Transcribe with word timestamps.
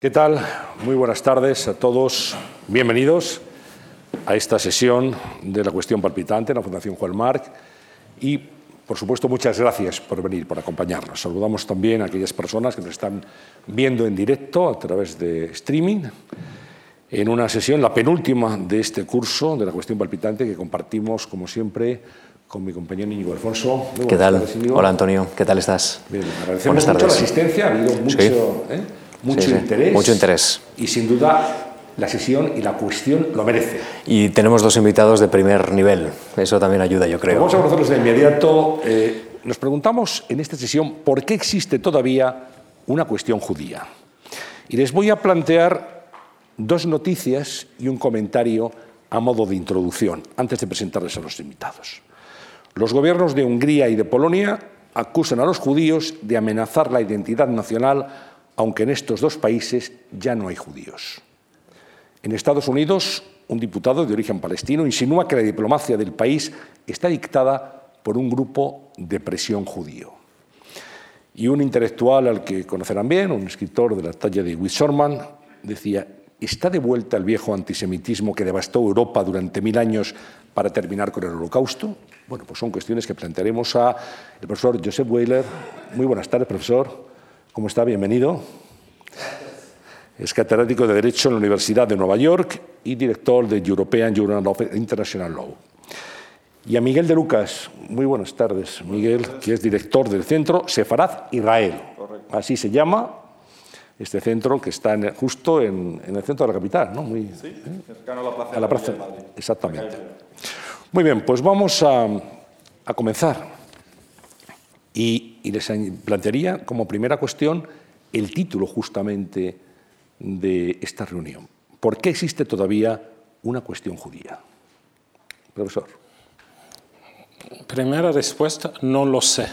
¿Qué 0.00 0.08
tal? 0.08 0.40
Muy 0.82 0.94
buenas 0.94 1.22
tardes 1.22 1.68
a 1.68 1.74
todos. 1.74 2.34
Bienvenidos 2.68 3.42
a 4.24 4.34
esta 4.34 4.58
sesión 4.58 5.14
de 5.42 5.62
la 5.62 5.70
cuestión 5.70 6.00
palpitante 6.00 6.52
en 6.52 6.56
la 6.56 6.62
Fundación 6.62 6.94
Juan 6.94 7.14
Marc 7.14 7.44
y, 8.18 8.38
por 8.38 8.96
supuesto, 8.96 9.28
muchas 9.28 9.60
gracias 9.60 10.00
por 10.00 10.22
venir, 10.22 10.48
por 10.48 10.58
acompañarnos. 10.58 11.20
Saludamos 11.20 11.66
también 11.66 12.00
a 12.00 12.06
aquellas 12.06 12.32
personas 12.32 12.74
que 12.74 12.80
nos 12.80 12.92
están 12.92 13.22
viendo 13.66 14.06
en 14.06 14.16
directo 14.16 14.70
a 14.70 14.78
través 14.78 15.18
de 15.18 15.50
streaming 15.52 16.04
en 17.10 17.28
una 17.28 17.46
sesión, 17.50 17.82
la 17.82 17.92
penúltima 17.92 18.56
de 18.56 18.80
este 18.80 19.04
curso 19.04 19.54
de 19.58 19.66
la 19.66 19.72
cuestión 19.72 19.98
palpitante 19.98 20.46
que 20.46 20.54
compartimos, 20.54 21.26
como 21.26 21.46
siempre, 21.46 22.00
con 22.48 22.64
mi 22.64 22.72
compañero 22.72 23.12
Íñigo 23.12 23.34
Alfonso. 23.34 23.88
¿Qué 24.08 24.16
tal? 24.16 24.42
Hola, 24.72 24.88
Antonio. 24.88 25.26
¿Qué 25.36 25.44
tal 25.44 25.58
estás? 25.58 26.00
Bien, 26.08 26.24
agradecemos 26.40 26.86
mucho 26.86 27.06
la 27.06 27.12
asistencia, 27.12 27.66
ha 27.66 27.70
habido 27.72 27.96
mucho... 28.00 28.18
¿eh? 28.70 28.80
Mucho 29.22 29.50
interés. 29.50 29.92
Mucho 29.92 30.12
interés. 30.12 30.60
Y 30.76 30.86
sin 30.86 31.08
duda 31.08 31.70
la 31.96 32.08
sesión 32.08 32.54
y 32.56 32.62
la 32.62 32.72
cuestión 32.72 33.28
lo 33.34 33.44
merece. 33.44 33.80
Y 34.06 34.30
tenemos 34.30 34.62
dos 34.62 34.76
invitados 34.76 35.20
de 35.20 35.28
primer 35.28 35.72
nivel. 35.72 36.08
Eso 36.36 36.58
también 36.58 36.80
ayuda, 36.80 37.06
yo 37.06 37.20
creo. 37.20 37.36
Vamos 37.36 37.54
a 37.54 37.58
conocerlos 37.58 37.88
de 37.90 37.96
inmediato. 37.96 38.80
Eh, 38.84 39.38
nos 39.44 39.58
preguntamos 39.58 40.24
en 40.28 40.40
esta 40.40 40.56
sesión 40.56 40.96
por 41.04 41.24
qué 41.24 41.34
existe 41.34 41.78
todavía 41.78 42.48
una 42.86 43.04
cuestión 43.04 43.38
judía. 43.38 43.86
Y 44.68 44.76
les 44.76 44.92
voy 44.92 45.10
a 45.10 45.16
plantear 45.16 46.08
dos 46.56 46.86
noticias 46.86 47.66
y 47.78 47.88
un 47.88 47.96
comentario 47.96 48.70
a 49.10 49.20
modo 49.20 49.44
de 49.44 49.56
introducción, 49.56 50.22
antes 50.36 50.60
de 50.60 50.66
presentarles 50.66 51.16
a 51.16 51.20
los 51.20 51.38
invitados. 51.40 52.00
Los 52.74 52.92
gobiernos 52.92 53.34
de 53.34 53.44
Hungría 53.44 53.88
y 53.88 53.96
de 53.96 54.04
Polonia 54.04 54.58
acusan 54.94 55.40
a 55.40 55.44
los 55.44 55.58
judíos 55.58 56.14
de 56.22 56.36
amenazar 56.36 56.92
la 56.92 57.00
identidad 57.00 57.48
nacional 57.48 58.29
aunque 58.60 58.82
en 58.82 58.90
estos 58.90 59.22
dos 59.22 59.38
países 59.38 59.90
ya 60.12 60.34
no 60.34 60.48
hay 60.48 60.54
judíos. 60.54 61.22
En 62.22 62.32
Estados 62.32 62.68
Unidos, 62.68 63.22
un 63.48 63.58
diputado 63.58 64.04
de 64.04 64.12
origen 64.12 64.38
palestino 64.38 64.84
insinúa 64.84 65.26
que 65.26 65.36
la 65.36 65.40
diplomacia 65.40 65.96
del 65.96 66.12
país 66.12 66.52
está 66.86 67.08
dictada 67.08 67.94
por 68.02 68.18
un 68.18 68.28
grupo 68.28 68.92
de 68.98 69.18
presión 69.18 69.64
judío. 69.64 70.12
Y 71.34 71.48
un 71.48 71.62
intelectual 71.62 72.28
al 72.28 72.44
que 72.44 72.66
conocerán 72.66 73.08
bien, 73.08 73.32
un 73.32 73.46
escritor 73.46 73.96
de 73.96 74.02
la 74.02 74.12
talla 74.12 74.42
de 74.42 74.54
Witt 74.54 74.74
decía, 75.62 76.06
¿está 76.38 76.68
de 76.68 76.80
vuelta 76.80 77.16
el 77.16 77.24
viejo 77.24 77.54
antisemitismo 77.54 78.34
que 78.34 78.44
devastó 78.44 78.80
Europa 78.80 79.24
durante 79.24 79.62
mil 79.62 79.78
años 79.78 80.14
para 80.52 80.70
terminar 80.70 81.10
con 81.12 81.24
el 81.24 81.30
holocausto? 81.30 81.96
Bueno, 82.28 82.44
pues 82.44 82.58
son 82.58 82.70
cuestiones 82.70 83.06
que 83.06 83.14
plantearemos 83.14 83.74
a 83.76 83.96
el 84.38 84.46
profesor 84.46 84.78
Joseph 84.84 85.10
Weiler. 85.10 85.44
Muy 85.94 86.04
buenas 86.04 86.28
tardes, 86.28 86.46
profesor. 86.46 87.09
¿Cómo 87.52 87.66
está? 87.66 87.82
Bienvenido. 87.82 88.40
Es 90.16 90.32
catedrático 90.32 90.86
de 90.86 90.94
Derecho 90.94 91.28
en 91.28 91.34
la 91.34 91.38
Universidad 91.38 91.88
de 91.88 91.96
Nueva 91.96 92.16
York 92.16 92.60
y 92.84 92.94
director 92.94 93.48
de 93.48 93.58
European 93.58 94.14
Journal 94.14 94.46
of 94.46 94.60
International 94.72 95.32
Law. 95.32 95.56
Y 96.66 96.76
a 96.76 96.80
Miguel 96.80 97.08
de 97.08 97.14
Lucas, 97.16 97.68
muy 97.88 98.06
buenas 98.06 98.34
tardes, 98.34 98.84
Miguel, 98.84 99.26
que 99.40 99.54
es 99.54 99.62
director 99.62 100.08
del 100.08 100.22
centro 100.22 100.62
Sefarad 100.68 101.24
Israel. 101.32 101.74
Así 102.30 102.56
se 102.56 102.70
llama 102.70 103.16
este 103.98 104.20
centro 104.20 104.60
que 104.60 104.70
está 104.70 104.96
justo 105.16 105.60
en, 105.60 106.00
el 106.06 106.22
centro 106.22 106.46
de 106.46 106.52
la 106.52 106.58
capital, 106.58 106.92
¿no? 106.94 107.02
Muy, 107.02 107.32
sí, 107.40 107.48
¿eh? 107.48 107.80
cercano 107.84 108.20
a 108.20 108.24
la 108.24 108.36
plaza. 108.36 108.56
A 108.56 108.60
la 108.60 108.68
plaza, 108.68 108.92
exactamente. 109.36 109.96
Muy 110.92 111.02
bien, 111.02 111.24
pues 111.24 111.42
vamos 111.42 111.82
a, 111.82 112.06
a 112.84 112.94
comenzar. 112.94 113.44
Y, 114.94 115.29
les 115.44 115.72
plantearía 116.04 116.64
como 116.64 116.86
primera 116.86 117.16
cuestión 117.16 117.66
el 118.12 118.32
título 118.32 118.66
justamente 118.66 119.56
de 120.18 120.78
esta 120.80 121.06
reunión. 121.06 121.48
¿Por 121.80 121.96
qué 121.98 122.10
existe 122.10 122.44
todavía 122.44 123.00
una 123.42 123.62
cuestión 123.62 123.96
judía? 123.96 124.38
Profesor. 125.54 125.86
Primera 127.66 128.12
respuesta, 128.12 128.72
no 128.82 129.06
lo 129.06 129.20
sé, 129.20 129.46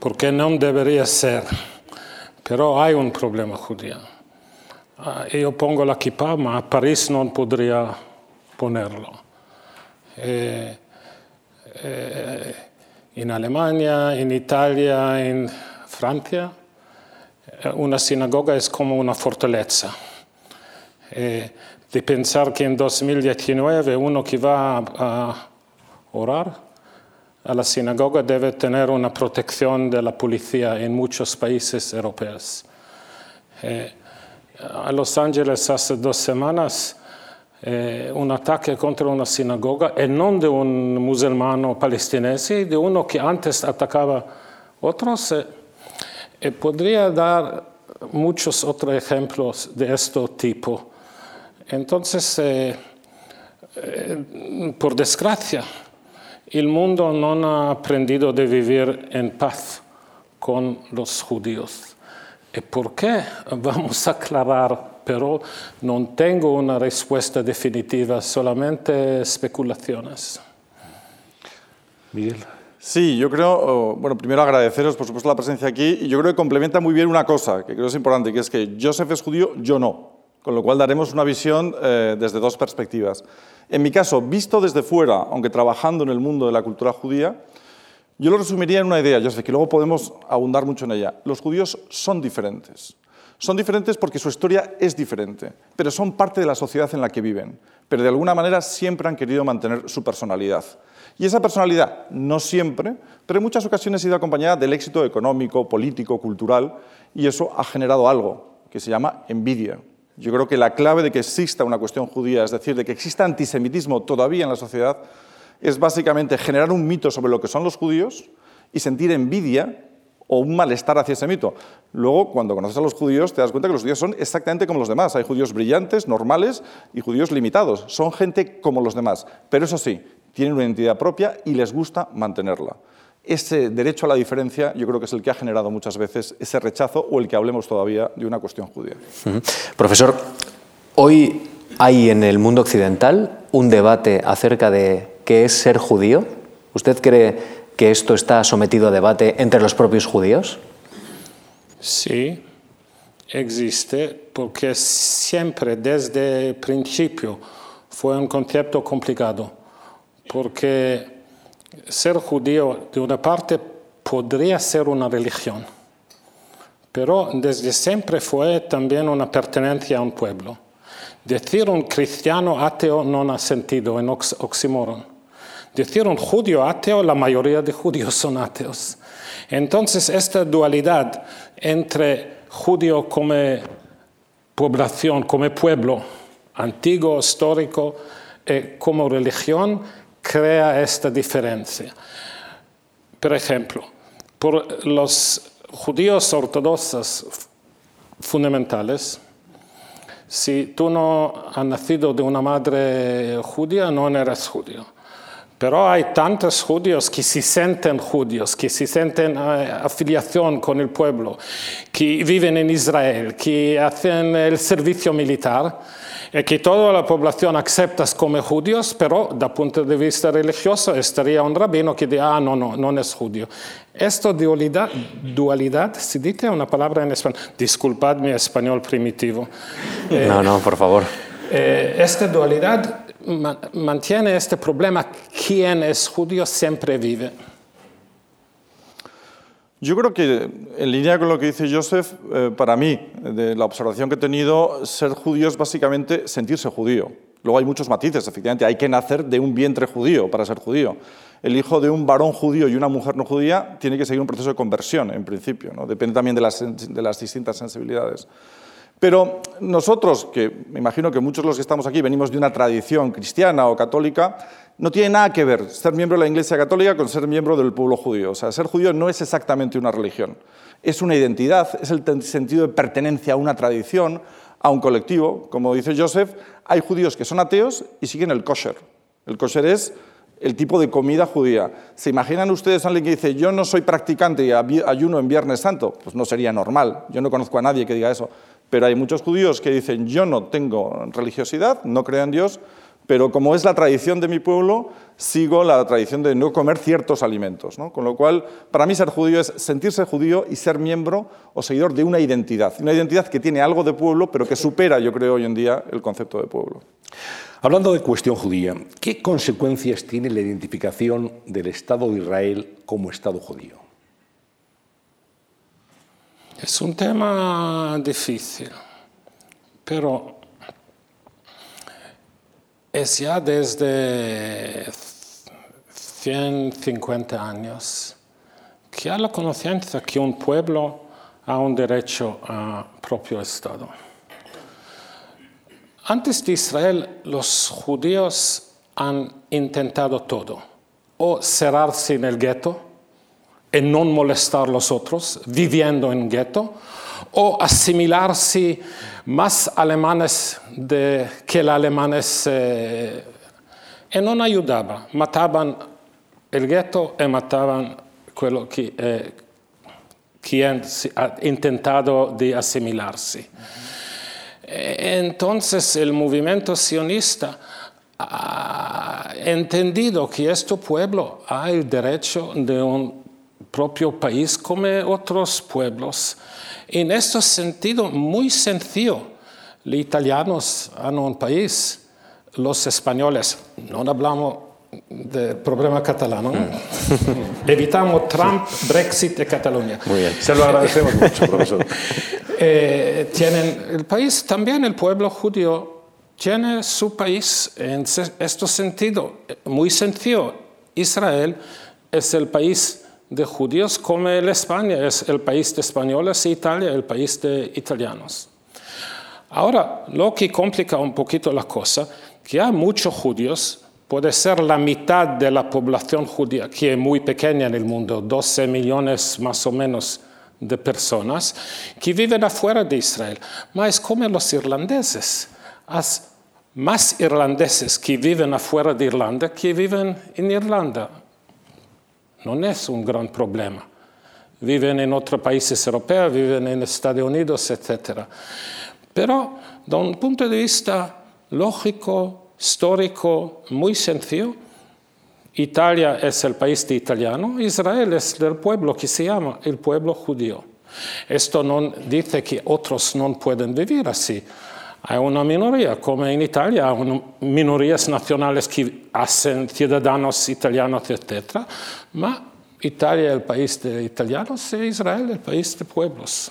porque 0.00 0.32
no 0.32 0.50
debería 0.58 1.06
ser, 1.06 1.44
pero 2.42 2.82
hay 2.82 2.94
un 2.94 3.12
problema 3.12 3.56
judío. 3.56 3.96
Ah, 4.98 5.26
yo 5.32 5.52
pongo 5.52 5.84
la 5.84 5.98
kippah, 5.98 6.36
pero 6.36 6.50
a 6.50 6.68
París 6.68 7.10
no 7.10 7.32
podría 7.32 7.94
ponerlo. 8.56 9.12
Eh, 10.16 10.78
eh, 11.82 12.54
en 13.16 13.30
Alemania, 13.30 14.14
en 14.14 14.30
Italia, 14.30 15.26
en 15.26 15.48
Francia, 15.86 16.52
eh, 17.62 17.70
una 17.74 17.98
sinagoga 17.98 18.54
es 18.54 18.68
como 18.68 18.98
una 18.98 19.14
fortaleza. 19.14 19.90
Eh, 21.10 21.50
de 21.90 22.02
pensar 22.02 22.52
que 22.52 22.64
en 22.64 22.76
2019 22.76 23.96
uno 23.96 24.22
que 24.22 24.36
va 24.36 24.78
a 24.78 25.48
orar 26.12 26.60
a 27.42 27.54
la 27.54 27.64
sinagoga 27.64 28.22
debe 28.22 28.52
tener 28.52 28.90
una 28.90 29.14
protección 29.14 29.88
de 29.88 30.02
la 30.02 30.18
policía 30.18 30.78
en 30.78 30.92
muchos 30.94 31.36
países 31.36 31.94
europeos. 31.94 32.66
Eh, 33.62 33.94
Los 34.92 35.16
Ángeles 35.16 35.70
hace 35.70 35.96
dos 35.96 36.18
semanas 36.18 36.96
eh, 37.62 38.10
un 38.12 38.30
ataque 38.30 38.76
contra 38.76 39.06
una 39.08 39.24
sinagoga 39.24 39.94
e 39.94 40.06
non 40.06 40.38
de 40.38 40.46
un 40.46 40.94
musulmano 40.96 41.76
palestinese, 41.76 42.66
de 42.66 42.76
uno 42.76 43.04
que 43.06 43.18
antes 43.18 43.64
atacaba 43.64 44.24
otros. 44.80 45.32
Eh, 45.32 45.46
eh, 46.40 46.52
podría 46.52 47.10
dar 47.10 47.64
muchos 48.12 48.62
otros 48.62 48.94
ejemplos 48.94 49.70
de 49.74 49.92
este 49.92 50.28
tipo. 50.36 50.90
Entonces, 51.68 52.38
eh, 52.38 52.76
eh, 53.76 54.74
por 54.78 54.94
desgracia, 54.94 55.64
el 56.46 56.68
mundo 56.68 57.10
no 57.12 57.32
ha 57.48 57.70
aprendido 57.70 58.32
de 58.32 58.46
vivir 58.46 59.08
en 59.10 59.30
paz 59.30 59.82
con 60.38 60.78
los 60.92 61.22
judíos. 61.22 61.96
¿Y 62.52 62.60
por 62.60 62.94
qué? 62.94 63.22
Vamos 63.50 64.06
a 64.06 64.10
aclarar 64.12 64.95
pero 65.06 65.40
no 65.82 66.08
tengo 66.16 66.52
una 66.54 66.80
respuesta 66.80 67.40
definitiva, 67.40 68.20
solamente 68.20 69.20
especulaciones. 69.20 70.40
Miguel. 72.12 72.44
Sí, 72.80 73.16
yo 73.16 73.30
creo, 73.30 73.94
bueno, 73.94 74.18
primero 74.18 74.42
agradeceros 74.42 74.96
por 74.96 75.06
supuesto 75.06 75.28
la 75.28 75.36
presencia 75.36 75.68
aquí 75.68 75.98
y 76.02 76.08
yo 76.08 76.18
creo 76.18 76.32
que 76.32 76.36
complementa 76.36 76.80
muy 76.80 76.92
bien 76.92 77.06
una 77.06 77.24
cosa 77.24 77.64
que 77.64 77.74
creo 77.74 77.86
es 77.86 77.94
importante, 77.94 78.32
que 78.32 78.40
es 78.40 78.50
que 78.50 78.76
Joseph 78.80 79.10
es 79.12 79.22
judío, 79.22 79.52
yo 79.56 79.78
no, 79.78 80.10
con 80.42 80.56
lo 80.56 80.62
cual 80.64 80.76
daremos 80.76 81.12
una 81.12 81.22
visión 81.22 81.72
eh, 81.80 82.16
desde 82.18 82.40
dos 82.40 82.56
perspectivas. 82.56 83.22
En 83.68 83.82
mi 83.82 83.92
caso, 83.92 84.20
visto 84.20 84.60
desde 84.60 84.82
fuera, 84.82 85.18
aunque 85.30 85.50
trabajando 85.50 86.02
en 86.02 86.10
el 86.10 86.18
mundo 86.18 86.46
de 86.46 86.52
la 86.52 86.62
cultura 86.62 86.92
judía, 86.92 87.44
yo 88.18 88.30
lo 88.30 88.38
resumiría 88.38 88.80
en 88.80 88.86
una 88.86 88.98
idea, 88.98 89.20
Joseph, 89.22 89.44
que 89.44 89.52
luego 89.52 89.68
podemos 89.68 90.12
abundar 90.28 90.66
mucho 90.66 90.84
en 90.84 90.92
ella. 90.92 91.14
Los 91.24 91.40
judíos 91.40 91.78
son 91.90 92.20
diferentes. 92.20 92.96
Son 93.38 93.56
diferentes 93.56 93.98
porque 93.98 94.18
su 94.18 94.28
historia 94.28 94.74
es 94.80 94.96
diferente, 94.96 95.52
pero 95.76 95.90
son 95.90 96.12
parte 96.12 96.40
de 96.40 96.46
la 96.46 96.54
sociedad 96.54 96.88
en 96.94 97.02
la 97.02 97.10
que 97.10 97.20
viven. 97.20 97.58
Pero 97.88 98.02
de 98.02 98.08
alguna 98.08 98.34
manera 98.34 98.60
siempre 98.62 99.08
han 99.08 99.16
querido 99.16 99.44
mantener 99.44 99.88
su 99.88 100.02
personalidad. 100.02 100.64
Y 101.18 101.26
esa 101.26 101.40
personalidad, 101.40 102.08
no 102.10 102.40
siempre, 102.40 102.96
pero 103.26 103.38
en 103.38 103.42
muchas 103.42 103.64
ocasiones 103.66 104.00
ha 104.00 104.04
sido 104.04 104.16
acompañada 104.16 104.56
del 104.56 104.72
éxito 104.72 105.04
económico, 105.04 105.68
político, 105.68 106.18
cultural, 106.18 106.76
y 107.14 107.26
eso 107.26 107.50
ha 107.56 107.64
generado 107.64 108.08
algo 108.08 108.56
que 108.70 108.80
se 108.80 108.90
llama 108.90 109.24
envidia. 109.28 109.78
Yo 110.16 110.32
creo 110.32 110.48
que 110.48 110.56
la 110.56 110.74
clave 110.74 111.02
de 111.02 111.12
que 111.12 111.18
exista 111.18 111.64
una 111.64 111.78
cuestión 111.78 112.06
judía, 112.06 112.44
es 112.44 112.50
decir, 112.50 112.74
de 112.74 112.84
que 112.84 112.92
exista 112.92 113.24
antisemitismo 113.24 114.02
todavía 114.02 114.44
en 114.44 114.50
la 114.50 114.56
sociedad, 114.56 114.98
es 115.60 115.78
básicamente 115.78 116.38
generar 116.38 116.72
un 116.72 116.86
mito 116.86 117.10
sobre 117.10 117.30
lo 117.30 117.40
que 117.40 117.48
son 117.48 117.64
los 117.64 117.76
judíos 117.76 118.30
y 118.72 118.80
sentir 118.80 119.10
envidia 119.10 119.85
o 120.28 120.40
un 120.40 120.56
malestar 120.56 120.98
hacia 120.98 121.12
ese 121.12 121.26
mito. 121.26 121.54
Luego, 121.92 122.30
cuando 122.32 122.54
conoces 122.54 122.76
a 122.76 122.80
los 122.80 122.94
judíos, 122.94 123.32
te 123.32 123.40
das 123.40 123.52
cuenta 123.52 123.68
que 123.68 123.72
los 123.72 123.82
judíos 123.82 123.98
son 123.98 124.14
exactamente 124.18 124.66
como 124.66 124.78
los 124.78 124.88
demás. 124.88 125.16
Hay 125.16 125.24
judíos 125.24 125.52
brillantes, 125.52 126.08
normales 126.08 126.62
y 126.92 127.00
judíos 127.00 127.30
limitados. 127.30 127.84
Son 127.88 128.12
gente 128.12 128.60
como 128.60 128.80
los 128.80 128.94
demás. 128.94 129.26
Pero 129.48 129.64
eso 129.64 129.78
sí, 129.78 130.02
tienen 130.32 130.54
una 130.54 130.64
identidad 130.64 130.98
propia 130.98 131.38
y 131.44 131.54
les 131.54 131.72
gusta 131.72 132.08
mantenerla. 132.12 132.76
Ese 133.24 133.70
derecho 133.70 134.06
a 134.06 134.10
la 134.10 134.14
diferencia 134.14 134.72
yo 134.74 134.86
creo 134.86 135.00
que 135.00 135.06
es 135.06 135.12
el 135.12 135.22
que 135.22 135.30
ha 135.30 135.34
generado 135.34 135.70
muchas 135.70 135.98
veces 135.98 136.36
ese 136.38 136.60
rechazo 136.60 137.08
o 137.10 137.18
el 137.18 137.26
que 137.26 137.34
hablemos 137.34 137.66
todavía 137.66 138.10
de 138.14 138.26
una 138.26 138.38
cuestión 138.38 138.68
judía. 138.68 138.94
Profesor, 139.76 140.14
hoy 140.94 141.42
hay 141.78 142.10
en 142.10 142.22
el 142.22 142.38
mundo 142.38 142.60
occidental 142.60 143.46
un 143.50 143.68
debate 143.68 144.22
acerca 144.24 144.70
de 144.70 145.16
qué 145.24 145.44
es 145.44 145.52
ser 145.52 145.78
judío. 145.78 146.24
¿Usted 146.72 147.00
cree 147.00 147.55
que 147.76 147.90
esto 147.90 148.14
está 148.14 148.42
sometido 148.42 148.88
a 148.88 148.90
debate 148.90 149.36
entre 149.38 149.60
los 149.60 149.74
propios 149.74 150.06
judíos? 150.06 150.58
Sí, 151.78 152.42
existe, 153.28 154.08
porque 154.32 154.74
siempre 154.74 155.76
desde 155.76 156.48
el 156.48 156.54
principio 156.56 157.38
fue 157.90 158.16
un 158.16 158.26
concepto 158.26 158.82
complicado, 158.82 159.52
porque 160.28 161.06
ser 161.88 162.16
judío 162.16 162.88
de 162.92 163.00
una 163.00 163.20
parte 163.20 163.58
podría 164.02 164.58
ser 164.58 164.88
una 164.88 165.08
religión, 165.08 165.66
pero 166.90 167.30
desde 167.34 167.72
siempre 167.72 168.20
fue 168.20 168.60
también 168.60 169.08
una 169.08 169.30
pertenencia 169.30 169.98
a 169.98 170.00
un 170.00 170.12
pueblo. 170.12 170.58
Decir 171.24 171.68
un 171.68 171.82
cristiano 171.82 172.64
ateo 172.64 173.04
no 173.04 173.30
ha 173.32 173.38
sentido 173.38 173.98
en 173.98 174.08
oxímoron. 174.08 175.15
Un 176.04 176.16
judío 176.16 176.64
ateo, 176.64 177.02
la 177.02 177.14
mayoría 177.14 177.60
de 177.60 177.72
judíos 177.72 178.14
son 178.14 178.38
ateos. 178.38 178.96
Entonces, 179.50 180.08
esta 180.08 180.44
dualidad 180.44 181.22
entre 181.56 182.38
judío 182.48 183.08
como 183.08 183.34
población, 184.54 185.24
como 185.24 185.50
pueblo, 185.50 186.02
antiguo, 186.54 187.18
histórico, 187.18 187.96
y 188.46 188.78
como 188.78 189.08
religión, 189.08 189.82
crea 190.22 190.80
esta 190.80 191.10
diferencia. 191.10 191.92
Por 193.20 193.34
ejemplo, 193.34 193.84
por 194.38 194.86
los 194.86 195.52
judíos 195.70 196.32
ortodoxos 196.32 197.26
fundamentales, 198.20 199.20
si 200.28 200.72
tú 200.76 200.90
no 200.90 201.44
has 201.54 201.64
nacido 201.64 202.12
de 202.12 202.22
una 202.22 202.40
madre 202.40 203.38
judía, 203.42 203.90
no 203.90 204.08
eres 204.08 204.48
judío. 204.48 204.95
Pero 205.58 205.88
hay 205.88 206.12
tantos 206.12 206.62
judíos 206.62 207.08
que 207.08 207.22
se 207.22 207.40
sienten 207.40 207.96
judíos, 207.96 208.54
que 208.54 208.68
se 208.68 208.86
sienten 208.86 209.36
eh, 209.36 209.72
afiliación 209.82 210.60
con 210.60 210.80
el 210.80 210.90
pueblo, 210.90 211.38
que 211.90 212.22
viven 212.24 212.58
en 212.58 212.68
Israel, 212.68 213.34
que 213.34 213.80
hacen 213.80 214.36
el 214.36 214.58
servicio 214.58 215.14
militar, 215.14 215.80
y 216.30 216.42
que 216.42 216.58
toda 216.58 216.92
la 216.92 217.06
población 217.06 217.56
acepta 217.56 218.04
como 218.14 218.42
judíos, 218.42 218.94
pero 218.98 219.30
da 219.32 219.48
punto 219.48 219.82
de 219.82 219.96
vista 219.96 220.30
religioso 220.30 220.94
estaría 220.94 221.42
un 221.42 221.54
rabino 221.54 221.96
que 221.96 222.06
diga, 222.06 222.36
ah, 222.36 222.40
no, 222.40 222.54
no, 222.54 222.76
no 222.76 223.00
es 223.00 223.14
judío. 223.14 223.48
Esta 223.94 224.34
dualidad, 224.34 224.90
dualidad, 225.22 225.94
se 225.94 226.18
dice 226.18 226.50
una 226.50 226.66
palabra 226.66 227.02
en 227.02 227.12
español, 227.12 227.40
disculpad 227.56 228.16
mi 228.16 228.30
español 228.30 228.82
primitivo. 228.82 229.48
no, 230.10 230.42
no, 230.42 230.58
por 230.58 230.76
favor. 230.76 231.04
Eh, 231.50 231.96
esta 231.98 232.26
dualidad 232.26 233.05
mantiene 233.72 234.36
este 234.36 234.56
problema, 234.56 235.06
quién 235.46 235.82
es 235.82 236.08
judío 236.08 236.46
siempre 236.46 236.98
vive. 236.98 237.32
Yo 239.80 239.94
creo 239.94 240.14
que, 240.14 240.50
en 240.78 240.90
línea 240.90 241.18
con 241.18 241.28
lo 241.28 241.38
que 241.38 241.46
dice 241.46 241.70
Joseph, 241.70 242.12
eh, 242.32 242.50
para 242.56 242.76
mí, 242.76 242.98
de 243.20 243.54
la 243.54 243.66
observación 243.66 244.08
que 244.08 244.14
he 244.14 244.18
tenido, 244.18 244.86
ser 244.86 245.10
judío 245.10 245.48
es 245.48 245.56
básicamente 245.56 246.26
sentirse 246.26 246.70
judío. 246.70 247.12
Luego 247.42 247.58
hay 247.58 247.64
muchos 247.64 247.88
matices, 247.88 248.26
efectivamente, 248.26 248.64
hay 248.64 248.76
que 248.76 248.88
nacer 248.88 249.24
de 249.24 249.38
un 249.38 249.54
vientre 249.54 249.86
judío 249.86 250.30
para 250.30 250.46
ser 250.46 250.58
judío. 250.58 250.96
El 251.42 251.56
hijo 251.56 251.80
de 251.80 251.90
un 251.90 252.06
varón 252.06 252.32
judío 252.32 252.68
y 252.68 252.74
una 252.74 252.88
mujer 252.88 253.16
no 253.16 253.24
judía 253.24 253.76
tiene 253.78 253.98
que 253.98 254.06
seguir 254.06 254.20
un 254.20 254.26
proceso 254.26 254.48
de 254.48 254.54
conversión, 254.56 255.12
en 255.12 255.24
principio, 255.24 255.72
¿no? 255.74 255.86
depende 255.86 256.14
también 256.14 256.34
de 256.34 256.40
las, 256.40 256.64
de 256.64 257.02
las 257.02 257.20
distintas 257.20 257.56
sensibilidades. 257.56 258.26
Pero 258.98 259.42
nosotros, 259.60 260.26
que 260.32 260.50
me 260.70 260.78
imagino 260.78 261.10
que 261.10 261.20
muchos 261.20 261.42
de 261.42 261.48
los 261.48 261.56
que 261.56 261.62
estamos 261.62 261.86
aquí 261.86 262.00
venimos 262.00 262.30
de 262.30 262.38
una 262.38 262.52
tradición 262.52 263.12
cristiana 263.12 263.68
o 263.68 263.76
católica, 263.76 264.38
no 264.78 264.90
tiene 264.90 265.10
nada 265.10 265.32
que 265.32 265.44
ver 265.44 265.68
ser 265.70 265.92
miembro 265.92 266.16
de 266.16 266.24
la 266.24 266.28
Iglesia 266.28 266.56
Católica 266.56 266.96
con 266.96 267.08
ser 267.08 267.26
miembro 267.26 267.56
del 267.56 267.72
pueblo 267.72 267.96
judío. 267.96 268.30
O 268.30 268.34
sea, 268.34 268.52
ser 268.52 268.66
judío 268.66 268.92
no 268.92 269.08
es 269.08 269.20
exactamente 269.20 269.78
una 269.78 269.90
religión, 269.90 270.36
es 270.82 271.02
una 271.02 271.14
identidad, 271.14 271.68
es 271.80 271.90
el 271.90 272.22
sentido 272.22 272.66
de 272.66 272.72
pertenencia 272.72 273.34
a 273.34 273.36
una 273.36 273.54
tradición, 273.54 274.22
a 274.60 274.70
un 274.70 274.80
colectivo. 274.80 275.48
Como 275.50 275.74
dice 275.74 275.94
Joseph, 275.96 276.34
hay 276.64 276.80
judíos 276.80 277.16
que 277.16 277.24
son 277.24 277.38
ateos 277.38 277.84
y 278.00 278.06
siguen 278.06 278.30
el 278.30 278.44
kosher. 278.44 278.76
El 279.26 279.36
kosher 279.36 279.66
es 279.66 279.92
el 280.40 280.54
tipo 280.54 280.78
de 280.78 280.90
comida 280.90 281.26
judía. 281.26 281.70
¿Se 281.94 282.10
imaginan 282.10 282.50
ustedes 282.50 282.84
a 282.84 282.88
alguien 282.88 283.04
que 283.04 283.10
dice, 283.10 283.34
yo 283.34 283.52
no 283.52 283.64
soy 283.64 283.80
practicante 283.80 284.44
y 284.44 284.52
ayuno 284.52 285.18
en 285.18 285.28
Viernes 285.28 285.60
Santo? 285.60 285.94
Pues 286.02 286.14
no 286.14 286.24
sería 286.24 286.52
normal. 286.52 287.04
Yo 287.08 287.20
no 287.20 287.30
conozco 287.30 287.58
a 287.58 287.62
nadie 287.62 287.86
que 287.86 287.94
diga 287.94 288.10
eso. 288.10 288.28
Pero 288.70 288.86
hay 288.86 288.94
muchos 288.94 289.22
judíos 289.22 289.60
que 289.60 289.70
dicen, 289.70 290.06
yo 290.06 290.26
no 290.26 290.44
tengo 290.44 291.06
religiosidad, 291.12 291.84
no 291.84 292.04
creo 292.04 292.24
en 292.24 292.30
Dios, 292.30 292.60
pero 293.06 293.30
como 293.30 293.54
es 293.54 293.64
la 293.64 293.74
tradición 293.74 294.20
de 294.20 294.26
mi 294.26 294.40
pueblo, 294.40 294.90
sigo 295.16 295.62
la 295.62 295.86
tradición 295.86 296.22
de 296.22 296.34
no 296.34 296.52
comer 296.52 296.76
ciertos 296.78 297.22
alimentos. 297.22 297.76
Con 297.92 298.04
lo 298.04 298.16
cual, 298.16 298.44
para 298.70 298.86
mí 298.86 298.94
ser 298.94 299.10
judío 299.10 299.40
es 299.40 299.52
sentirse 299.56 300.04
judío 300.04 300.44
y 300.50 300.56
ser 300.56 300.78
miembro 300.78 301.30
o 301.54 301.62
seguidor 301.62 301.94
de 301.94 302.02
una 302.02 302.18
identidad, 302.18 302.74
una 302.80 302.92
identidad 302.92 303.28
que 303.28 303.38
tiene 303.38 303.60
algo 303.60 303.84
de 303.84 303.92
pueblo, 303.92 304.30
pero 304.32 304.46
que 304.46 304.56
supera, 304.56 304.98
yo 304.98 305.12
creo, 305.12 305.34
hoy 305.34 305.44
en 305.44 305.54
día 305.54 305.84
el 305.92 306.02
concepto 306.02 306.40
de 306.40 306.48
pueblo. 306.48 306.80
Hablando 307.62 307.92
de 307.92 308.00
cuestión 308.00 308.34
judía, 308.34 308.74
¿qué 309.00 309.22
consecuencias 309.22 310.04
tiene 310.04 310.28
la 310.28 310.40
identificación 310.40 311.32
del 311.46 311.68
Estado 311.68 312.10
de 312.10 312.18
Israel 312.18 312.74
como 312.84 313.10
Estado 313.10 313.38
judío? 313.38 313.85
Es 316.60 316.80
un 316.80 316.94
tema 316.94 317.98
difícil, 318.02 318.70
pero 319.84 320.36
es 322.90 323.18
ya 323.18 323.38
desde 323.38 324.90
150 325.92 327.48
años 327.48 328.16
que 328.90 329.10
hay 329.10 329.20
la 329.20 329.30
conciencia 329.30 330.00
que 330.00 330.18
un 330.18 330.38
pueblo 330.38 331.02
ha 331.44 331.58
un 331.58 331.74
derecho 331.74 332.40
a 332.48 332.86
propio 333.02 333.42
Estado. 333.42 333.90
Antes 336.06 336.42
de 336.42 336.52
Israel, 336.52 337.20
los 337.24 337.68
judíos 337.68 338.72
han 338.94 339.42
intentado 339.50 340.22
todo, 340.22 340.62
o 341.18 341.42
cerrarse 341.42 342.14
en 342.14 342.24
el 342.24 342.38
gueto 342.38 342.85
y 343.76 343.82
no 343.82 344.04
molestar 344.04 344.68
a 344.68 344.72
los 344.72 344.90
otros, 344.90 345.40
viviendo 345.46 346.10
en 346.12 346.28
gueto, 346.28 346.74
o 347.32 347.58
asimilarse 347.60 348.80
más 349.26 349.70
alemanes 349.76 350.60
que 351.46 351.62
los 351.62 351.74
alemanes 351.74 352.44
eh, 352.46 353.24
y 354.10 354.20
no 354.20 354.42
ayudaba. 354.42 355.08
Mataban 355.12 355.76
el 356.50 356.66
gueto 356.66 357.16
y 357.18 357.26
mataban 357.26 357.96
quello 358.38 358.68
que, 358.68 358.94
eh, 358.96 359.32
quien 360.40 360.82
ha 361.16 361.34
intentado 361.42 362.34
de 362.36 362.54
asimilarse. 362.54 363.50
Entonces 364.62 365.96
el 365.96 366.12
movimiento 366.12 366.74
sionista 366.74 367.58
ha 368.18 369.32
entendido 369.36 370.28
que 370.28 370.50
este 370.50 370.76
pueblo 370.76 371.42
ha 371.48 371.70
el 371.70 371.88
derecho 371.88 372.52
de 372.54 372.82
un 372.82 373.25
propio 373.76 374.10
país 374.10 374.56
como 374.56 374.88
otros 375.06 375.60
pueblos 375.60 376.38
en 376.88 377.10
este 377.10 377.42
sentido, 377.42 378.10
muy 378.10 378.48
sencillo, 378.48 379.20
los 379.84 380.00
italianos 380.00 380.90
han 380.96 381.18
un 381.18 381.38
país, 381.38 382.08
los 382.54 382.86
españoles, 382.86 383.58
no 383.90 384.00
hablamos 384.00 384.56
del 385.10 385.56
problema 385.56 386.02
catalán, 386.02 386.46
mm. 386.46 387.68
evitamos 387.68 388.28
Trump, 388.28 388.66
Brexit 388.88 389.38
y 389.40 389.44
Cataluña. 389.44 390.00
Muy 390.06 390.20
bien, 390.20 390.32
se 390.40 390.54
lo 390.54 390.64
agradecemos 390.64 391.14
mucho, 391.20 391.46
profesor. 391.46 391.86
Eh, 392.58 393.30
tienen 393.34 393.86
el 393.90 394.06
país, 394.06 394.42
también 394.46 394.82
el 394.86 394.94
pueblo 394.94 395.28
judío 395.28 396.04
tiene 396.40 396.82
su 396.82 397.14
país 397.14 397.70
en 397.76 398.06
este 398.38 398.66
sentido, 398.66 399.40
muy 399.66 399.90
sencillo. 399.90 400.54
Israel 400.94 401.54
es 402.10 402.32
el 402.32 402.48
país 402.48 403.05
de 403.28 403.44
judíos 403.44 403.98
como 403.98 404.28
el 404.28 404.48
España, 404.48 405.06
es 405.06 405.28
el 405.28 405.40
país 405.40 405.74
de 405.74 405.80
españoles 405.80 406.46
y 406.46 406.52
Italia 406.52 406.90
el 406.90 407.04
país 407.04 407.40
de 407.40 407.72
italianos. 407.74 408.48
Ahora, 409.50 410.04
lo 410.12 410.34
que 410.34 410.50
complica 410.50 410.96
un 410.96 411.14
poquito 411.14 411.52
la 411.52 411.64
cosa, 411.64 412.08
que 412.44 412.60
hay 412.60 412.72
muchos 412.72 413.14
judíos, 413.14 413.80
puede 414.06 414.32
ser 414.32 414.60
la 414.60 414.78
mitad 414.78 415.26
de 415.26 415.50
la 415.50 415.68
población 415.68 416.26
judía, 416.26 416.68
que 416.68 416.92
es 416.92 416.98
muy 416.98 417.20
pequeña 417.20 417.66
en 417.66 417.74
el 417.74 417.84
mundo, 417.84 418.20
12 418.20 418.66
millones 418.66 419.40
más 419.40 419.66
o 419.66 419.72
menos 419.72 420.20
de 420.60 420.78
personas, 420.78 421.54
que 422.00 422.12
viven 422.12 422.44
afuera 422.44 422.84
de 422.84 422.96
Israel. 422.96 423.38
Pero 423.72 423.86
es 423.86 424.00
como 424.00 424.28
los 424.28 424.52
irlandeses. 424.52 425.48
Hay 425.86 426.02
más 426.74 427.20
irlandeses 427.20 427.98
que 427.98 428.16
viven 428.16 428.52
afuera 428.54 428.94
de 428.94 429.06
Irlanda 429.06 429.48
que 429.48 429.72
viven 429.72 430.16
en 430.34 430.50
Irlanda 430.50 431.08
no 432.54 432.66
es 432.66 432.88
un 432.88 433.04
gran 433.04 433.28
problema. 433.28 433.86
Viven 434.60 435.00
en 435.00 435.12
otros 435.12 435.40
países 435.40 435.86
europeos, 435.86 436.32
viven 436.32 436.68
en 436.68 436.82
Estados 436.82 437.22
Unidos, 437.22 437.70
etc. 437.70 438.20
Pero, 439.12 439.58
de 439.84 439.96
un 439.96 440.14
punto 440.14 440.48
de 440.48 440.58
vista 440.58 441.16
lógico, 441.50 442.52
histórico, 442.58 443.62
muy 443.70 443.94
sencillo, 443.94 444.54
Italia 445.54 446.16
es 446.16 446.44
el 446.44 446.54
país 446.54 446.86
de 446.86 446.94
italiano, 446.94 447.60
Israel 447.60 448.12
es 448.12 448.38
el 448.40 448.56
pueblo 448.56 448.94
que 448.94 449.08
se 449.08 449.24
llama 449.24 449.58
el 449.62 449.78
pueblo 449.78 450.14
judío. 450.14 450.64
Esto 451.28 451.62
no 451.62 451.90
dice 451.90 452.42
que 452.42 452.60
otros 452.64 453.16
no 453.16 453.38
pueden 453.38 453.74
vivir 453.74 454.08
así. 454.08 454.42
Hay 455.08 455.18
una 455.18 455.44
minoría, 455.44 456.00
como 456.00 456.26
en 456.26 456.42
Italia, 456.42 456.90
hay 456.90 457.22
minorías 457.40 458.08
nacionales 458.08 458.66
que 458.66 459.08
hacen 459.12 459.68
ciudadanos 459.68 460.48
italianos, 460.48 461.08
etc. 461.08 461.44
Pero 462.12 462.40
Italia 462.80 463.28
es 463.28 463.32
el 463.34 463.42
país 463.42 463.80
de 463.82 464.02
italianos 464.02 464.72
y 464.72 464.76
Israel 464.86 465.30
el 465.30 465.38
país 465.38 465.78
de 465.78 465.84
pueblos. 465.84 466.50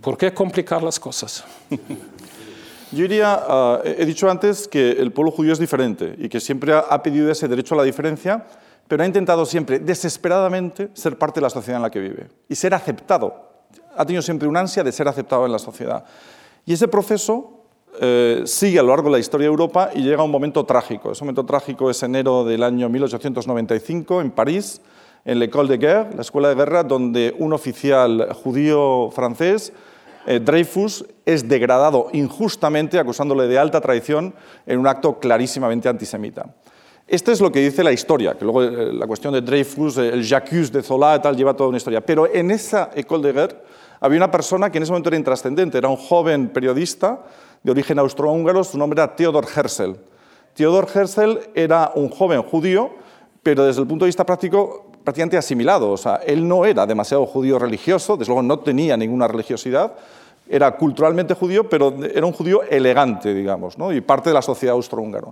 ¿Por 0.00 0.18
qué 0.18 0.34
complicar 0.34 0.82
las 0.82 0.98
cosas? 0.98 1.44
Yo 2.90 3.02
diría, 3.02 3.44
uh, 3.48 3.78
he 3.84 4.04
dicho 4.04 4.28
antes 4.28 4.66
que 4.66 4.90
el 4.90 5.12
pueblo 5.12 5.30
judío 5.30 5.52
es 5.52 5.58
diferente 5.58 6.16
y 6.18 6.28
que 6.28 6.40
siempre 6.40 6.74
ha, 6.74 7.02
pedido 7.02 7.30
ese 7.30 7.46
derecho 7.46 7.74
a 7.74 7.78
la 7.78 7.84
diferencia, 7.84 8.44
pero 8.88 9.04
ha 9.04 9.06
intentado 9.06 9.46
siempre, 9.46 9.78
desesperadamente, 9.78 10.88
ser 10.94 11.16
parte 11.16 11.38
de 11.38 11.42
la 11.42 11.50
sociedad 11.50 11.76
en 11.76 11.82
la 11.82 11.90
que 11.90 12.00
vive 12.00 12.28
y 12.48 12.56
ser 12.56 12.74
aceptado. 12.74 13.50
Ha 13.96 14.04
tenido 14.04 14.22
siempre 14.22 14.48
una 14.48 14.60
ansia 14.60 14.82
de 14.82 14.90
ser 14.90 15.06
aceptado 15.06 15.46
en 15.46 15.52
la 15.52 15.58
sociedad. 15.58 16.04
Y 16.68 16.74
ese 16.74 16.86
proceso 16.86 17.62
eh, 17.98 18.42
sigue 18.44 18.78
a 18.78 18.82
lo 18.82 18.90
largo 18.90 19.08
de 19.08 19.12
la 19.12 19.18
historia 19.18 19.46
de 19.46 19.52
Europa 19.52 19.88
y 19.94 20.02
llega 20.02 20.20
a 20.20 20.24
un 20.24 20.30
momento 20.30 20.66
trágico. 20.66 21.10
Ese 21.10 21.24
momento 21.24 21.46
trágico 21.46 21.88
es 21.88 22.02
enero 22.02 22.44
del 22.44 22.62
año 22.62 22.90
1895 22.90 24.20
en 24.20 24.30
París, 24.30 24.82
en 25.24 25.38
l'École 25.38 25.70
de 25.70 25.78
Guerre, 25.78 26.10
la 26.14 26.20
escuela 26.20 26.50
de 26.50 26.56
guerra, 26.56 26.84
donde 26.84 27.34
un 27.38 27.54
oficial 27.54 28.34
judío 28.34 29.08
francés 29.12 29.72
eh, 30.26 30.40
Dreyfus 30.40 31.06
es 31.24 31.48
degradado 31.48 32.08
injustamente 32.12 32.98
acusándole 32.98 33.46
de 33.46 33.58
alta 33.58 33.80
traición 33.80 34.34
en 34.66 34.78
un 34.78 34.88
acto 34.88 35.18
clarísimamente 35.18 35.88
antisemita. 35.88 36.54
Esto 37.06 37.32
es 37.32 37.40
lo 37.40 37.50
que 37.50 37.60
dice 37.60 37.82
la 37.82 37.92
historia, 37.92 38.34
que 38.34 38.44
luego 38.44 38.62
eh, 38.62 38.92
la 38.92 39.06
cuestión 39.06 39.32
de 39.32 39.40
Dreyfus, 39.40 39.96
el 39.96 40.22
Jacques 40.22 40.70
de 40.70 40.82
Zola 40.82 41.18
tal, 41.22 41.34
lleva 41.34 41.54
toda 41.54 41.70
una 41.70 41.78
historia. 41.78 42.02
Pero 42.02 42.30
en 42.30 42.50
esa 42.50 42.90
École 42.94 43.28
de 43.28 43.32
Guerre 43.32 43.56
había 44.00 44.18
una 44.18 44.30
persona 44.30 44.70
que 44.70 44.78
en 44.78 44.82
ese 44.82 44.92
momento 44.92 45.08
era 45.10 45.16
intrascendente, 45.16 45.78
era 45.78 45.88
un 45.88 45.96
joven 45.96 46.48
periodista 46.48 47.20
de 47.62 47.70
origen 47.70 47.98
austrohúngaro, 47.98 48.62
su 48.64 48.78
nombre 48.78 49.00
era 49.00 49.14
Theodor 49.14 49.46
Herzl. 49.54 49.96
Theodor 50.54 50.88
Herzl 50.92 51.38
era 51.54 51.92
un 51.94 52.08
joven 52.08 52.42
judío, 52.42 52.90
pero 53.42 53.64
desde 53.64 53.80
el 53.80 53.86
punto 53.86 54.04
de 54.04 54.08
vista 54.08 54.26
práctico 54.26 54.86
prácticamente 55.04 55.38
asimilado. 55.38 55.90
O 55.90 55.96
sea, 55.96 56.16
él 56.16 56.46
no 56.46 56.64
era 56.64 56.86
demasiado 56.86 57.24
judío 57.26 57.58
religioso, 57.58 58.16
desde 58.16 58.30
luego 58.30 58.42
no 58.42 58.58
tenía 58.58 58.96
ninguna 58.96 59.26
religiosidad, 59.26 59.94
era 60.48 60.76
culturalmente 60.76 61.34
judío, 61.34 61.68
pero 61.68 61.94
era 62.02 62.26
un 62.26 62.32
judío 62.32 62.62
elegante, 62.62 63.34
digamos, 63.34 63.76
y 63.94 64.00
parte 64.00 64.30
de 64.30 64.34
la 64.34 64.42
sociedad 64.42 64.74
austrohúngara. 64.74 65.28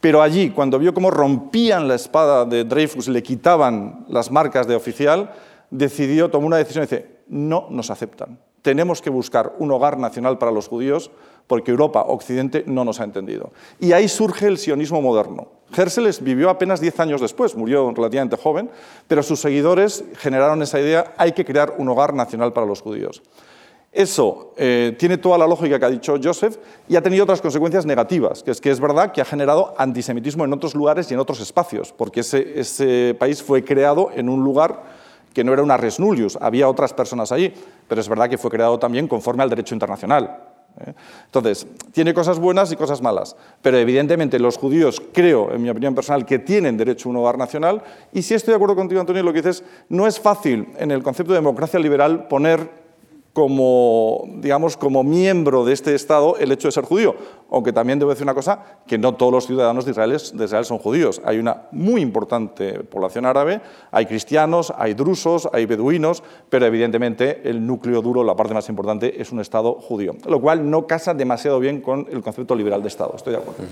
Pero 0.00 0.22
allí, 0.22 0.50
cuando 0.50 0.78
vio 0.78 0.94
cómo 0.94 1.10
rompían 1.10 1.86
la 1.86 1.94
espada 1.94 2.44
de 2.44 2.64
Dreyfus 2.64 3.08
le 3.08 3.22
quitaban 3.22 4.06
las 4.08 4.30
marcas 4.30 4.66
de 4.66 4.74
oficial, 4.74 5.30
decidió, 5.70 6.30
tomó 6.30 6.46
una 6.46 6.56
decisión 6.56 6.84
y 6.84 6.86
dice, 6.86 7.19
no 7.30 7.68
nos 7.70 7.90
aceptan. 7.90 8.38
Tenemos 8.60 9.00
que 9.00 9.08
buscar 9.08 9.54
un 9.58 9.70
hogar 9.70 9.98
nacional 9.98 10.36
para 10.36 10.52
los 10.52 10.68
judíos 10.68 11.10
porque 11.46 11.70
Europa, 11.70 12.02
Occidente, 12.06 12.64
no 12.66 12.84
nos 12.84 13.00
ha 13.00 13.04
entendido. 13.04 13.52
Y 13.80 13.92
ahí 13.92 14.06
surge 14.08 14.46
el 14.46 14.58
sionismo 14.58 15.00
moderno. 15.00 15.48
Herzl 15.74 16.06
vivió 16.20 16.50
apenas 16.50 16.80
10 16.80 17.00
años 17.00 17.20
después, 17.20 17.56
murió 17.56 17.90
relativamente 17.92 18.36
joven, 18.36 18.70
pero 19.08 19.22
sus 19.22 19.40
seguidores 19.40 20.04
generaron 20.16 20.60
esa 20.62 20.78
idea, 20.78 21.14
hay 21.16 21.32
que 21.32 21.44
crear 21.44 21.74
un 21.78 21.88
hogar 21.88 22.12
nacional 22.12 22.52
para 22.52 22.66
los 22.66 22.82
judíos. 22.82 23.22
Eso 23.92 24.54
eh, 24.56 24.94
tiene 24.98 25.18
toda 25.18 25.36
la 25.36 25.48
lógica 25.48 25.78
que 25.78 25.84
ha 25.84 25.90
dicho 25.90 26.14
Joseph 26.22 26.58
y 26.88 26.94
ha 26.94 27.02
tenido 27.02 27.24
otras 27.24 27.40
consecuencias 27.40 27.84
negativas, 27.84 28.44
que 28.44 28.52
es 28.52 28.60
que 28.60 28.70
es 28.70 28.78
verdad 28.78 29.10
que 29.10 29.20
ha 29.20 29.24
generado 29.24 29.74
antisemitismo 29.78 30.44
en 30.44 30.52
otros 30.52 30.76
lugares 30.76 31.10
y 31.10 31.14
en 31.14 31.20
otros 31.20 31.40
espacios, 31.40 31.92
porque 31.92 32.20
ese, 32.20 33.16
país 33.18 33.42
fue 33.42 33.64
creado 33.64 34.10
en 34.14 34.28
un 34.28 34.44
lugar 34.44 34.84
que 35.32 35.44
no 35.44 35.52
era 35.52 35.62
una 35.62 35.76
res 35.76 36.00
nullius, 36.00 36.38
había 36.40 36.68
otras 36.68 36.92
personas 36.92 37.32
allí, 37.32 37.52
pero 37.88 38.00
es 38.00 38.08
verdad 38.08 38.28
que 38.28 38.38
fue 38.38 38.50
creado 38.50 38.78
también 38.78 39.08
conforme 39.08 39.42
al 39.42 39.50
derecho 39.50 39.74
internacional. 39.74 40.38
¿eh? 40.86 40.94
Entonces, 41.26 41.66
tiene 41.92 42.14
cosas 42.14 42.38
buenas 42.38 42.72
y 42.72 42.76
cosas 42.76 43.00
malas, 43.00 43.36
pero 43.62 43.78
evidentemente 43.78 44.38
los 44.38 44.56
judíos, 44.56 45.02
creo, 45.12 45.52
en 45.52 45.62
mi 45.62 45.70
opinión 45.70 45.94
personal, 45.94 46.26
que 46.26 46.38
tienen 46.38 46.76
derecho 46.76 47.08
a 47.08 47.10
un 47.10 47.16
hogar 47.18 47.38
nacional, 47.38 47.82
y 48.12 48.22
si 48.22 48.34
estoy 48.34 48.52
de 48.52 48.56
acuerdo 48.56 48.76
contigo, 48.76 49.00
Antonio, 49.00 49.22
lo 49.22 49.32
que 49.32 49.42
dices, 49.42 49.64
no 49.88 50.06
es 50.06 50.18
fácil 50.18 50.68
en 50.78 50.90
el 50.90 51.02
concepto 51.02 51.32
de 51.32 51.38
democracia 51.38 51.78
liberal 51.78 52.28
poner 52.28 52.80
como, 53.32 54.24
digamos, 54.38 54.76
como 54.76 55.04
miembro 55.04 55.64
de 55.64 55.72
este 55.72 55.94
Estado 55.94 56.36
el 56.38 56.50
hecho 56.52 56.68
de 56.68 56.72
ser 56.72 56.84
judío. 56.84 57.14
Aunque 57.50 57.72
también 57.72 57.98
debo 57.98 58.10
decir 58.10 58.24
una 58.24 58.34
cosa, 58.34 58.60
que 58.86 58.98
no 58.98 59.14
todos 59.14 59.32
los 59.32 59.46
ciudadanos 59.46 59.84
de 59.84 59.90
Israel, 59.92 60.64
son 60.64 60.78
judíos. 60.78 61.20
Hay 61.24 61.38
una 61.38 61.62
muy 61.72 62.00
importante 62.00 62.80
población 62.80 63.26
árabe, 63.26 63.60
hay 63.90 64.06
cristianos, 64.06 64.72
hay 64.76 64.94
drusos, 64.94 65.48
hay 65.52 65.66
beduinos, 65.66 66.22
pero 66.48 66.66
evidentemente 66.66 67.42
el 67.44 67.66
núcleo 67.66 68.02
duro, 68.02 68.24
la 68.24 68.36
parte 68.36 68.54
más 68.54 68.68
importante, 68.68 69.20
es 69.20 69.32
un 69.32 69.40
Estado 69.40 69.74
judío. 69.74 70.14
Lo 70.26 70.40
cual 70.40 70.68
no 70.68 70.86
casa 70.86 71.14
demasiado 71.14 71.58
bien 71.60 71.80
con 71.80 72.06
el 72.10 72.22
concepto 72.22 72.54
liberal 72.54 72.82
de 72.82 72.88
Estado. 72.88 73.14
Estoy 73.16 73.32
de 73.32 73.38
acuerdo. 73.38 73.62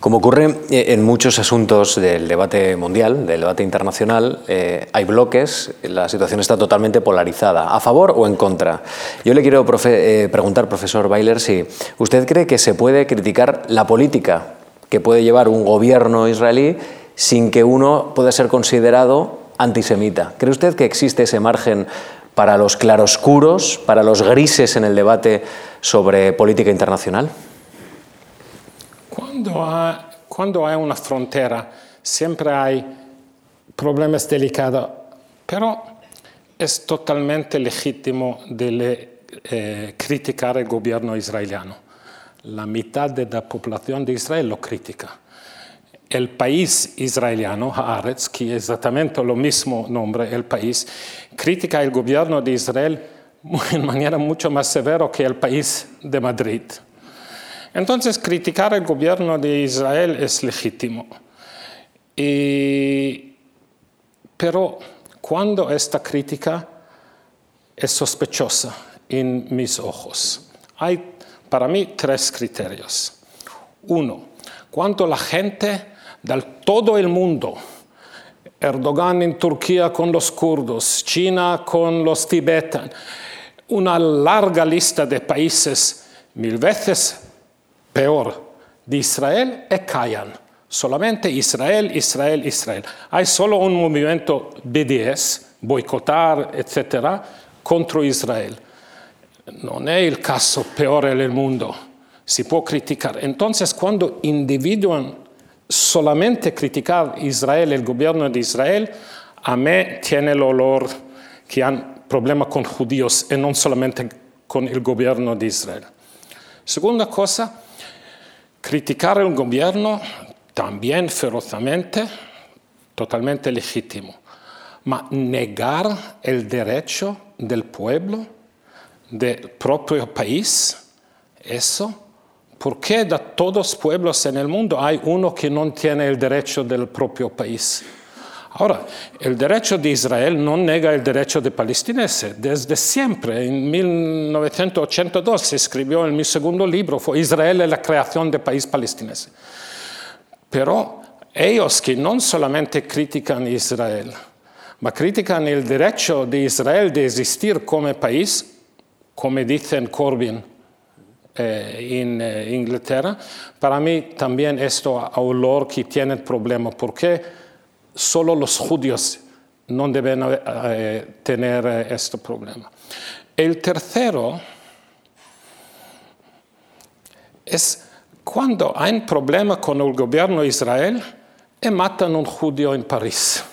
Como 0.00 0.18
ocurre 0.18 0.56
eh, 0.70 0.86
en 0.88 1.04
muchos 1.04 1.38
asuntos 1.38 1.96
del 1.96 2.26
debate 2.28 2.76
mundial, 2.76 3.26
del 3.26 3.40
debate 3.40 3.62
internacional, 3.62 4.40
eh, 4.48 4.86
hay 4.92 5.04
bloques, 5.04 5.74
la 5.82 6.08
situación 6.08 6.40
está 6.40 6.56
totalmente 6.56 7.00
polarizada, 7.00 7.74
a 7.74 7.80
favor 7.80 8.12
o 8.16 8.26
en 8.26 8.36
contra. 8.36 8.82
Yo 9.24 9.34
le 9.34 9.42
quiero 9.42 9.64
eh, 9.84 10.28
preguntar, 10.30 10.68
profesor 10.68 11.08
Bailer, 11.08 11.40
si 11.40 11.66
usted 11.98 12.26
cree 12.26 12.46
que 12.46 12.58
se 12.58 12.74
puede 12.74 13.06
criticar 13.06 13.62
la 13.68 13.86
política 13.86 14.54
que 14.88 15.00
puede 15.00 15.22
llevar 15.22 15.48
un 15.48 15.64
gobierno 15.64 16.28
israelí 16.28 16.76
sin 17.14 17.50
que 17.50 17.64
uno 17.64 18.12
pueda 18.14 18.32
ser 18.32 18.48
considerado 18.48 19.38
antisemita. 19.58 20.34
¿Cree 20.38 20.50
usted 20.50 20.74
que 20.74 20.84
existe 20.84 21.24
ese 21.24 21.40
margen 21.40 21.86
para 22.34 22.56
los 22.56 22.76
claroscuros, 22.76 23.80
para 23.86 24.02
los 24.02 24.22
grises 24.22 24.76
en 24.76 24.84
el 24.84 24.94
debate 24.94 25.44
sobre 25.80 26.32
política 26.32 26.70
internacional? 26.70 27.30
Cuando 29.08 29.64
hay, 29.64 29.96
cuando 30.28 30.66
hay 30.66 30.76
una 30.76 30.96
frontera 30.96 31.70
siempre 32.04 32.52
hay 32.52 32.84
problemas 33.74 34.28
delicados, 34.28 34.90
pero 35.46 35.82
es 36.58 36.86
totalmente 36.86 37.58
legítimo 37.58 38.40
de 38.48 39.14
eh, 39.44 39.94
criticar 39.96 40.56
el 40.58 40.66
gobierno 40.66 41.16
israeliano. 41.16 41.76
La 42.44 42.66
mitad 42.66 43.10
de 43.10 43.26
la 43.26 43.48
población 43.48 44.04
de 44.04 44.12
Israel 44.12 44.48
lo 44.48 44.60
critica. 44.60 45.18
El 46.08 46.30
país 46.30 46.94
israeliano, 46.98 47.72
Haaretz, 47.74 48.28
que 48.28 48.50
es 48.50 48.64
exactamente 48.64 49.24
lo 49.24 49.34
mismo 49.34 49.86
nombre, 49.88 50.32
el 50.32 50.44
país, 50.44 50.86
critica 51.34 51.82
el 51.82 51.90
gobierno 51.90 52.40
de 52.40 52.52
Israel 52.52 53.02
de 53.70 53.78
manera 53.78 54.18
mucho 54.18 54.50
más 54.50 54.68
severa 54.68 55.10
que 55.10 55.24
el 55.24 55.36
país 55.36 55.88
de 56.02 56.20
Madrid. 56.20 56.62
Entonces, 57.72 58.18
criticar 58.18 58.72
el 58.74 58.84
gobierno 58.84 59.36
de 59.36 59.62
Israel 59.62 60.16
es 60.20 60.44
legítimo. 60.44 61.08
Y, 62.14 63.34
pero 64.36 64.78
cuando 65.26 65.70
esta 65.70 66.02
crítica 66.02 66.68
es 67.74 67.90
sospechosa 67.90 68.76
en 69.08 69.46
mis 69.56 69.78
ojos. 69.78 70.50
Hay 70.76 71.14
para 71.48 71.66
mí 71.66 71.94
tres 71.96 72.30
criterios. 72.30 73.20
Uno, 73.84 74.26
cuando 74.70 75.06
la 75.06 75.16
gente 75.16 75.92
de 76.22 76.42
todo 76.62 76.98
el 76.98 77.08
mundo, 77.08 77.54
Erdogan 78.60 79.22
en 79.22 79.38
Turquía 79.38 79.90
con 79.90 80.12
los 80.12 80.30
kurdos, 80.30 81.02
China 81.02 81.62
con 81.64 82.04
los 82.04 82.28
tibetanos, 82.28 82.90
una 83.68 83.98
larga 83.98 84.62
lista 84.62 85.06
de 85.06 85.20
países 85.20 86.06
mil 86.34 86.58
veces 86.58 87.20
peor 87.94 88.52
de 88.84 88.98
Israel 88.98 89.64
e 89.70 89.86
callan 89.86 90.43
solamente 90.68 91.30
Israel, 91.30 91.94
Israel, 91.96 92.46
Israel. 92.46 92.84
Hay 93.10 93.26
solo 93.26 93.58
un 93.58 93.74
movimiento 93.74 94.50
BDS, 94.62 95.56
boicotar, 95.60 96.50
etc., 96.54 97.22
contra 97.62 98.04
Israel. 98.04 98.56
No 99.62 99.80
es 99.80 100.12
el 100.12 100.20
caso 100.20 100.64
peor 100.76 101.06
en 101.06 101.20
el 101.20 101.30
mundo. 101.30 101.74
Se 102.24 102.44
puede 102.44 102.64
criticar. 102.64 103.18
Entonces, 103.22 103.74
cuando 103.74 104.20
individuos 104.22 105.14
solamente 105.68 106.54
criticar 106.54 107.14
Israel, 107.18 107.72
el 107.72 107.84
gobierno 107.84 108.28
de 108.28 108.40
Israel, 108.40 108.90
a 109.42 109.56
mí 109.56 109.72
tiene 110.02 110.32
el 110.32 110.42
olor 110.42 110.88
que 111.46 111.62
han 111.62 111.94
problemas 112.08 112.48
con 112.48 112.64
judíos 112.64 113.26
y 113.30 113.36
no 113.36 113.54
solamente 113.54 114.08
con 114.46 114.68
el 114.68 114.80
gobierno 114.80 115.34
de 115.34 115.46
Israel. 115.46 115.84
Segunda 116.64 117.06
cosa, 117.06 117.60
criticar 118.60 119.18
el 119.18 119.34
gobierno 119.34 120.00
también 120.54 121.08
ferozmente, 121.08 122.06
totalmente 122.94 123.50
legítimo. 123.50 124.14
Ma 124.84 125.08
negar 125.10 126.18
el 126.22 126.48
derecho 126.48 127.16
del 127.36 127.64
pueblo, 127.64 128.26
del 129.10 129.50
propio 129.50 130.12
país, 130.12 130.92
eso, 131.42 132.06
¿por 132.56 132.78
qué 132.80 133.04
de 133.04 133.18
todos 133.34 133.56
los 133.56 133.76
pueblos 133.76 134.24
en 134.26 134.36
el 134.36 134.48
mundo 134.48 134.80
hay 134.80 135.00
uno 135.04 135.34
que 135.34 135.50
no 135.50 135.72
tiene 135.72 136.06
el 136.06 136.18
derecho 136.18 136.62
del 136.62 136.88
propio 136.88 137.28
país? 137.30 137.84
Ahora, 138.56 138.86
el 139.18 139.36
derecho 139.36 139.76
de 139.76 139.90
Israel 139.90 140.42
no 140.42 140.56
nega 140.56 140.94
el 140.94 141.02
derecho 141.02 141.40
de 141.40 141.50
palestineses. 141.50 142.40
Desde 142.40 142.76
siempre, 142.76 143.48
en 143.48 143.68
1982 143.68 145.42
se 145.42 145.56
escribió 145.56 146.06
en 146.06 146.14
mi 146.14 146.22
segundo 146.22 146.64
libro, 146.64 147.00
fue 147.00 147.18
Israel 147.18 147.62
y 147.64 147.66
la 147.66 147.82
creación 147.82 148.30
del 148.30 148.42
país 148.42 148.64
palestinense. 148.64 149.30
Pero 150.54 151.02
ellos 151.34 151.82
que 151.82 151.96
no 151.96 152.20
solamente 152.20 152.86
critican 152.86 153.44
Israel, 153.48 154.12
ma 154.78 154.92
critican 154.92 155.48
el 155.48 155.66
derecho 155.66 156.26
de 156.26 156.44
Israel 156.44 156.92
de 156.92 157.06
existir 157.06 157.64
como 157.64 157.92
país, 157.94 158.54
como 159.16 159.40
dicen 159.40 159.88
Corbyn 159.88 160.40
eh, 161.34 162.00
en 162.00 162.20
eh, 162.20 162.54
Inglaterra, 162.54 163.18
para 163.58 163.80
mí 163.80 164.14
también 164.16 164.60
esto 164.60 165.00
a 165.00 165.20
olor 165.20 165.66
que 165.66 165.82
tiene 165.82 166.18
problema, 166.18 166.70
porque 166.70 167.20
solo 167.92 168.36
los 168.36 168.56
judíos 168.56 169.18
no 169.66 169.88
deben 169.88 170.22
eh, 170.24 171.16
tener 171.24 171.66
este 171.90 172.18
problema. 172.18 172.70
El 173.36 173.60
tercero 173.60 174.40
es 177.44 177.83
cuando 178.24 178.72
hay 178.74 178.94
un 178.94 179.06
problema 179.06 179.60
con 179.60 179.80
el 179.80 179.92
gobierno 179.92 180.40
de 180.40 180.48
Israel 180.48 181.02
y 181.60 181.70
matan 181.70 182.14
a 182.14 182.18
un 182.18 182.24
judío 182.24 182.74
en 182.74 182.82
París 182.82 183.44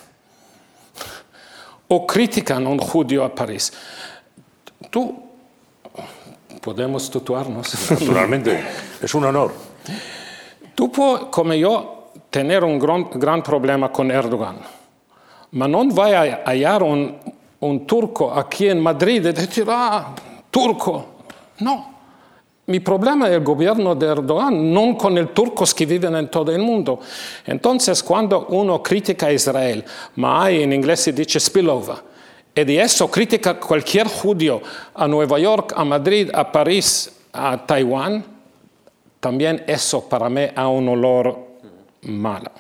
o 1.90 2.08
critican 2.08 2.66
a 2.66 2.70
un 2.70 2.80
judío 2.80 3.24
a 3.26 3.36
París. 3.36 3.74
Tú, 4.90 5.14
podemos 6.62 7.10
tutuarnos. 7.10 7.92
Naturalmente, 7.92 8.64
es 9.02 9.14
un 9.14 9.26
honor. 9.26 9.52
Tú 10.74 10.90
como 11.30 11.54
yo, 11.54 12.12
tener 12.30 12.64
un 12.64 12.80
gran, 12.80 13.10
gran 13.10 13.44
problema 13.44 13.92
con 13.92 14.10
Erdogan, 14.10 14.58
pero 15.52 15.68
no 15.68 15.86
voy 15.86 16.12
a 16.14 16.44
hallar 16.46 16.82
un, 16.82 17.18
un 17.60 17.86
turco 17.86 18.34
aquí 18.34 18.70
en 18.70 18.80
Madrid 18.80 19.26
y 19.26 19.32
decir, 19.34 19.66
ah, 19.70 20.16
turco. 20.50 21.08
No, 21.60 21.91
mi 22.68 22.80
problema 22.80 23.28
es 23.28 23.34
el 23.34 23.44
gobierno 23.44 23.96
de 23.96 24.08
Erdogan, 24.08 24.74
no 24.74 24.98
con 24.98 25.16
los 25.16 25.34
turcos 25.34 25.74
que 25.74 25.86
viven 25.86 26.16
en 26.16 26.30
todo 26.30 26.52
el 26.52 26.62
mundo. 26.62 27.00
Entonces, 27.46 28.04
cuando 28.04 28.48
uno 28.50 28.82
critica 28.82 29.28
a 29.28 29.34
Israel, 29.34 29.84
hay 30.24 30.64
en 30.64 30.74
inglés 30.74 31.02
se 31.02 31.12
dice 31.12 31.40
spillover, 31.40 31.98
y 32.54 32.64
de 32.64 32.82
eso 32.82 33.10
critica 33.10 33.60
cualquier 33.60 34.08
judío 34.08 34.62
a 34.94 35.08
Nueva 35.08 35.40
York, 35.40 35.74
a 35.76 35.84
Madrid, 35.86 36.30
a 36.34 36.52
París, 36.52 37.12
a 37.34 37.66
Taiwán, 37.66 38.24
también 39.20 39.64
eso 39.68 40.08
para 40.08 40.30
mí 40.30 40.48
ha 40.56 40.68
un 40.68 40.90
olor 40.90 41.38
malo. 42.02 42.52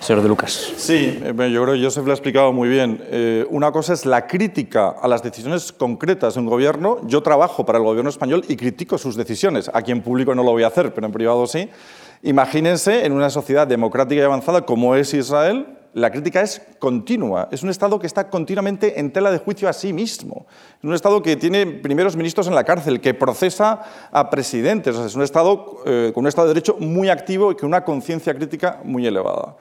Señor 0.00 0.22
de 0.22 0.28
Lucas. 0.28 0.72
Sí, 0.76 1.20
eh, 1.22 1.50
yo 1.52 1.62
creo 1.62 1.74
que 1.74 1.82
Joseph 1.82 2.04
lo 2.04 2.12
ha 2.12 2.14
explicado 2.14 2.52
muy 2.52 2.68
bien. 2.68 3.02
Eh, 3.10 3.46
una 3.50 3.72
cosa 3.72 3.92
es 3.92 4.06
la 4.06 4.26
crítica 4.26 4.90
a 4.90 5.08
las 5.08 5.22
decisiones 5.22 5.72
concretas 5.72 6.34
de 6.34 6.40
un 6.40 6.46
gobierno. 6.46 6.98
Yo 7.04 7.22
trabajo 7.22 7.66
para 7.66 7.78
el 7.78 7.84
gobierno 7.84 8.10
español 8.10 8.44
y 8.48 8.56
critico 8.56 8.98
sus 8.98 9.16
decisiones. 9.16 9.70
Aquí 9.74 9.92
en 9.92 10.02
público 10.02 10.34
no 10.34 10.42
lo 10.42 10.52
voy 10.52 10.62
a 10.62 10.68
hacer, 10.68 10.94
pero 10.94 11.06
en 11.06 11.12
privado 11.12 11.46
sí. 11.46 11.68
Imagínense 12.22 13.06
en 13.06 13.12
una 13.12 13.30
sociedad 13.30 13.66
democrática 13.66 14.20
y 14.20 14.24
avanzada 14.24 14.62
como 14.62 14.94
es 14.96 15.14
Israel, 15.14 15.78
la 15.94 16.10
crítica 16.10 16.42
es 16.42 16.62
continua. 16.78 17.48
Es 17.50 17.62
un 17.62 17.70
Estado 17.70 17.98
que 17.98 18.06
está 18.06 18.28
continuamente 18.28 19.00
en 19.00 19.12
tela 19.12 19.30
de 19.30 19.38
juicio 19.38 19.68
a 19.68 19.72
sí 19.72 19.92
mismo. 19.92 20.46
Es 20.78 20.84
un 20.84 20.94
Estado 20.94 21.22
que 21.22 21.36
tiene 21.36 21.66
primeros 21.66 22.16
ministros 22.16 22.46
en 22.46 22.54
la 22.54 22.64
cárcel, 22.64 23.00
que 23.00 23.14
procesa 23.14 23.82
a 24.12 24.30
presidentes. 24.30 24.96
es 24.96 25.14
un 25.14 25.22
Estado 25.22 25.78
eh, 25.86 26.12
con 26.14 26.24
un 26.24 26.28
Estado 26.28 26.48
de 26.48 26.54
Derecho 26.54 26.76
muy 26.78 27.08
activo 27.08 27.52
y 27.52 27.56
con 27.56 27.68
una 27.68 27.84
conciencia 27.84 28.34
crítica 28.34 28.80
muy 28.84 29.06
elevada. 29.06 29.56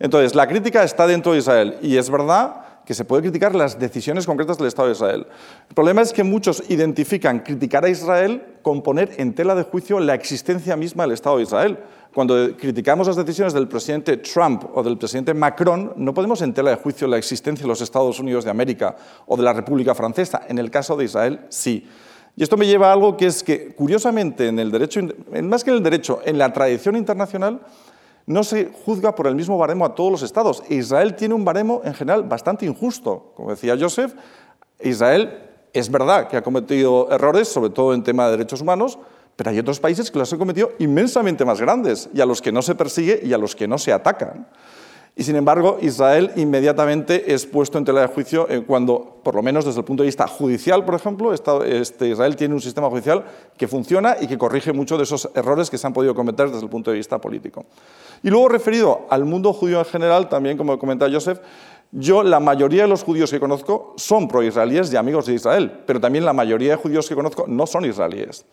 Entonces, 0.00 0.34
la 0.34 0.48
crítica 0.48 0.82
está 0.82 1.06
dentro 1.06 1.32
de 1.32 1.38
Israel 1.38 1.76
y 1.82 1.98
es 1.98 2.10
verdad 2.10 2.62
que 2.86 2.94
se 2.94 3.04
puede 3.04 3.22
criticar 3.22 3.54
las 3.54 3.78
decisiones 3.78 4.26
concretas 4.26 4.58
del 4.58 4.66
Estado 4.66 4.88
de 4.88 4.94
Israel. 4.94 5.26
El 5.68 5.74
problema 5.74 6.00
es 6.00 6.12
que 6.12 6.24
muchos 6.24 6.64
identifican 6.70 7.40
criticar 7.40 7.84
a 7.84 7.88
Israel 7.90 8.56
con 8.62 8.82
poner 8.82 9.12
en 9.18 9.34
tela 9.34 9.54
de 9.54 9.62
juicio 9.62 10.00
la 10.00 10.14
existencia 10.14 10.74
misma 10.74 11.04
del 11.04 11.12
Estado 11.12 11.36
de 11.36 11.44
Israel. 11.44 11.78
Cuando 12.14 12.56
criticamos 12.56 13.06
las 13.06 13.14
decisiones 13.14 13.52
del 13.52 13.68
presidente 13.68 14.16
Trump 14.16 14.64
o 14.74 14.82
del 14.82 14.98
presidente 14.98 15.34
Macron, 15.34 15.92
no 15.96 16.12
podemos 16.12 16.42
en 16.42 16.54
tela 16.54 16.70
de 16.70 16.76
juicio 16.76 17.06
la 17.06 17.18
existencia 17.18 17.62
de 17.62 17.68
los 17.68 17.80
Estados 17.80 18.18
Unidos 18.18 18.44
de 18.44 18.50
América 18.50 18.96
o 19.26 19.36
de 19.36 19.44
la 19.44 19.52
República 19.52 19.94
Francesa. 19.94 20.42
En 20.48 20.58
el 20.58 20.70
caso 20.70 20.96
de 20.96 21.04
Israel, 21.04 21.40
sí. 21.50 21.86
Y 22.36 22.42
esto 22.42 22.56
me 22.56 22.66
lleva 22.66 22.88
a 22.88 22.92
algo 22.92 23.16
que 23.16 23.26
es 23.26 23.44
que, 23.44 23.74
curiosamente, 23.74 24.48
en 24.48 24.58
el 24.58 24.70
derecho, 24.70 25.00
más 25.42 25.62
que 25.62 25.70
en 25.70 25.76
el 25.76 25.82
derecho, 25.82 26.20
en 26.24 26.38
la 26.38 26.52
tradición 26.52 26.96
internacional, 26.96 27.60
no 28.26 28.44
se 28.44 28.70
juzga 28.84 29.14
por 29.14 29.26
el 29.26 29.34
mismo 29.34 29.58
baremo 29.58 29.84
a 29.84 29.94
todos 29.94 30.12
los 30.12 30.22
estados. 30.22 30.62
Israel 30.68 31.16
tiene 31.16 31.34
un 31.34 31.44
baremo 31.44 31.80
en 31.84 31.94
general 31.94 32.24
bastante 32.24 32.66
injusto. 32.66 33.32
Como 33.34 33.50
decía 33.50 33.76
Joseph, 33.78 34.14
Israel 34.80 35.50
es 35.72 35.90
verdad 35.90 36.28
que 36.28 36.36
ha 36.36 36.42
cometido 36.42 37.10
errores, 37.10 37.48
sobre 37.48 37.70
todo 37.70 37.94
en 37.94 38.02
tema 38.02 38.26
de 38.26 38.32
derechos 38.32 38.60
humanos, 38.60 38.98
pero 39.36 39.50
hay 39.50 39.58
otros 39.58 39.80
países 39.80 40.10
que 40.10 40.18
los 40.18 40.32
han 40.32 40.38
cometido 40.38 40.72
inmensamente 40.78 41.44
más 41.44 41.60
grandes 41.60 42.08
y 42.12 42.20
a 42.20 42.26
los 42.26 42.42
que 42.42 42.52
no 42.52 42.62
se 42.62 42.74
persigue 42.74 43.20
y 43.22 43.32
a 43.32 43.38
los 43.38 43.56
que 43.56 43.66
no 43.66 43.78
se 43.78 43.92
atacan. 43.92 44.46
Y 45.16 45.24
sin 45.24 45.36
embargo, 45.36 45.78
Israel 45.82 46.30
inmediatamente 46.36 47.34
es 47.34 47.44
puesto 47.44 47.76
en 47.78 47.84
tela 47.84 48.00
de 48.00 48.06
juicio 48.06 48.48
eh, 48.48 48.62
cuando, 48.66 49.20
por 49.22 49.34
lo 49.34 49.42
menos 49.42 49.64
desde 49.64 49.80
el 49.80 49.84
punto 49.84 50.02
de 50.02 50.06
vista 50.06 50.26
judicial, 50.26 50.84
por 50.84 50.94
ejemplo, 50.94 51.32
este, 51.32 52.08
Israel 52.08 52.36
tiene 52.36 52.54
un 52.54 52.60
sistema 52.60 52.88
judicial 52.88 53.24
que 53.56 53.68
funciona 53.68 54.16
y 54.20 54.26
que 54.26 54.38
corrige 54.38 54.72
muchos 54.72 54.98
de 54.98 55.04
esos 55.04 55.28
errores 55.34 55.68
que 55.68 55.78
se 55.78 55.86
han 55.86 55.92
podido 55.92 56.14
cometer 56.14 56.48
desde 56.48 56.62
el 56.64 56.70
punto 56.70 56.90
de 56.90 56.96
vista 56.96 57.20
político. 57.20 57.66
Y 58.22 58.30
luego, 58.30 58.48
referido 58.48 59.06
al 59.10 59.24
mundo 59.24 59.52
judío 59.52 59.80
en 59.80 59.84
general, 59.84 60.28
también 60.28 60.56
como 60.56 60.78
comenta 60.78 61.10
Joseph, 61.10 61.40
yo, 61.92 62.22
la 62.22 62.38
mayoría 62.38 62.82
de 62.82 62.88
los 62.88 63.02
judíos 63.02 63.30
que 63.30 63.40
conozco 63.40 63.94
son 63.96 64.28
pro-israelíes 64.28 64.92
y 64.92 64.96
amigos 64.96 65.26
de 65.26 65.34
Israel, 65.34 65.82
pero 65.86 66.00
también 66.00 66.24
la 66.24 66.32
mayoría 66.32 66.70
de 66.70 66.76
judíos 66.76 67.08
que 67.08 67.16
conozco 67.16 67.46
no 67.48 67.66
son 67.66 67.84
israelíes. 67.84 68.46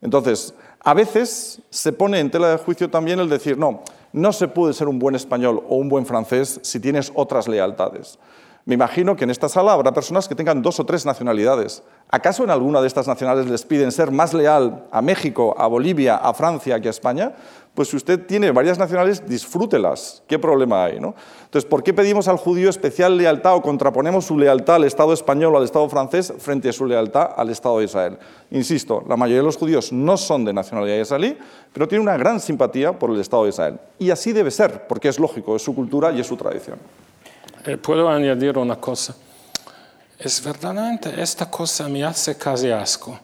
Entonces, 0.00 0.54
a 0.80 0.94
veces 0.94 1.60
se 1.70 1.92
pone 1.92 2.20
en 2.20 2.30
tela 2.30 2.50
de 2.50 2.56
juicio 2.58 2.88
también 2.88 3.18
el 3.18 3.28
decir, 3.28 3.58
no, 3.58 3.82
no 4.12 4.32
se 4.32 4.48
puede 4.48 4.72
ser 4.74 4.88
un 4.88 4.98
buen 4.98 5.14
español 5.14 5.62
o 5.68 5.76
un 5.76 5.88
buen 5.88 6.06
francés 6.06 6.60
si 6.62 6.80
tienes 6.80 7.12
otras 7.14 7.48
lealtades. 7.48 8.18
Me 8.68 8.74
imagino 8.74 9.16
que 9.16 9.24
en 9.24 9.30
esta 9.30 9.48
sala 9.48 9.72
habrá 9.72 9.94
personas 9.94 10.28
que 10.28 10.34
tengan 10.34 10.60
dos 10.60 10.78
o 10.78 10.84
tres 10.84 11.06
nacionalidades. 11.06 11.82
¿Acaso 12.10 12.44
en 12.44 12.50
alguna 12.50 12.82
de 12.82 12.86
estas 12.86 13.08
nacionales 13.08 13.46
les 13.46 13.64
piden 13.64 13.90
ser 13.90 14.10
más 14.10 14.34
leal 14.34 14.84
a 14.92 15.00
México, 15.00 15.54
a 15.56 15.66
Bolivia, 15.66 16.16
a 16.16 16.34
Francia 16.34 16.78
que 16.78 16.88
a 16.88 16.90
España? 16.90 17.32
Pues 17.72 17.88
si 17.88 17.96
usted 17.96 18.26
tiene 18.26 18.50
varias 18.50 18.78
nacionales, 18.78 19.26
disfrútelas. 19.26 20.22
¿Qué 20.26 20.38
problema 20.38 20.84
hay? 20.84 21.00
¿no? 21.00 21.14
Entonces, 21.44 21.66
¿por 21.66 21.82
qué 21.82 21.94
pedimos 21.94 22.28
al 22.28 22.36
judío 22.36 22.68
especial 22.68 23.16
lealtad 23.16 23.54
o 23.54 23.62
contraponemos 23.62 24.26
su 24.26 24.36
lealtad 24.36 24.74
al 24.76 24.84
Estado 24.84 25.14
español 25.14 25.54
o 25.54 25.56
al 25.56 25.64
Estado 25.64 25.88
francés 25.88 26.34
frente 26.38 26.68
a 26.68 26.72
su 26.74 26.84
lealtad 26.84 27.30
al 27.34 27.48
Estado 27.48 27.78
de 27.78 27.86
Israel? 27.86 28.18
Insisto, 28.50 29.02
la 29.08 29.16
mayoría 29.16 29.40
de 29.40 29.46
los 29.46 29.56
judíos 29.56 29.94
no 29.94 30.18
son 30.18 30.44
de 30.44 30.52
nacionalidad 30.52 30.98
israelí, 30.98 31.38
pero 31.72 31.88
tienen 31.88 32.06
una 32.06 32.18
gran 32.18 32.38
simpatía 32.38 32.92
por 32.92 33.08
el 33.08 33.18
Estado 33.18 33.44
de 33.44 33.48
Israel. 33.48 33.80
Y 33.98 34.10
así 34.10 34.34
debe 34.34 34.50
ser, 34.50 34.86
porque 34.86 35.08
es 35.08 35.18
lógico, 35.18 35.56
es 35.56 35.62
su 35.62 35.74
cultura 35.74 36.12
y 36.12 36.20
es 36.20 36.26
su 36.26 36.36
tradición. 36.36 36.76
Eh, 37.64 37.76
puedo 37.76 38.08
añadir 38.08 38.56
una 38.56 38.76
cosa. 38.76 39.14
Es 40.18 40.42
verdaderamente 40.42 41.20
esta 41.20 41.50
cosa 41.50 41.88
me 41.88 42.04
hace 42.04 42.36
casi 42.36 42.70
asco, 42.70 43.18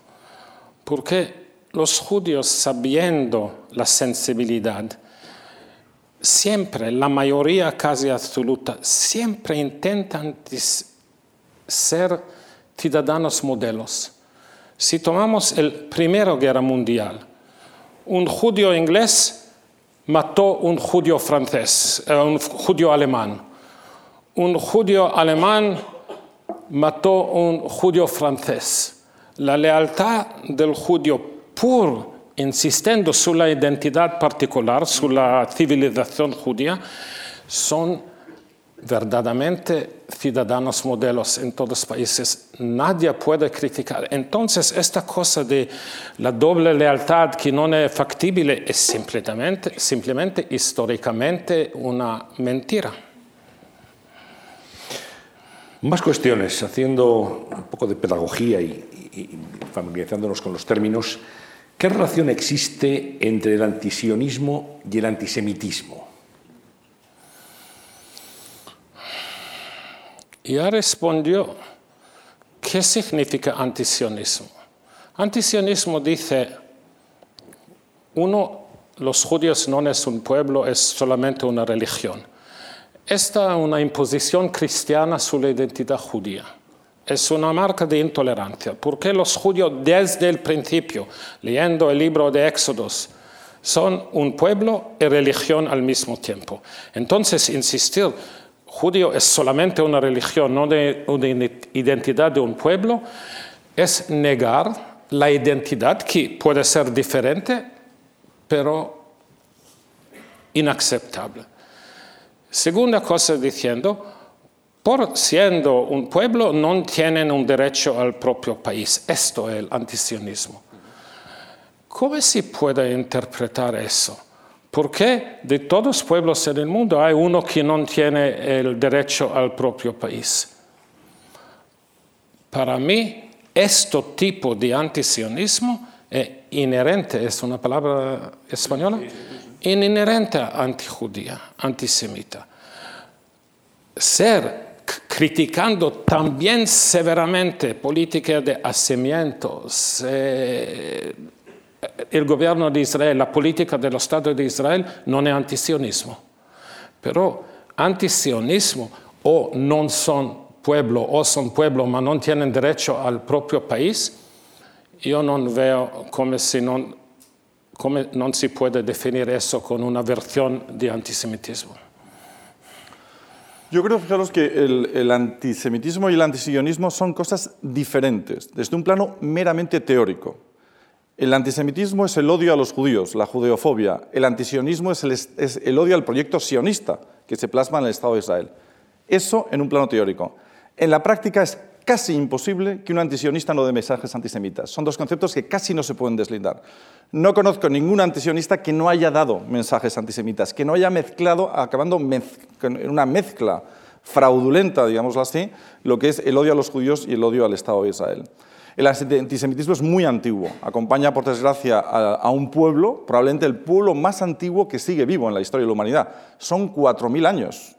porque 0.85 1.45
los 1.73 1.99
judíos, 1.99 2.47
sabiendo 2.47 3.67
la 3.73 3.85
sensibilidad, 3.87 4.85
siempre, 6.21 6.91
la 6.91 7.09
mayoría 7.09 7.77
casi 7.77 8.09
absoluta, 8.09 8.79
siempre 8.81 9.57
intentan 9.57 10.37
ser 11.67 12.21
ciudadanos 12.77 13.43
modelos. 13.43 14.13
Si 14.77 14.99
tomamos 14.99 15.53
el 15.59 15.73
Primera 15.73 16.35
Guerra 16.37 16.61
Mundial, 16.61 17.27
un 18.07 18.27
judío 18.27 18.75
inglés 18.75 19.51
mató 20.07 20.59
un 20.59 20.77
judío 20.77 21.19
francés, 21.19 22.03
eh, 22.07 22.15
un 22.15 22.39
judío 22.39 22.93
alemán 22.93 23.54
un 24.37 24.59
judío 24.59 25.15
alemán 25.17 25.79
mató 26.71 27.11
a 27.11 27.33
un 27.33 27.61
judío 27.61 28.07
francés. 28.07 29.05
La 29.37 29.57
lealtad 29.57 30.27
del 30.49 30.75
judío 30.75 31.21
pur, 31.55 32.11
insistiendo 32.37 33.13
sobre 33.13 33.39
la 33.41 33.51
identidad 33.51 34.19
particular, 34.19 34.87
sobre 34.87 35.15
la 35.15 35.47
civilización 35.47 36.33
judía, 36.33 36.81
son 37.47 38.03
verdaderamente 38.83 40.03
ciudadanos 40.09 40.85
modelos 40.85 41.39
en 41.39 41.53
todos 41.53 41.71
los 41.71 41.87
países. 41.87 42.51
Nadie 42.59 43.13
puede 43.15 43.51
criticar. 43.51 44.07
Entonces, 44.11 44.73
esta 44.73 45.07
cosa 45.07 45.45
de 45.45 45.69
la 46.19 46.33
doble 46.33 46.75
lealtad 46.75 47.35
que 47.35 47.51
no 47.51 47.73
es 47.75 47.91
factible 47.93 48.65
es 48.67 48.77
simplemente, 48.77 49.79
simplemente 49.79 50.47
históricamente 50.51 51.71
una 51.75 52.27
mentira. 52.39 52.93
Más 55.85 56.01
cuestiones, 56.01 56.63
haciendo 56.63 57.47
un 57.51 57.65
poco 57.65 57.87
de 57.87 57.95
pedagogía 57.95 58.59
y, 58.59 59.39
familiarizándonos 59.71 60.41
con 60.41 60.55
los 60.55 60.65
términos. 60.65 61.19
¿Qué 61.77 61.91
relación 61.91 62.31
existe 62.31 63.19
entre 63.21 63.57
el 63.57 63.63
antisionismo 63.63 64.81
y 64.91 64.97
el 64.97 65.05
antisemitismo? 65.05 66.09
Ya 70.45 70.71
respondió, 70.71 71.55
¿qué 72.63 72.83
significa 72.83 73.53
antisionismo? 73.53 74.49
Antisionismo 75.17 76.01
dice, 76.01 76.49
uno, 78.15 78.69
los 78.97 79.23
judíos 79.23 79.69
no 79.69 79.87
es 79.87 80.07
un 80.07 80.23
pueblo, 80.23 80.67
es 80.67 80.79
solamente 80.79 81.45
una 81.45 81.67
religión. 81.67 82.34
Esta 83.07 83.53
es 83.53 83.63
una 83.63 83.81
imposición 83.83 84.49
cristiana 84.49 85.19
sobre 85.19 85.49
la 85.49 85.57
identidad 85.57 85.99
judía. 85.99 86.45
es 87.07 87.31
una 87.31 87.53
marca 87.53 87.85
de 87.85 87.99
intolerancia, 87.99 88.73
porque 88.73 89.13
los 89.13 89.37
judíos 89.37 89.73
desde 89.83 90.27
el 90.27 90.39
principio, 90.39 91.07
leyendo 91.43 91.91
el 91.91 91.99
libro 91.99 92.31
de 92.31 92.49
Éxodos, 92.49 93.11
son 93.61 94.09
un 94.13 94.35
pueblo 94.35 94.93
y 94.99 95.05
religión 95.05 95.69
al 95.69 95.83
mismo 95.83 96.17
tiempo. 96.17 96.63
Entonces, 96.95 97.51
insistir, 97.51 98.11
judío 98.65 99.13
es 99.13 99.25
solamente 99.25 99.83
una 99.83 100.01
religión, 100.01 100.55
no 100.55 100.63
una 100.63 101.27
identidad 101.75 102.33
de 102.33 102.41
un 102.41 102.55
pueblo, 102.55 103.03
es 103.77 104.09
negar 104.09 105.03
la 105.11 105.31
identidad 105.31 106.03
que 106.03 106.39
puede 106.41 106.65
ser 106.65 106.91
diferente, 106.91 107.67
pero 108.49 109.05
inaceptable. 110.55 111.54
Segunda 112.55 113.01
cosa 113.01 113.37
diciendo, 113.37 114.07
por 114.81 115.19
siendo 115.19 115.81
un 115.81 116.09
pueblo 116.09 116.53
no 116.53 116.85
tienen 116.85 117.33
un 117.33 117.45
derecho 117.45 118.01
al 118.01 118.15
propio 118.15 118.63
país. 118.63 119.05
Esto 119.09 119.51
es 119.51 119.57
el 119.57 119.69
antisionismo. 119.73 120.63
¿Cómo 121.89 122.21
se 122.21 122.45
puede 122.45 122.93
interpretar 122.93 123.75
eso? 123.75 124.17
¿Por 124.71 124.89
qué 124.89 125.41
de 125.43 125.59
todos 125.59 125.87
los 125.87 126.05
pueblos 126.05 126.47
en 126.47 126.59
el 126.59 126.67
mundo 126.67 127.03
hay 127.03 127.13
uno 127.13 127.43
que 127.43 127.65
no 127.65 127.85
tiene 127.85 128.61
el 128.61 128.79
derecho 128.79 129.35
al 129.35 129.53
propio 129.57 129.93
país? 129.93 130.57
Para 132.51 132.79
mí, 132.79 133.31
este 133.53 134.01
tipo 134.15 134.55
de 134.55 134.73
antisionismo 134.73 135.89
es 136.09 136.31
inherente, 136.51 137.25
es 137.25 137.43
una 137.43 137.61
palabra 137.61 138.31
española, 138.49 139.01
inherente 139.73 140.39
a 140.39 140.63
antijudía, 140.63 141.41
antisemita. 141.59 142.47
Ser 143.97 144.65
criticando 145.09 145.93
también 146.05 146.67
severamente 146.67 147.75
políticas 147.75 148.45
de 148.45 148.61
asimientos, 148.63 150.05
eh, 150.07 151.15
el 152.11 152.25
gobierno 152.25 152.71
de 152.71 152.81
Israel, 152.81 153.19
la 153.19 153.31
política 153.31 153.79
del 153.79 153.95
Estado 153.95 154.35
de 154.35 154.45
Israel 154.45 154.85
no 155.07 155.21
es 155.21 155.33
antisionismo. 155.33 156.19
Pero 157.01 157.45
antisionismo 157.77 158.91
o 159.23 159.51
no 159.55 159.89
son 159.89 160.45
pueblo 160.63 161.07
o 161.09 161.25
son 161.25 161.53
pueblo, 161.53 161.85
pero 161.85 162.01
no 162.01 162.19
tienen 162.19 162.53
derecho 162.53 163.01
al 163.01 163.23
propio 163.23 163.67
país, 163.67 164.19
yo 165.01 165.23
no 165.23 165.45
veo 165.51 166.07
como 166.11 166.39
si 166.39 166.61
no, 166.61 166.97
como 167.77 168.01
no 168.13 168.33
se 168.33 168.49
puede 168.49 168.83
definir 168.83 169.29
eso 169.29 169.63
con 169.63 169.83
una 169.83 170.03
versión 170.03 170.65
de 170.79 170.91
antisemitismo. 170.91 171.75
Yo 173.71 173.83
creo, 173.83 173.99
fijaros, 173.99 174.31
que 174.31 174.45
el, 174.45 175.11
antisemitismo 175.11 176.09
y 176.09 176.15
el 176.15 176.23
antisionismo 176.23 176.91
son 176.91 177.13
cosas 177.13 177.57
diferentes, 177.61 178.55
desde 178.55 178.77
un 178.77 178.85
plano 178.85 179.17
meramente 179.21 179.81
teórico. 179.81 180.39
El 181.17 181.35
antisemitismo 181.35 182.07
es 182.07 182.17
el 182.17 182.31
odio 182.31 182.53
a 182.53 182.57
los 182.57 182.73
judíos, 182.73 183.15
la 183.15 183.27
judeofobia. 183.27 184.03
El 184.13 184.25
antisionismo 184.25 184.93
es 184.93 185.03
el, 185.03 185.13
es 185.13 185.61
el 185.65 185.79
odio 185.79 185.97
al 185.97 186.05
proyecto 186.05 186.39
sionista 186.39 187.01
que 187.27 187.37
se 187.37 187.49
plasma 187.49 187.79
en 187.79 187.85
el 187.85 187.91
Estado 187.91 188.13
de 188.13 188.21
Israel. 188.21 188.51
Eso 189.09 189.49
en 189.51 189.61
un 189.61 189.69
plano 189.69 189.89
teórico. 189.89 190.37
En 190.77 190.91
la 190.91 191.03
práctica 191.03 191.43
es 191.43 191.59
casi 191.85 192.15
imposible 192.15 192.83
que 192.83 192.93
un 192.93 192.99
antisionista 192.99 193.55
no 193.55 193.65
dé 193.65 193.73
mensajes 193.73 194.15
antisemitas. 194.15 194.71
Son 194.71 194.85
dos 194.85 194.97
conceptos 194.97 195.35
que 195.35 195.47
casi 195.47 195.75
no 195.75 195.83
se 195.83 195.95
pueden 195.95 196.17
deslindar. 196.17 196.63
No 197.13 197.35
conozco 197.35 197.69
ningún 197.69 198.01
antisionista 198.01 198.63
que 198.63 198.73
no 198.73 198.89
haya 198.89 199.11
dado 199.11 199.41
mensajes 199.41 199.97
antisemitas, 199.99 200.53
que 200.55 200.65
no 200.65 200.75
haya 200.75 200.91
mezclado, 200.91 201.55
acabando 201.55 201.97
en 201.99 202.91
una 202.91 203.07
mezcla 203.07 203.63
fraudulenta, 204.03 204.87
digámoslo 204.87 205.21
así, 205.21 205.51
lo 205.83 205.99
que 205.99 206.09
es 206.09 206.21
el 206.21 206.37
odio 206.37 206.53
a 206.53 206.57
los 206.57 206.71
judíos 206.71 207.07
y 207.09 207.15
el 207.15 207.25
odio 207.25 207.45
al 207.45 207.55
Estado 207.55 207.83
de 207.83 207.91
Israel. 207.91 208.25
El 208.77 208.89
antisemitismo 208.89 209.73
es 209.73 209.83
muy 209.83 210.05
antiguo, 210.05 210.51
acompaña, 210.61 211.15
por 211.15 211.25
desgracia, 211.25 211.79
a, 211.79 212.29
un 212.31 212.51
pueblo, 212.51 213.07
probablemente 213.07 213.47
el 213.47 213.57
pueblo 213.57 213.95
más 213.95 214.21
antiguo 214.21 214.67
que 214.67 214.81
sigue 214.81 215.05
vivo 215.07 215.29
en 215.29 215.35
la 215.35 215.41
historia 215.41 215.63
de 215.63 215.69
la 215.69 215.73
humanidad. 215.73 216.09
Son 216.39 216.75
4.000 216.75 217.27
años. 217.27 217.77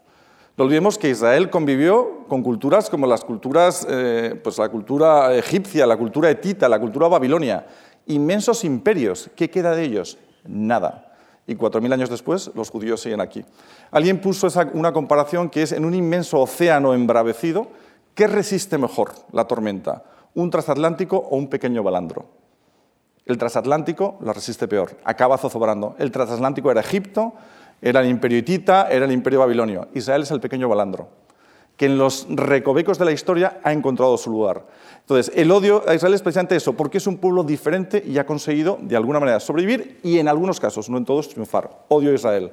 No 0.56 0.64
olvidemos 0.64 0.96
que 0.96 1.10
Israel 1.10 1.50
convivió 1.50 2.24
con 2.28 2.42
culturas 2.42 2.88
como 2.88 3.06
las 3.06 3.24
culturas, 3.24 3.86
eh, 3.90 4.40
pues 4.42 4.56
la 4.56 4.70
cultura 4.70 5.34
egipcia, 5.34 5.86
la 5.86 5.98
cultura 5.98 6.30
etita, 6.30 6.66
la 6.66 6.80
cultura 6.80 7.08
babilonia, 7.08 7.66
inmensos 8.06 8.64
imperios. 8.64 9.30
¿Qué 9.36 9.50
queda 9.50 9.76
de 9.76 9.84
ellos? 9.84 10.16
Nada. 10.46 11.14
Y 11.46 11.56
cuatro 11.56 11.82
mil 11.82 11.92
años 11.92 12.08
después, 12.08 12.50
los 12.54 12.70
judíos 12.70 13.02
siguen 13.02 13.20
aquí. 13.20 13.44
Alguien 13.90 14.18
puso 14.18 14.48
una 14.72 14.94
comparación 14.94 15.50
que 15.50 15.62
es 15.62 15.72
en 15.72 15.84
un 15.84 15.94
inmenso 15.94 16.40
océano 16.40 16.94
embravecido, 16.94 17.68
¿qué 18.14 18.26
resiste 18.26 18.78
mejor 18.78 19.12
la 19.32 19.44
tormenta? 19.44 20.04
¿Un 20.34 20.50
transatlántico 20.50 21.18
o 21.18 21.36
un 21.36 21.48
pequeño 21.48 21.82
balandro? 21.82 22.26
El 23.26 23.36
transatlántico 23.36 24.16
lo 24.20 24.32
resiste 24.32 24.68
peor, 24.68 24.96
acaba 25.04 25.36
zozobrando. 25.36 25.96
El 25.98 26.10
transatlántico 26.10 26.70
era 26.70 26.80
Egipto, 26.80 27.34
era 27.80 28.00
el 28.00 28.08
imperio 28.08 28.38
hitita, 28.38 28.88
era 28.90 29.04
el 29.04 29.12
imperio 29.12 29.40
babilonio. 29.40 29.88
Israel 29.94 30.22
es 30.22 30.30
el 30.30 30.40
pequeño 30.40 30.68
balandro, 30.68 31.08
que 31.76 31.86
en 31.86 31.98
los 31.98 32.26
recovecos 32.28 32.98
de 32.98 33.04
la 33.04 33.12
historia 33.12 33.60
ha 33.62 33.72
encontrado 33.72 34.16
su 34.16 34.30
lugar. 34.30 34.66
Entonces, 35.00 35.32
el 35.36 35.50
odio 35.50 35.82
a 35.88 35.94
Israel 35.94 36.14
es 36.14 36.22
precisamente 36.22 36.56
eso, 36.56 36.72
porque 36.72 36.98
es 36.98 37.06
un 37.06 37.18
pueblo 37.18 37.44
diferente 37.44 38.02
y 38.04 38.18
ha 38.18 38.26
conseguido, 38.26 38.78
de 38.80 38.96
alguna 38.96 39.20
manera, 39.20 39.40
sobrevivir 39.40 40.00
y 40.02 40.18
en 40.18 40.28
algunos 40.28 40.58
casos, 40.58 40.90
no 40.90 40.98
en 40.98 41.04
todos, 41.04 41.28
triunfar. 41.28 41.70
Odio 41.88 42.10
a 42.10 42.14
Israel. 42.14 42.52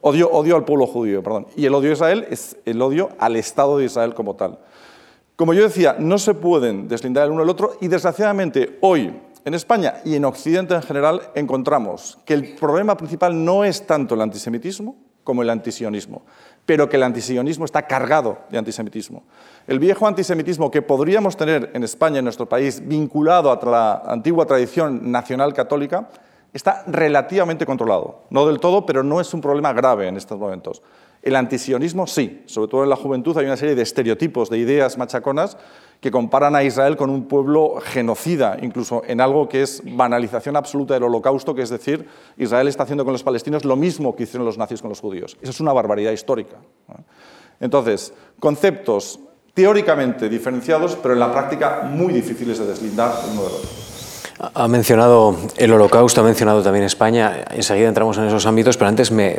Odio, 0.00 0.30
odio 0.30 0.56
al 0.56 0.64
pueblo 0.64 0.86
judío, 0.86 1.22
perdón. 1.22 1.46
Y 1.56 1.66
el 1.66 1.74
odio 1.74 1.90
a 1.90 1.92
Israel 1.94 2.26
es 2.30 2.56
el 2.64 2.80
odio 2.82 3.10
al 3.18 3.36
Estado 3.36 3.78
de 3.78 3.84
Israel 3.84 4.14
como 4.14 4.36
tal. 4.36 4.58
Como 5.36 5.52
yo 5.52 5.62
decía, 5.62 5.96
no 5.98 6.18
se 6.18 6.32
pueden 6.32 6.88
deslindar 6.88 7.26
el 7.26 7.32
uno 7.32 7.42
del 7.42 7.50
otro 7.50 7.76
y 7.80 7.88
desgraciadamente 7.88 8.78
hoy 8.80 9.12
en 9.46 9.54
España 9.54 9.94
y 10.04 10.16
en 10.16 10.24
Occidente 10.24 10.74
en 10.74 10.82
general 10.82 11.30
encontramos 11.36 12.18
que 12.24 12.34
el 12.34 12.56
problema 12.56 12.96
principal 12.96 13.44
no 13.44 13.64
es 13.64 13.86
tanto 13.86 14.16
el 14.16 14.20
antisemitismo 14.20 14.96
como 15.22 15.42
el 15.42 15.50
antisionismo, 15.50 16.22
pero 16.66 16.88
que 16.88 16.96
el 16.96 17.04
antisionismo 17.04 17.64
está 17.64 17.82
cargado 17.82 18.38
de 18.50 18.58
antisemitismo. 18.58 19.22
El 19.68 19.78
viejo 19.78 20.06
antisemitismo 20.06 20.68
que 20.70 20.82
podríamos 20.82 21.36
tener 21.36 21.70
en 21.74 21.84
España, 21.84 22.18
en 22.18 22.24
nuestro 22.24 22.48
país, 22.48 22.86
vinculado 22.86 23.52
a 23.52 23.64
la 23.64 24.02
antigua 24.12 24.46
tradición 24.46 25.12
nacional 25.12 25.54
católica, 25.54 26.08
está 26.52 26.82
relativamente 26.88 27.66
controlado. 27.66 28.22
No 28.30 28.46
del 28.46 28.58
todo, 28.58 28.84
pero 28.84 29.04
no 29.04 29.20
es 29.20 29.32
un 29.32 29.40
problema 29.40 29.72
grave 29.72 30.08
en 30.08 30.16
estos 30.16 30.38
momentos. 30.40 30.82
El 31.26 31.34
antisionismo 31.34 32.06
sí, 32.06 32.44
sobre 32.46 32.70
todo 32.70 32.84
en 32.84 32.88
la 32.88 32.94
juventud 32.94 33.36
hay 33.36 33.46
una 33.46 33.56
serie 33.56 33.74
de 33.74 33.82
estereotipos, 33.82 34.48
de 34.48 34.58
ideas 34.58 34.96
machaconas 34.96 35.58
que 36.00 36.12
comparan 36.12 36.54
a 36.54 36.62
Israel 36.62 36.96
con 36.96 37.10
un 37.10 37.26
pueblo 37.26 37.80
genocida, 37.82 38.56
incluso 38.62 39.02
en 39.04 39.20
algo 39.20 39.48
que 39.48 39.62
es 39.62 39.82
banalización 39.84 40.54
absoluta 40.54 40.94
del 40.94 41.02
holocausto, 41.02 41.52
que 41.52 41.62
es 41.62 41.70
decir, 41.70 42.06
Israel 42.36 42.68
está 42.68 42.84
haciendo 42.84 43.04
con 43.04 43.12
los 43.12 43.24
palestinos 43.24 43.64
lo 43.64 43.74
mismo 43.74 44.14
que 44.14 44.22
hicieron 44.22 44.46
los 44.46 44.56
nazis 44.56 44.80
con 44.80 44.88
los 44.88 45.00
judíos. 45.00 45.36
Eso 45.42 45.50
es 45.50 45.58
una 45.58 45.72
barbaridad 45.72 46.12
histórica. 46.12 46.58
Entonces, 47.58 48.14
conceptos 48.38 49.18
teóricamente 49.52 50.28
diferenciados, 50.28 50.94
pero 50.94 51.14
en 51.14 51.18
la 51.18 51.32
práctica 51.32 51.88
muy 51.90 52.12
difíciles 52.12 52.56
de 52.60 52.66
deslindar 52.66 53.12
uno 53.32 53.42
del 53.42 53.52
otro. 53.52 53.85
Ha 54.38 54.68
mencionado 54.68 55.34
el 55.56 55.72
holocausto, 55.72 56.20
ha 56.20 56.24
mencionado 56.24 56.62
también 56.62 56.84
España, 56.84 57.44
enseguida 57.52 57.88
entramos 57.88 58.18
en 58.18 58.24
esos 58.24 58.44
ámbitos, 58.44 58.76
pero 58.76 58.88
antes 58.88 59.10
me, 59.10 59.38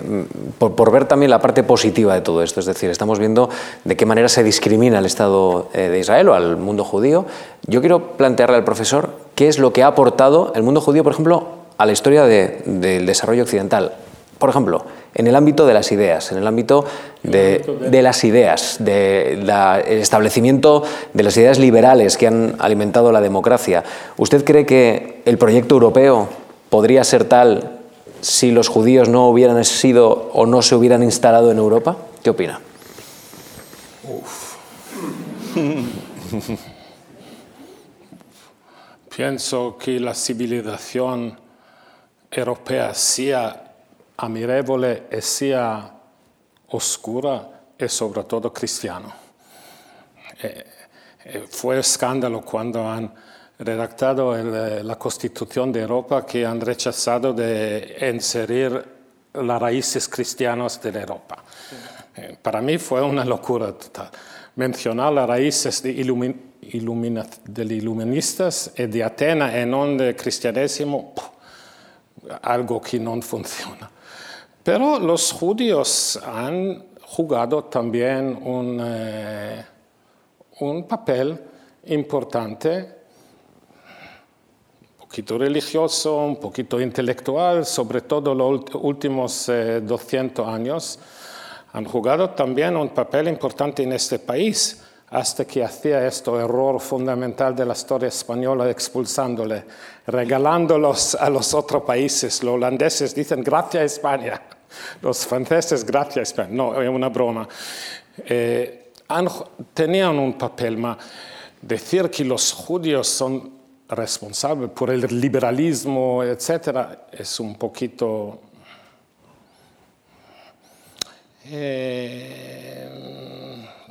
por, 0.58 0.92
ver 0.92 1.06
también 1.06 1.30
la 1.30 1.40
parte 1.40 1.62
positiva 1.62 2.16
de 2.16 2.22
todo 2.22 2.42
esto, 2.42 2.62
es 2.62 2.66
decir, 2.66 2.90
estamos 2.90 3.20
viendo 3.20 3.48
de 3.84 3.96
qué 3.96 4.08
manera 4.08 4.28
se 4.28 4.44
discrimina 4.44 4.98
el 4.98 5.06
Estado 5.06 5.70
eh, 5.74 5.90
de 5.90 6.00
Israel 6.00 6.30
o 6.30 6.34
al 6.34 6.58
mundo 6.58 6.84
judío. 6.84 7.28
Yo 7.68 7.80
quiero 7.82 8.18
plantearle 8.18 8.56
al 8.56 8.64
profesor 8.64 9.12
qué 9.36 9.48
es 9.48 9.60
lo 9.60 9.72
que 9.72 9.84
ha 9.84 9.88
aportado 9.88 10.52
el 10.56 10.64
mundo 10.64 10.82
judío, 10.82 11.04
por 11.04 11.14
ejemplo, 11.14 11.48
a 11.78 11.86
la 11.86 11.92
historia 11.92 12.24
del 12.26 13.06
desarrollo 13.06 13.44
occidental. 13.44 13.94
Por 14.40 14.50
ejemplo, 14.50 14.84
en 15.18 15.26
el 15.26 15.36
ámbito 15.36 15.66
de 15.66 15.74
las 15.74 15.92
ideas, 15.92 16.32
en 16.32 16.38
el 16.38 16.46
ámbito 16.46 16.86
de, 17.24 18.02
las 18.04 18.24
ideas, 18.24 18.78
del 18.80 19.50
establecimiento 19.88 20.84
de 21.12 21.24
las 21.24 21.36
ideas 21.36 21.58
liberales 21.58 22.18
que 22.18 22.28
han 22.28 22.56
alimentado 22.60 23.12
la 23.12 23.20
democracia. 23.20 23.84
¿Usted 24.18 24.46
cree 24.46 24.68
que 24.68 25.24
el 25.26 25.40
proyecto 25.40 25.74
europeo 25.74 26.30
podría 26.70 27.04
ser 27.04 27.24
tal 27.26 27.80
si 28.22 28.52
los 28.52 28.68
judíos 28.68 29.10
no 29.10 29.28
hubieran 29.28 29.66
sido 29.66 30.30
o 30.34 30.46
no 30.46 30.62
se 30.62 30.76
hubieran 30.76 31.02
instalado 31.02 31.52
en 31.52 31.58
Europa? 31.58 31.98
¿Qué 32.24 32.30
opina? 32.30 32.62
Pienso 39.16 39.80
que 39.80 40.00
la 40.00 40.14
civilización 40.14 41.40
europea 42.30 42.94
sea 42.94 43.67
ammirevole 44.20 45.08
e 45.10 45.22
sia 45.22 46.00
oscura 46.68 47.74
e 47.76 47.88
soprattutto 47.88 48.52
cristiano. 48.52 49.14
E, 50.38 50.66
e 51.24 51.48
fue 51.48 51.80
escándalo 51.80 52.42
cuando 52.42 52.84
han 52.84 53.12
redactado 53.58 54.36
el, 54.36 54.86
la 54.86 54.96
Constitución 54.98 55.72
de 55.72 55.82
Europa 55.82 56.26
que 56.26 56.46
han 56.46 56.62
rechazado 56.62 57.34
de 57.34 57.98
inserir 58.14 58.84
las 59.34 59.62
raíces 59.62 60.08
cristianas 60.08 60.82
de 60.82 60.90
Europa. 60.90 61.44
Sí. 61.70 61.76
Eh, 62.18 62.38
para 62.42 62.62
mí 62.62 62.78
fue 62.78 63.02
una 63.02 63.24
locura 63.24 63.72
total. 63.74 64.10
Mencionar 64.56 65.14
las 65.14 65.28
raíces 65.28 65.84
de 65.84 65.92
ilumin 65.92 66.48
degli 67.46 67.74
illuministas 67.74 68.72
e 68.76 68.88
di 68.88 69.02
Atena 69.02 69.54
e 69.54 69.64
non 69.64 69.96
del 69.96 70.16
cristianesimo, 70.16 71.14
algo 72.42 72.82
que 72.82 73.00
no 73.00 73.22
funciona. 73.22 73.90
Pero 74.64 75.00
los 75.00 75.32
judíos 75.32 76.20
han 76.26 76.88
jugado 77.02 77.64
también 77.66 78.38
un, 78.44 78.82
eh, 78.84 79.66
un 80.60 80.88
papel 80.88 81.40
importante, 81.86 82.96
un 84.92 84.98
poquito 85.00 85.38
religioso, 85.38 86.18
un 86.18 86.36
poquito 86.36 86.82
intelectual, 86.82 87.66
sobre 87.66 88.02
todo 88.02 88.36
los 88.36 88.62
últimos 88.76 89.48
eh, 89.48 89.80
200 89.82 90.48
años, 90.48 91.00
han 91.72 91.86
jugado 91.86 92.32
también 92.32 92.76
un 92.76 92.90
papel 92.90 93.28
importante 93.28 93.84
en 93.84 93.94
este 93.94 94.20
país 94.20 94.84
hasta 95.10 95.46
que 95.46 95.64
hacía 95.64 96.06
este 96.06 96.32
error 96.32 96.82
fundamental 96.82 97.56
de 97.56 97.66
la 97.66 97.74
historia 97.74 98.10
española 98.10 98.70
expulsándole, 98.70 99.64
regalándolos 100.06 101.16
a 101.16 101.30
los 101.30 101.54
otros 101.54 101.84
países. 101.84 102.44
Los 102.44 102.56
holandeses 102.56 103.16
dicen 103.16 103.42
gracias 103.42 103.82
a 103.82 103.86
España, 103.86 104.42
los 105.02 105.26
franceses 105.26 105.86
gracias 105.86 106.18
a 106.18 106.22
España. 106.24 106.50
No, 106.52 106.82
es 106.82 106.90
una 106.90 107.08
broma. 107.08 107.48
Eh, 108.26 108.92
han, 109.08 109.30
tenían 109.74 110.20
un 110.20 110.38
papel, 110.38 110.76
pero 110.76 110.98
decir 111.62 112.10
que 112.10 112.26
los 112.26 112.52
judíos 112.52 113.08
son 113.08 113.58
responsables 113.88 114.72
por 114.72 114.90
el 114.90 115.02
liberalismo, 115.20 116.22
etc., 116.24 116.78
es 117.12 117.40
un 117.40 117.56
poquito... 117.56 118.42
Eh, 121.50 122.90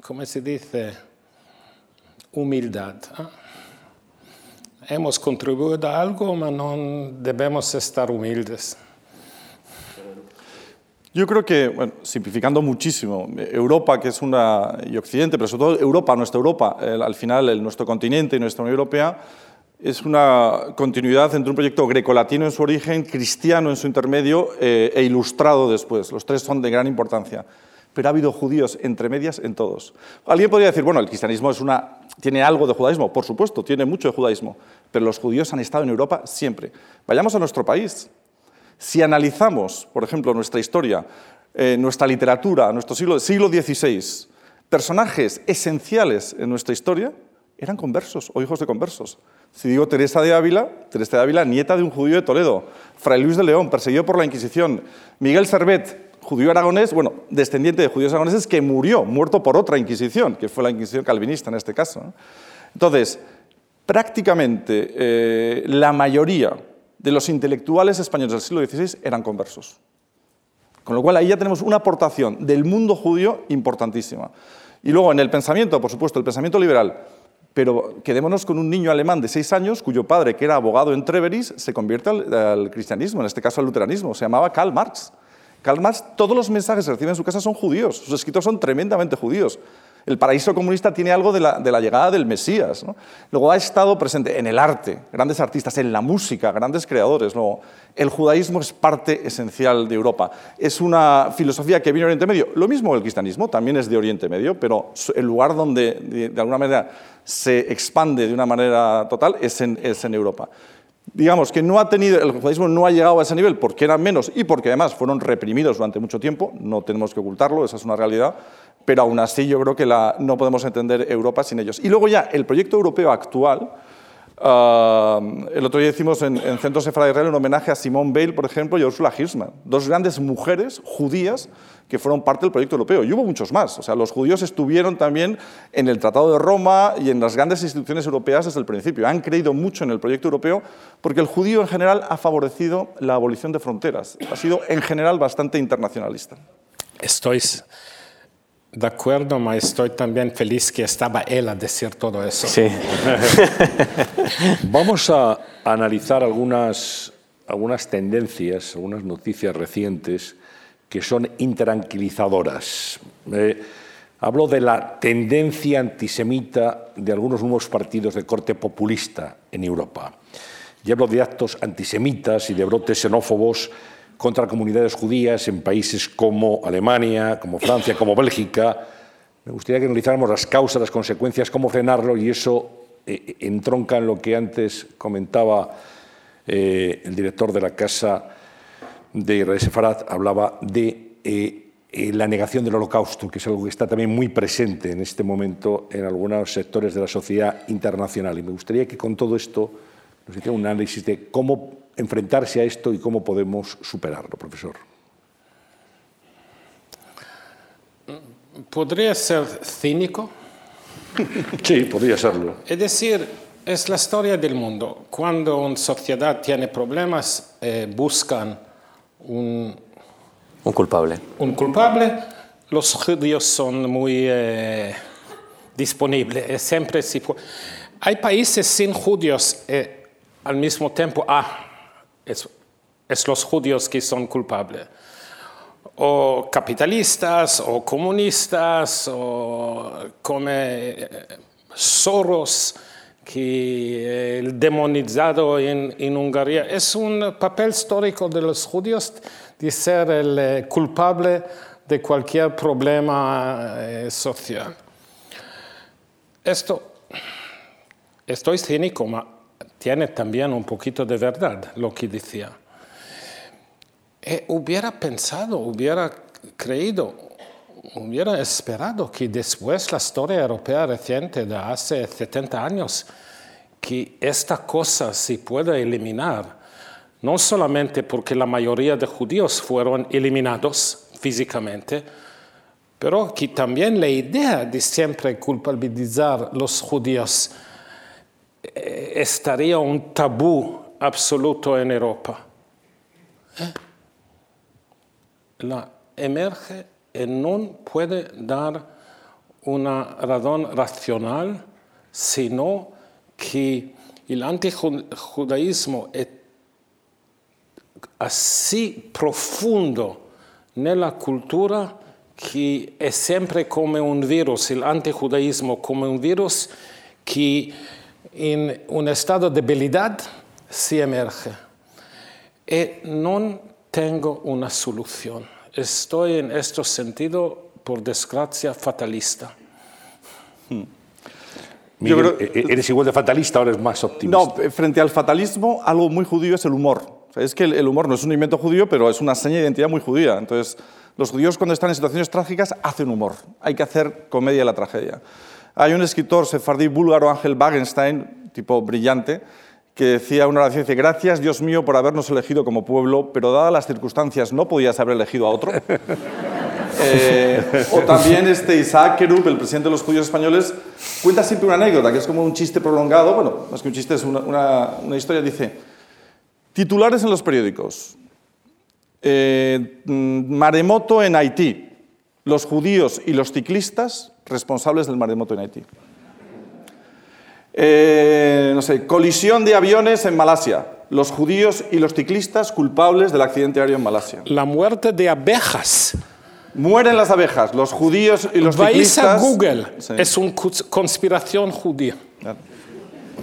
¿Cómo 0.03 0.25
se 0.27 0.43
dice? 0.43 1.06
Humildad. 2.37 2.97
¿eh? 3.19 4.95
Hemos 4.95 5.19
contribuido 5.19 5.89
a 5.89 6.01
algo, 6.01 6.39
pero 6.39 6.51
no 6.51 7.11
debemos 7.19 7.75
estar 7.75 8.11
humildes. 8.11 8.77
Yo 11.15 11.27
creo 11.27 11.47
que, 11.47 11.69
bueno, 11.69 11.95
simplificando 12.03 12.61
muchísimo, 12.61 13.27
Europa, 13.39 13.99
que 13.99 14.09
es 14.09 14.21
una, 14.21 14.77
y 14.87 14.99
Occidente, 14.99 15.39
pero 15.39 15.49
sobre 15.49 15.65
todo 15.65 15.81
Europa, 15.81 16.15
nuestra 16.15 16.37
Europa, 16.37 16.77
el, 16.83 17.01
al 17.01 17.15
final 17.15 17.49
el, 17.49 17.63
nuestro 17.63 17.87
continente 17.87 18.37
y 18.37 18.39
nuestra 18.39 18.63
Unión 18.63 18.79
Europea, 18.79 19.19
es 19.83 20.03
una 20.03 20.75
continuidad 20.77 21.35
entre 21.35 21.49
un 21.49 21.57
proyecto 21.57 21.87
grecolatino 21.87 22.45
en 22.45 22.53
su 22.53 22.63
origen, 22.63 23.03
cristiano 23.03 23.71
en 23.71 23.77
su 23.77 23.87
intermedio 23.87 24.51
eh, 24.61 24.93
e 24.95 25.03
ilustrado 25.05 25.71
después. 25.71 26.13
Los 26.13 26.27
tres 26.27 26.43
son 26.43 26.61
de 26.61 26.71
gran 26.71 26.87
importancia. 26.87 27.47
Pero 27.95 28.09
ha 28.09 28.11
habido 28.11 28.31
judíos 28.31 28.79
entre 28.83 29.09
medias 29.09 29.39
en 29.39 29.55
todos. 29.55 29.95
Alguien 30.27 30.51
podría 30.51 30.67
decir, 30.67 30.83
bueno, 30.83 31.01
el 31.01 31.09
cristianismo 31.09 31.51
es 31.51 31.63
una, 31.63 31.97
tiene 32.21 32.43
algo 32.43 32.67
de 32.67 32.75
judaísmo. 32.75 33.13
Por 33.13 33.25
supuesto, 33.25 33.65
tiene 33.65 33.85
mucho 33.85 34.09
de 34.09 34.15
judaísmo. 34.15 34.57
Pero 34.91 35.05
los 35.05 35.19
judíos 35.19 35.53
han 35.53 35.61
estado 35.61 35.85
en 35.85 35.91
Europa 35.91 36.23
siempre. 36.25 36.73
Vayamos 37.07 37.35
a 37.35 37.39
nuestro 37.39 37.65
país. 37.65 38.11
Si 38.79 39.03
analizamos, 39.03 39.89
por 39.93 40.05
ejemplo, 40.05 40.35
nuestra 40.35 40.61
historia, 40.61 41.07
eh, 41.55 41.77
nuestra 41.79 42.07
literatura, 42.07 42.73
nuestro 42.73 42.95
siglo, 42.95 43.19
siglo 43.19 43.49
XVI, 43.49 44.29
personajes 44.69 45.41
esenciales 45.47 46.37
en 46.39 46.51
nuestra 46.51 46.73
historia 46.73 47.13
eran 47.59 47.77
conversos 47.77 48.31
o 48.35 48.43
hijos 48.43 48.61
de 48.61 48.67
conversos. 48.67 49.19
Si 49.53 49.69
digo 49.69 49.89
Teresa 49.89 50.21
de 50.21 50.35
Ávila, 50.35 50.69
Teresa 50.91 51.17
de 51.17 51.23
Ávila, 51.23 51.45
nieta 51.45 51.77
de 51.77 51.83
un 51.83 51.91
judío 51.91 52.17
de 52.17 52.23
Toledo, 52.23 52.65
Fray 52.99 53.23
Luis 53.23 53.39
de 53.39 53.45
León, 53.45 53.71
perseguido 53.71 54.05
por 54.05 54.19
la 54.19 54.27
Inquisición, 54.27 54.83
Miguel 55.19 55.47
Servet, 55.47 56.06
judío 56.27 56.51
aragonés, 56.51 56.93
bueno, 56.93 57.13
descendiente 57.31 57.83
de 57.83 57.89
judíos 57.89 58.13
aragoneses 58.13 58.49
que 58.49 58.61
murió, 58.61 59.05
muerto 59.05 59.45
por 59.45 59.57
otra 59.57 59.79
Inquisición, 59.79 60.35
que 60.35 60.49
fue 60.49 60.65
la 60.65 60.71
Inquisición 60.71 61.05
calvinista 61.05 61.51
en 61.51 61.57
este 61.57 61.73
caso. 61.73 62.13
Entonces, 62.75 63.21
prácticamente 63.87 64.93
eh, 64.97 65.63
la 65.67 65.93
mayoría 65.93 66.57
de 66.99 67.13
los 67.13 67.29
intelectuales 67.29 68.01
españoles 68.01 68.33
del 68.33 68.41
siglo 68.41 68.67
XVI 68.67 68.99
eran 69.05 69.23
conversos. 69.23 69.79
Con 70.83 70.97
lo 70.97 71.03
cual 71.03 71.17
ahí 71.17 71.29
ya 71.29 71.37
tenemos 71.37 71.63
una 71.63 71.77
aportación 71.77 72.45
del 72.45 72.65
mundo 72.65 72.97
judío 72.97 73.45
importantísima. 73.49 74.33
Y 74.83 74.91
luego 74.91 75.13
en 75.13 75.21
el 75.21 75.31
pensamiento, 75.31 75.81
por 75.81 75.93
supuesto, 75.93 76.19
el 76.19 76.25
pensamiento 76.25 76.59
liberal, 76.59 77.05
pero 77.55 78.03
quedémonos 78.03 78.45
con 78.45 78.59
un 78.59 78.69
niño 78.69 78.91
alemán 78.91 79.21
de 79.21 79.29
seis 79.29 79.53
años 79.53 79.81
cuyo 79.81 80.03
padre, 80.05 80.35
que 80.35 80.45
era 80.45 80.57
abogado 80.57 80.93
en 80.93 81.05
Treveris, 81.05 81.55
se 81.57 81.73
convierte 81.73 82.11
al 82.11 82.69
cristianismo, 82.73 83.21
en 83.21 83.27
este 83.27 83.41
caso 83.41 83.61
al 83.61 83.67
luteranismo, 83.67 84.13
se 84.13 84.25
llamaba 84.25 84.53
Karl 84.53 84.73
Marx. 84.73 85.13
Karl 85.67 85.81
Marx, 85.81 86.05
todos 86.15 86.37
los 86.37 86.49
mensajes 86.49 86.85
que 86.85 86.93
recibe 86.93 87.11
en 87.11 87.17
su 87.17 87.25
casa 87.25 87.41
son 87.41 87.53
judíos, 87.53 87.97
sus 87.97 88.15
escritos 88.15 88.45
son 88.45 88.61
tremendamente 88.61 89.17
judíos. 89.17 89.59
El 90.07 90.17
paraíso 90.17 90.55
comunista 90.55 90.95
tiene 90.95 91.11
algo 91.11 91.33
de 91.33 91.41
la, 91.41 91.59
de 91.59 91.73
la 91.73 91.81
llegada 91.81 92.13
del 92.13 92.25
Mesías. 92.25 92.85
¿no? 92.85 92.95
Luego 93.33 93.51
ha 93.51 93.57
estado 93.57 93.99
presente 93.99 94.39
en 94.39 94.47
el 94.47 94.61
arte, 94.61 95.01
grandes 95.13 95.41
artistas, 95.41 95.77
en 95.79 95.93
la 95.93 96.01
música, 96.01 96.53
grandes 96.53 96.87
creadores. 96.87 97.35
El 97.97 98.11
judaísmo 98.11 98.61
es 98.61 98.73
parte 98.73 99.27
esencial 99.27 99.89
de 99.89 99.97
Europa. 99.97 100.31
Es 100.57 100.81
una 100.81 101.33
filosofía 101.37 101.83
que 101.83 101.91
viene 101.91 102.03
de 102.03 102.13
Oriente 102.13 102.27
Medio. 102.29 102.47
Lo 102.55 102.69
mismo 102.69 102.95
el 102.95 103.01
cristianismo, 103.03 103.49
también 103.49 103.77
es 103.77 103.91
de 103.91 103.97
Oriente 103.97 104.29
Medio, 104.29 104.61
pero 104.61 104.93
el 105.17 105.27
lugar 105.27 105.57
donde 105.57 105.99
de, 106.01 106.29
de 106.29 106.41
alguna 106.41 106.59
manera 106.59 106.91
se 107.25 107.73
expande 107.73 108.29
de 108.29 108.33
una 108.33 108.47
manera 108.47 109.09
total 109.11 109.35
es 109.41 109.61
en, 109.61 109.77
es 109.83 110.05
en 110.05 110.15
Europa 110.15 110.49
digamos 111.13 111.53
que 111.53 111.63
no 111.63 111.79
ha 111.79 111.89
tenido, 111.89 112.21
el 112.21 112.33
judaísmo 112.33 112.69
no 112.69 112.87
ha 112.87 112.91
llegado 112.91 113.19
a 113.21 113.23
ese 113.23 113.35
nivel 113.35 113.59
porque 113.59 113.85
eran 113.85 114.03
menos 114.03 114.31
y 114.35 114.45
porque 114.45 114.69
además 114.69 114.95
fueron 114.95 115.21
reprimidos 115.21 115.79
durante 115.79 115.99
mucho 116.01 116.21
tiempo, 116.21 116.53
no 116.61 116.83
tenemos 116.83 117.15
que 117.15 117.21
ocultarlo, 117.21 117.65
esa 117.65 117.77
es 117.77 117.85
una 117.85 117.97
realidad, 117.97 118.35
pero 118.85 119.03
aún 119.03 119.19
así 119.19 119.47
yo 119.47 119.61
creo 119.61 119.77
que 119.77 119.87
la, 119.87 120.17
no 120.19 120.37
podemos 120.37 120.65
entender 120.65 121.07
Europa 121.11 121.43
sin 121.43 121.59
ellos. 121.59 121.81
Y 121.83 121.89
luego 121.89 122.09
ya 122.09 122.29
el 122.33 122.45
proyecto 122.47 122.77
europeo 122.77 123.11
actual, 123.11 123.71
uh, 124.39 125.49
el 125.55 125.65
otro 125.65 125.81
día 125.81 125.91
hicimos 125.91 126.23
en, 126.23 126.37
en 126.37 126.59
Centro 126.59 126.81
Sefra 126.81 127.05
de 127.05 127.11
Israel 127.11 127.29
un 127.29 127.35
homenaje 127.35 127.71
a 127.71 127.75
Simone 127.75 128.13
Weil, 128.13 128.35
por 128.35 128.45
ejemplo, 128.45 128.79
y 128.79 128.83
a 128.83 128.87
Ursula 128.87 129.13
Hirschman, 129.17 129.51
dos 129.65 129.89
grandes 129.89 130.19
mujeres 130.19 130.81
judías 130.85 131.49
que 131.89 131.99
fueron 131.99 132.23
parte 132.23 132.47
del 132.47 132.53
proyecto 132.53 132.75
europeo. 132.75 133.05
Y 133.05 133.13
hubo 133.13 133.25
muchos 133.25 133.53
más. 133.53 133.79
O 133.79 133.83
sea, 133.83 133.95
los 133.95 134.11
judíos 134.11 134.43
estuvieron 134.43 134.97
también 134.97 135.39
en 135.73 135.89
el 135.89 135.99
Tratado 135.99 136.33
de 136.33 136.39
Roma 136.39 136.95
y 136.99 137.11
en 137.11 137.21
las 137.21 137.37
grandes 137.37 137.63
instituciones 137.63 138.07
europeas 138.07 138.45
desde 138.47 138.61
el 138.61 138.67
principio. 138.67 139.07
Han 139.07 139.21
creído 139.21 139.53
mucho 139.53 139.85
en 139.85 139.91
el 139.91 140.01
proyecto 140.01 140.29
europeo 140.29 140.63
porque 141.01 141.21
el 141.21 141.27
judío 141.27 141.61
en 141.61 141.69
general 141.69 142.05
ha 142.09 142.17
favorecido 142.17 142.89
la 143.01 143.15
abolición 143.15 143.53
de 143.53 143.61
fronteras. 143.61 144.19
Ha 144.31 144.37
sido 144.37 144.61
en 144.69 144.83
general 144.83 145.19
bastante 145.19 145.59
internacionalista. 145.59 146.37
Estoy 147.01 147.41
de 148.73 148.87
acuerdo, 148.87 149.39
pero 149.39 149.53
estoy 149.53 149.91
también 149.91 150.33
feliz 150.33 150.71
que 150.71 150.83
estaba 150.83 151.23
él 151.23 151.49
a 151.49 151.55
decir 151.55 151.95
todo 151.95 152.23
eso. 152.23 152.47
Sí. 152.47 152.69
Vamos 154.65 155.11
a 155.11 155.39
analizar 155.65 156.25
algunas, 156.25 157.13
algunas 157.47 157.89
tendencias, 157.89 158.75
algunas 158.75 159.05
noticias 159.05 159.55
recientes 159.55 160.37
que 160.89 161.03
son 161.03 161.29
intranquilizadoras. 161.39 163.01
Eh, 163.33 163.63
hablo 164.21 164.47
de 164.47 164.61
la 164.61 164.99
tendencia 164.99 165.81
antisemita 165.81 166.93
de 166.97 167.13
algunos 167.13 167.43
nuevos 167.43 167.69
partidos 167.69 168.15
de 168.15 168.25
corte 168.25 168.55
populista 168.55 169.37
en 169.51 169.65
Europa. 169.65 170.13
Y 170.85 170.93
hablo 170.93 171.07
de 171.07 171.23
actos 171.23 171.59
antisemitas 171.61 172.51
y 172.51 172.55
de 172.55 172.65
brotes 172.65 173.03
xenófobos 173.03 173.71
contra 174.17 174.47
comunidades 174.47 174.95
judías 174.95 175.47
en 175.49 175.61
países 175.61 176.09
como 176.09 176.63
Alemania, 176.65 177.39
como 177.39 177.59
Francia, 177.59 177.95
como 177.95 178.15
Bélgica. 178.15 178.87
Me 179.45 179.53
gustaría 179.53 179.81
que 179.81 179.87
analizáramos 179.87 180.31
las 180.31 180.47
causas, 180.47 180.81
las 180.81 180.91
consecuencias, 180.91 181.51
cómo 181.51 181.69
frenarlo 181.69 182.17
y 182.17 182.31
eso 182.31 182.86
eh, 183.07 183.37
entronca 183.41 183.99
en 183.99 184.07
lo 184.07 184.21
que 184.21 184.35
antes 184.35 184.87
comentaba 184.99 185.79
eh, 186.47 187.03
el 187.05 187.15
director 187.15 187.53
de 187.53 187.61
la 187.61 187.71
Casa 187.71 188.25
de 189.13 189.37
Israel 189.39 189.61
Sefarad 189.61 190.07
hablaba 190.09 190.59
de 190.61 191.19
eh, 191.25 191.63
la 192.13 192.27
negación 192.29 192.65
del 192.65 192.75
holocausto, 192.75 193.29
que 193.29 193.39
es 193.39 193.47
algo 193.47 193.63
que 193.65 193.71
está 193.71 193.87
también 193.87 194.11
muy 194.11 194.29
presente 194.29 194.91
en 194.91 195.01
este 195.01 195.23
momento 195.23 195.89
en 195.91 196.05
algunos 196.05 196.53
sectores 196.53 196.95
de 196.95 197.01
la 197.01 197.09
sociedad 197.09 197.63
internacional. 197.69 198.39
Y 198.39 198.43
me 198.43 198.51
gustaría 198.51 198.87
que 198.87 198.99
con 198.99 199.17
todo 199.17 199.37
esto 199.37 199.71
nos 200.27 200.37
hiciera 200.37 200.53
un 200.53 200.67
análisis 200.67 201.05
de 201.05 201.29
cómo 201.31 201.87
enfrentarse 201.97 202.61
a 202.61 202.65
esto 202.65 202.93
y 202.93 202.99
cómo 202.99 203.25
podemos 203.25 203.79
superarlo, 203.81 204.37
profesor. 204.37 204.75
¿Podría 208.69 209.15
ser 209.15 209.45
cínico? 209.63 210.29
Sí, 211.63 211.85
podría 211.85 212.17
serlo. 212.17 212.57
Es 212.67 212.79
decir, 212.79 213.27
es 213.65 213.89
la 213.89 213.97
historia 213.97 214.37
del 214.37 214.55
mundo. 214.55 215.07
Cuando 215.11 215.59
una 215.59 215.77
sociedad 215.77 216.41
tiene 216.41 216.69
problemas, 216.69 217.57
eh, 217.61 217.91
buscan 217.95 218.59
un, 219.21 219.75
Un 220.65 220.73
culpable. 220.73 221.19
un 221.39 221.55
culpable. 221.55 222.13
Los 222.71 222.95
judíos 222.95 223.45
son 223.45 223.89
muy 223.91 224.27
eh, 224.29 224.95
disponibles. 225.77 226.61
Siempre 226.63 227.03
si 227.03 227.23
Hay 228.01 228.17
países 228.17 228.67
sin 228.67 228.93
judíos 228.93 229.65
eh, 229.69 230.07
al 230.45 230.57
mismo 230.57 230.91
tiempo. 230.93 231.25
Ah, 231.27 231.67
es, 232.25 232.49
es 233.09 233.29
los 233.29 233.45
judíos 233.45 233.89
que 233.89 234.01
son 234.01 234.27
culpables. 234.27 234.87
O 235.97 236.49
capitalistas, 236.51 237.61
o 237.61 237.85
comunistas, 237.85 239.09
o 239.13 239.93
come, 240.21 240.91
eh, 240.91 241.09
Soros, 241.75 242.75
que 243.25 244.39
el 244.39 244.59
demonizado 244.59 245.59
en, 245.59 246.17
Hungría. 246.17 246.63
Es 246.65 246.95
un 246.95 247.37
papel 247.39 247.71
histórico 247.71 248.29
de 248.29 248.41
los 248.41 248.65
judíos 248.65 249.13
de 249.59 249.71
ser 249.71 250.11
el 250.11 250.39
eh, 250.39 250.67
culpable 250.69 251.43
de 251.87 252.01
cualquier 252.01 252.55
problema 252.55 253.75
eh, 253.79 254.11
social. 254.11 254.77
Esto, 256.45 256.95
estoy 258.27 258.59
cínico, 258.59 259.07
pero 259.07 259.37
tiene 259.79 260.09
también 260.09 260.53
un 260.53 260.65
poquito 260.65 261.05
de 261.05 261.17
verdad 261.17 261.73
lo 261.77 261.93
que 261.93 262.09
decía. 262.09 262.51
Eh, 264.29 264.45
hubiera 264.49 264.91
pensado, 264.91 265.57
hubiera 265.59 266.11
creído, 266.57 267.15
hubiera 267.95 268.41
esperado 268.41 269.09
que 269.09 269.29
después 269.29 269.93
la 269.93 269.99
historia 269.99 270.41
europea 270.41 270.85
reciente 270.85 271.47
de 271.47 271.57
hace 271.57 272.05
70 272.05 272.65
años, 272.65 273.07
que 273.81 274.19
esta 274.21 274.67
cosa 274.67 275.15
se 275.15 275.39
pueda 275.39 275.79
eliminar, 275.79 276.59
no 277.23 277.39
solamente 277.39 278.03
porque 278.03 278.35
la 278.35 278.47
mayoría 278.47 278.97
de 278.97 279.07
judíos 279.07 279.63
fueron 279.63 280.09
eliminados 280.11 281.07
físicamente, 281.21 282.03
pero 282.99 283.33
que 283.33 283.47
también 283.47 284.01
la 284.01 284.09
idea 284.09 284.65
de 284.65 284.81
siempre 284.81 285.39
culpabilizar 285.39 286.51
los 286.53 286.81
judíos 286.81 287.53
eh, 288.61 289.13
estaría 289.15 289.79
un 289.79 290.13
tabú 290.13 290.81
absoluto 290.99 291.79
en 291.79 291.93
Europa. 291.93 292.45
¿Eh? 293.61 293.86
La 295.59 295.89
emerge 296.17 296.87
y 297.13 297.27
no 297.27 297.79
puede 297.85 298.29
dar 298.35 298.85
una 299.63 300.05
razón 300.21 300.77
racional, 300.77 301.65
sino 302.11 302.89
que 303.37 303.95
el 304.29 304.43
antijudaísmo 304.43 306.11
es 306.13 306.29
así 308.19 309.11
profundo 309.13 310.29
en 310.75 311.01
la 311.01 311.13
cultura 311.13 311.97
que 312.37 312.95
es 312.99 313.17
siempre 313.17 313.67
como 313.67 313.99
un 313.99 314.21
virus, 314.21 314.71
el 314.71 314.83
antijudaísmo 314.83 315.81
como 315.81 316.09
un 316.09 316.21
virus 316.21 316.69
que 317.25 317.73
en 318.33 318.85
un 318.89 319.09
estado 319.09 319.49
de 319.49 319.63
debilidad 319.63 320.19
se 320.69 321.01
emerge. 321.01 321.51
Y 322.67 323.09
no 323.09 323.61
tengo 323.97 324.43
una 324.45 324.69
solución. 324.69 325.47
Estoy 325.73 326.35
en 326.35 326.51
este 326.51 326.85
sentido, 326.85 327.71
por 327.83 328.03
desgracia, 328.03 328.75
fatalista. 328.75 329.55
Hmm. 330.69 330.83
Yo 332.01 332.19
creo, 332.19 332.37
eh, 332.39 332.65
¿Eres 332.69 332.91
igual 332.91 333.07
de 333.07 333.13
fatalista 333.13 333.59
o 333.59 333.63
eres 333.63 333.79
más 333.79 334.05
optimista? 334.05 334.37
No, 334.37 334.63
eh, 334.63 334.71
frente 334.71 335.01
al 335.01 335.09
fatalismo, 335.09 335.81
algo 335.83 336.11
muy 336.11 336.27
judío 336.27 336.57
es 336.57 336.65
el 336.67 336.73
humor. 336.73 337.25
es 337.37 337.55
que 337.55 337.65
el 337.65 337.89
humor 337.89 338.07
no 338.07 338.17
es 338.17 338.23
un 338.23 338.33
invento 338.33 338.59
judío, 338.59 338.87
pero 338.87 339.09
es 339.09 339.23
una 339.23 339.35
seña 339.35 339.57
de 339.57 339.63
identidad 339.63 339.89
muy 339.89 340.03
judía. 340.03 340.37
Entonces, 340.37 340.77
los 341.17 341.31
judíos 341.31 341.57
cuando 341.57 341.73
están 341.73 341.89
en 341.89 341.95
situaciones 341.95 342.29
trágicas 342.29 342.75
hacen 342.83 343.09
humor. 343.09 343.33
Hay 343.63 343.75
que 343.75 343.83
hacer 343.83 344.27
comedia 344.29 344.59
de 344.59 344.65
la 344.67 344.75
tragedia. 344.75 345.23
Hay 345.75 345.95
un 345.95 346.03
escritor 346.03 346.45
sefardí 346.45 346.89
búlgaro, 346.89 347.31
Ángel 347.31 347.57
Wagenstein, 347.59 348.51
tipo 348.53 348.83
brillante, 348.83 349.41
que 349.97 350.05
decía 350.05 350.47
una 350.47 350.61
oración, 350.61 350.83
dice, 350.83 350.95
gracias 350.95 351.41
Dios 351.41 351.63
mío 351.63 351.83
por 351.83 351.97
habernos 351.97 352.29
elegido 352.29 352.67
como 352.67 352.85
pueblo, 352.85 353.33
pero 353.33 353.51
dadas 353.51 353.73
las 353.73 353.87
circunstancias 353.87 354.53
no 354.53 354.69
podías 354.69 355.01
haber 355.01 355.17
elegido 355.17 355.47
a 355.47 355.51
otro. 355.51 355.73
Eh, 356.99 357.85
o 357.93 358.01
también 358.01 358.49
este 358.49 358.75
Isaac 358.79 359.19
Kerub, 359.19 359.47
el 359.47 359.59
presidente 359.59 359.89
de 359.89 359.91
los 359.91 360.03
judíos 360.03 360.25
españoles, 360.27 360.73
cuenta 361.23 361.43
siempre 361.43 361.67
una 361.67 361.75
anécdota, 361.75 362.11
que 362.11 362.17
es 362.17 362.27
como 362.27 362.43
un 362.43 362.55
chiste 362.55 362.81
prolongado, 362.81 363.35
bueno, 363.35 363.67
más 363.71 363.83
que 363.83 363.89
un 363.89 363.95
chiste, 363.95 364.15
es 364.15 364.25
una, 364.25 364.97
historia, 365.15 365.43
dice, 365.43 365.73
titulares 366.73 367.23
en 367.23 367.29
los 367.29 367.43
periódicos, 367.43 368.17
eh, 369.21 370.01
maremoto 370.07 371.23
en 371.23 371.37
Haití, 371.37 371.91
los 372.45 372.65
judíos 372.65 373.21
y 373.27 373.35
los 373.35 373.53
ciclistas 373.53 374.33
responsables 374.47 375.07
del 375.07 375.19
maremoto 375.19 375.53
en 375.53 375.61
Haití. 375.61 375.83
Eh, 377.79 378.73
no 378.75 378.81
sé, 378.81 379.07
colisión 379.07 379.67
de 379.67 379.75
aviones 379.75 380.25
en 380.25 380.35
Malasia. 380.35 380.87
Los 381.11 381.31
judíos 381.31 381.85
y 381.93 381.99
los 381.99 382.15
ciclistas 382.15 382.73
culpables 382.73 383.31
del 383.31 383.43
accidente 383.43 383.81
aéreo 383.81 383.97
en 383.97 384.03
Malasia. 384.03 384.43
La 384.47 384.65
muerte 384.65 385.13
de 385.13 385.29
abejas. 385.29 386.17
Mueren 386.75 387.17
las 387.17 387.31
abejas, 387.31 387.75
los 387.75 387.93
judíos 387.93 388.49
y 388.53 388.59
los 388.59 388.77
ciclistas. 388.77 389.25
Vais 389.25 389.43
a 389.43 389.47
Google, 389.47 389.87
es 390.19 390.37
una 390.37 390.53
conspiración 390.91 391.71
judía. 391.71 392.17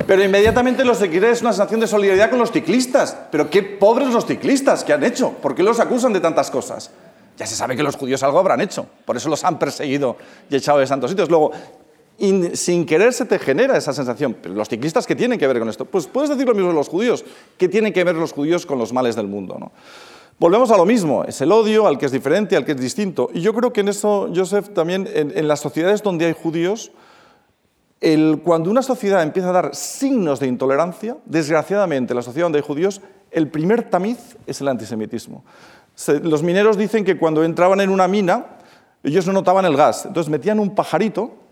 Pero 0.07 0.23
inmediatamente 0.23 0.83
los 0.83 0.97
seguidores 0.97 1.37
es 1.37 1.41
una 1.41 1.53
sensación 1.53 1.79
de 1.79 1.87
solidaridad 1.87 2.29
con 2.29 2.39
los 2.39 2.51
ciclistas. 2.51 3.15
Pero 3.31 3.49
qué 3.49 3.63
pobres 3.63 4.09
los 4.09 4.25
ciclistas 4.25 4.83
que 4.83 4.93
han 4.93 5.03
hecho. 5.03 5.31
¿Por 5.31 5.55
qué 5.55 5.63
los 5.63 5.79
acusan 5.79 6.11
de 6.11 6.19
tantas 6.19 6.51
cosas? 6.51 6.91
Ya 7.37 7.47
se 7.47 7.55
sabe 7.55 7.75
que 7.75 7.83
los 7.83 7.95
judíos 7.95 8.21
algo 8.23 8.39
habrán 8.39 8.61
hecho. 8.61 8.85
Por 9.05 9.17
eso 9.17 9.29
los 9.29 9.43
han 9.43 9.57
perseguido 9.57 10.17
y 10.49 10.55
echado 10.55 10.79
de 10.79 10.87
santos 10.87 11.09
sitios. 11.09 11.29
Luego, 11.29 11.51
sin 12.17 12.85
querer 12.85 13.13
se 13.13 13.25
te 13.25 13.39
genera 13.39 13.77
esa 13.77 13.93
sensación. 13.93 14.37
Los 14.45 14.69
ciclistas, 14.69 15.05
¿qué 15.07 15.15
tienen 15.15 15.39
que 15.39 15.47
ver 15.47 15.59
con 15.59 15.69
esto? 15.69 15.85
Pues 15.85 16.07
puedes 16.07 16.29
decir 16.29 16.47
lo 16.47 16.53
mismo 16.53 16.69
de 16.69 16.75
los 16.75 16.87
judíos. 16.87 17.25
¿Qué 17.57 17.67
tienen 17.67 17.91
que 17.91 18.03
ver 18.03 18.15
los 18.15 18.31
judíos 18.31 18.65
con 18.65 18.77
los 18.77 18.93
males 18.93 19.15
del 19.15 19.27
mundo? 19.27 19.57
¿no? 19.59 19.71
Volvemos 20.39 20.71
a 20.71 20.77
lo 20.77 20.85
mismo, 20.85 21.23
es 21.23 21.39
el 21.41 21.51
odio 21.51 21.87
al 21.87 21.97
que 21.97 22.05
es 22.05 22.11
diferente, 22.11 22.55
al 22.55 22.65
que 22.65 22.73
es 22.73 22.79
distinto. 22.79 23.29
Y 23.33 23.41
yo 23.41 23.53
creo 23.53 23.71
que 23.71 23.81
en 23.81 23.87
eso, 23.87 24.29
Joseph, 24.35 24.69
también 24.73 25.07
en, 25.13 25.47
las 25.47 25.59
sociedades 25.59 26.01
donde 26.01 26.25
hay 26.25 26.33
judíos, 26.33 26.91
cuando 28.43 28.69
una 28.69 28.81
sociedad 28.81 29.23
empieza 29.23 29.49
a 29.49 29.53
dar 29.53 29.75
signos 29.75 30.39
de 30.39 30.47
intolerancia, 30.47 31.17
desgraciadamente 31.25 32.13
en 32.13 32.17
la 32.17 32.23
sociedad 32.23 32.45
donde 32.45 32.59
hay 32.59 32.65
judíos, 32.65 33.01
el 33.31 33.47
primer 33.47 33.89
tamiz 33.89 34.37
es 34.45 34.59
el 34.59 34.67
antisemitismo. 34.67 35.43
los 36.23 36.43
mineros 36.43 36.77
dicen 36.77 37.05
que 37.05 37.17
cuando 37.17 37.43
entraban 37.43 37.79
en 37.79 37.89
una 37.89 38.07
mina, 38.07 38.57
ellos 39.03 39.27
no 39.27 39.33
notaban 39.33 39.65
el 39.65 39.77
gas, 39.77 40.05
entonces 40.05 40.29
metían 40.29 40.59
un 40.59 40.73
pajarito 40.75 41.42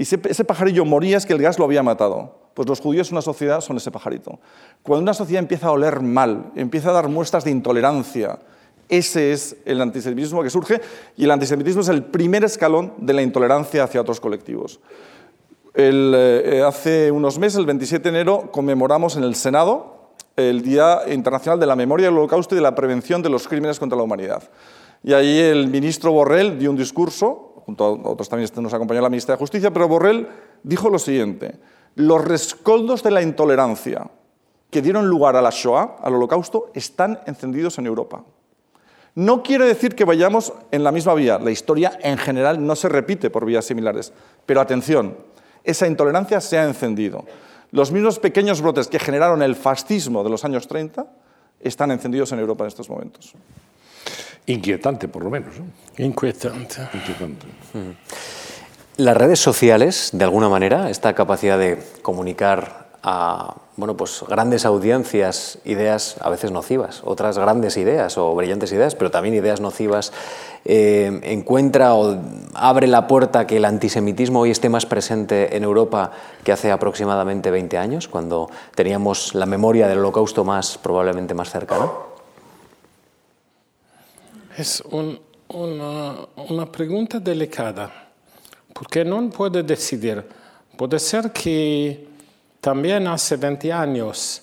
y 0.00 0.04
ese, 0.04 0.44
pajarillo 0.46 0.86
moría 0.86 1.18
es 1.18 1.26
que 1.26 1.34
el 1.34 1.42
gas 1.42 1.58
lo 1.58 1.66
había 1.66 1.82
matado. 1.82 2.48
Pues 2.54 2.66
los 2.66 2.80
judíos 2.80 3.08
en 3.08 3.16
una 3.16 3.20
sociedad 3.20 3.60
son 3.60 3.76
ese 3.76 3.90
pajarito. 3.90 4.38
Cuando 4.82 5.02
una 5.02 5.12
sociedad 5.12 5.40
empieza 5.42 5.66
a 5.66 5.72
oler 5.72 6.00
mal, 6.00 6.52
empieza 6.56 6.88
a 6.88 6.94
dar 6.94 7.08
muestras 7.08 7.44
de 7.44 7.50
intolerancia, 7.50 8.38
ese 8.88 9.32
es 9.32 9.58
el 9.66 9.78
antisemitismo 9.82 10.42
que 10.42 10.48
surge 10.48 10.80
y 11.18 11.24
el 11.24 11.30
antisemitismo 11.30 11.82
es 11.82 11.90
el 11.90 12.02
primer 12.02 12.44
escalón 12.44 12.94
de 12.96 13.12
la 13.12 13.20
intolerancia 13.20 13.84
hacia 13.84 14.00
otros 14.00 14.20
colectivos. 14.20 14.80
Eh, 15.74 16.62
hace 16.66 17.10
unos 17.10 17.38
meses, 17.38 17.58
el 17.58 17.66
27 17.66 18.02
de 18.02 18.20
enero, 18.20 18.50
conmemoramos 18.50 19.18
en 19.18 19.24
el 19.24 19.34
Senado 19.34 20.14
el 20.34 20.62
Día 20.62 21.00
Internacional 21.12 21.60
de 21.60 21.66
la 21.66 21.76
Memoria 21.76 22.06
del 22.06 22.16
Holocausto 22.16 22.54
y 22.54 22.56
de 22.56 22.62
la 22.62 22.74
Prevención 22.74 23.20
de 23.20 23.28
los 23.28 23.46
Crímenes 23.46 23.78
contra 23.78 23.98
la 23.98 24.04
Humanidad. 24.04 24.44
Y 25.02 25.12
ahí 25.12 25.38
el 25.38 25.68
ministro 25.68 26.12
Borrell 26.12 26.58
dio 26.58 26.70
un 26.70 26.76
discurso 26.76 27.49
junto 27.70 27.84
a 27.84 28.10
otros 28.10 28.28
también 28.28 28.50
nos 28.56 28.74
acompañó 28.74 29.00
la 29.00 29.08
ministra 29.08 29.34
de 29.34 29.38
Justicia, 29.38 29.70
pero 29.70 29.86
Borrell 29.86 30.26
dijo 30.64 30.90
lo 30.90 30.98
siguiente, 30.98 31.54
los 31.94 32.24
rescoldos 32.24 33.04
de 33.04 33.12
la 33.12 33.22
intolerancia 33.22 34.10
que 34.70 34.82
dieron 34.82 35.08
lugar 35.08 35.36
a 35.36 35.42
la 35.42 35.50
Shoah, 35.50 35.98
al 36.02 36.14
holocausto, 36.14 36.70
están 36.74 37.20
encendidos 37.26 37.78
en 37.78 37.86
Europa. 37.86 38.24
No 39.14 39.42
quiere 39.42 39.66
decir 39.66 39.94
que 39.94 40.04
vayamos 40.04 40.52
en 40.70 40.82
la 40.82 40.90
misma 40.90 41.14
vía, 41.14 41.38
la 41.38 41.50
historia 41.50 41.96
en 42.02 42.18
general 42.18 42.64
no 42.64 42.74
se 42.74 42.88
repite 42.88 43.30
por 43.30 43.44
vías 43.44 43.64
similares, 43.64 44.12
pero 44.46 44.60
atención, 44.60 45.16
esa 45.62 45.86
intolerancia 45.86 46.40
se 46.40 46.58
ha 46.58 46.64
encendido. 46.64 47.24
Los 47.70 47.92
mismos 47.92 48.18
pequeños 48.18 48.62
brotes 48.62 48.88
que 48.88 48.98
generaron 48.98 49.42
el 49.42 49.54
fascismo 49.54 50.24
de 50.24 50.30
los 50.30 50.44
años 50.44 50.66
30 50.66 51.06
están 51.60 51.92
encendidos 51.92 52.32
en 52.32 52.40
Europa 52.40 52.64
en 52.64 52.68
estos 52.68 52.88
momentos. 52.88 53.34
Inquietante, 54.50 55.08
por 55.08 55.24
lo 55.24 55.30
menos. 55.30 55.54
Inquietante. 55.98 56.82
Inquietante. 56.92 57.46
Las 58.96 59.16
redes 59.16 59.40
sociales, 59.40 60.10
de 60.12 60.24
alguna 60.24 60.48
manera, 60.48 60.90
esta 60.90 61.14
capacidad 61.14 61.58
de 61.58 61.78
comunicar 62.02 62.90
a 63.02 63.54
bueno, 63.80 63.96
pues 63.96 64.22
grandes 64.28 64.66
audiencias 64.66 65.58
ideas 65.64 66.16
a 66.20 66.28
veces 66.28 66.52
nocivas, 66.52 67.00
otras 67.02 67.38
grandes 67.38 67.78
ideas 67.78 68.18
o 68.18 68.34
brillantes 68.34 68.72
ideas, 68.72 68.94
pero 68.94 69.10
también 69.10 69.34
ideas 69.34 69.62
nocivas, 69.62 70.12
eh, 70.66 71.18
encuentra 71.22 71.94
o 71.94 72.18
abre 72.52 72.86
la 72.88 73.06
puerta 73.06 73.40
a 73.40 73.46
que 73.46 73.56
el 73.56 73.64
antisemitismo 73.64 74.40
hoy 74.40 74.50
esté 74.50 74.68
más 74.68 74.84
presente 74.84 75.56
en 75.56 75.64
Europa 75.64 76.10
que 76.44 76.52
hace 76.52 76.70
aproximadamente 76.70 77.50
20 77.50 77.78
años, 77.78 78.06
cuando 78.06 78.50
teníamos 78.74 79.34
la 79.34 79.46
memoria 79.46 79.88
del 79.88 80.00
holocausto 80.00 80.44
más 80.44 80.76
probablemente 80.76 81.32
más 81.32 81.50
cercana. 81.50 81.86
Es 84.60 84.82
una, 85.48 86.66
pregunta 86.70 87.18
delicada, 87.18 87.90
porque 88.74 89.02
no 89.02 89.30
puede 89.30 89.62
decidir. 89.62 90.22
Puede 90.76 90.98
ser 90.98 91.32
que 91.32 92.06
también 92.60 93.06
hace 93.06 93.36
20 93.36 93.72
años 93.72 94.42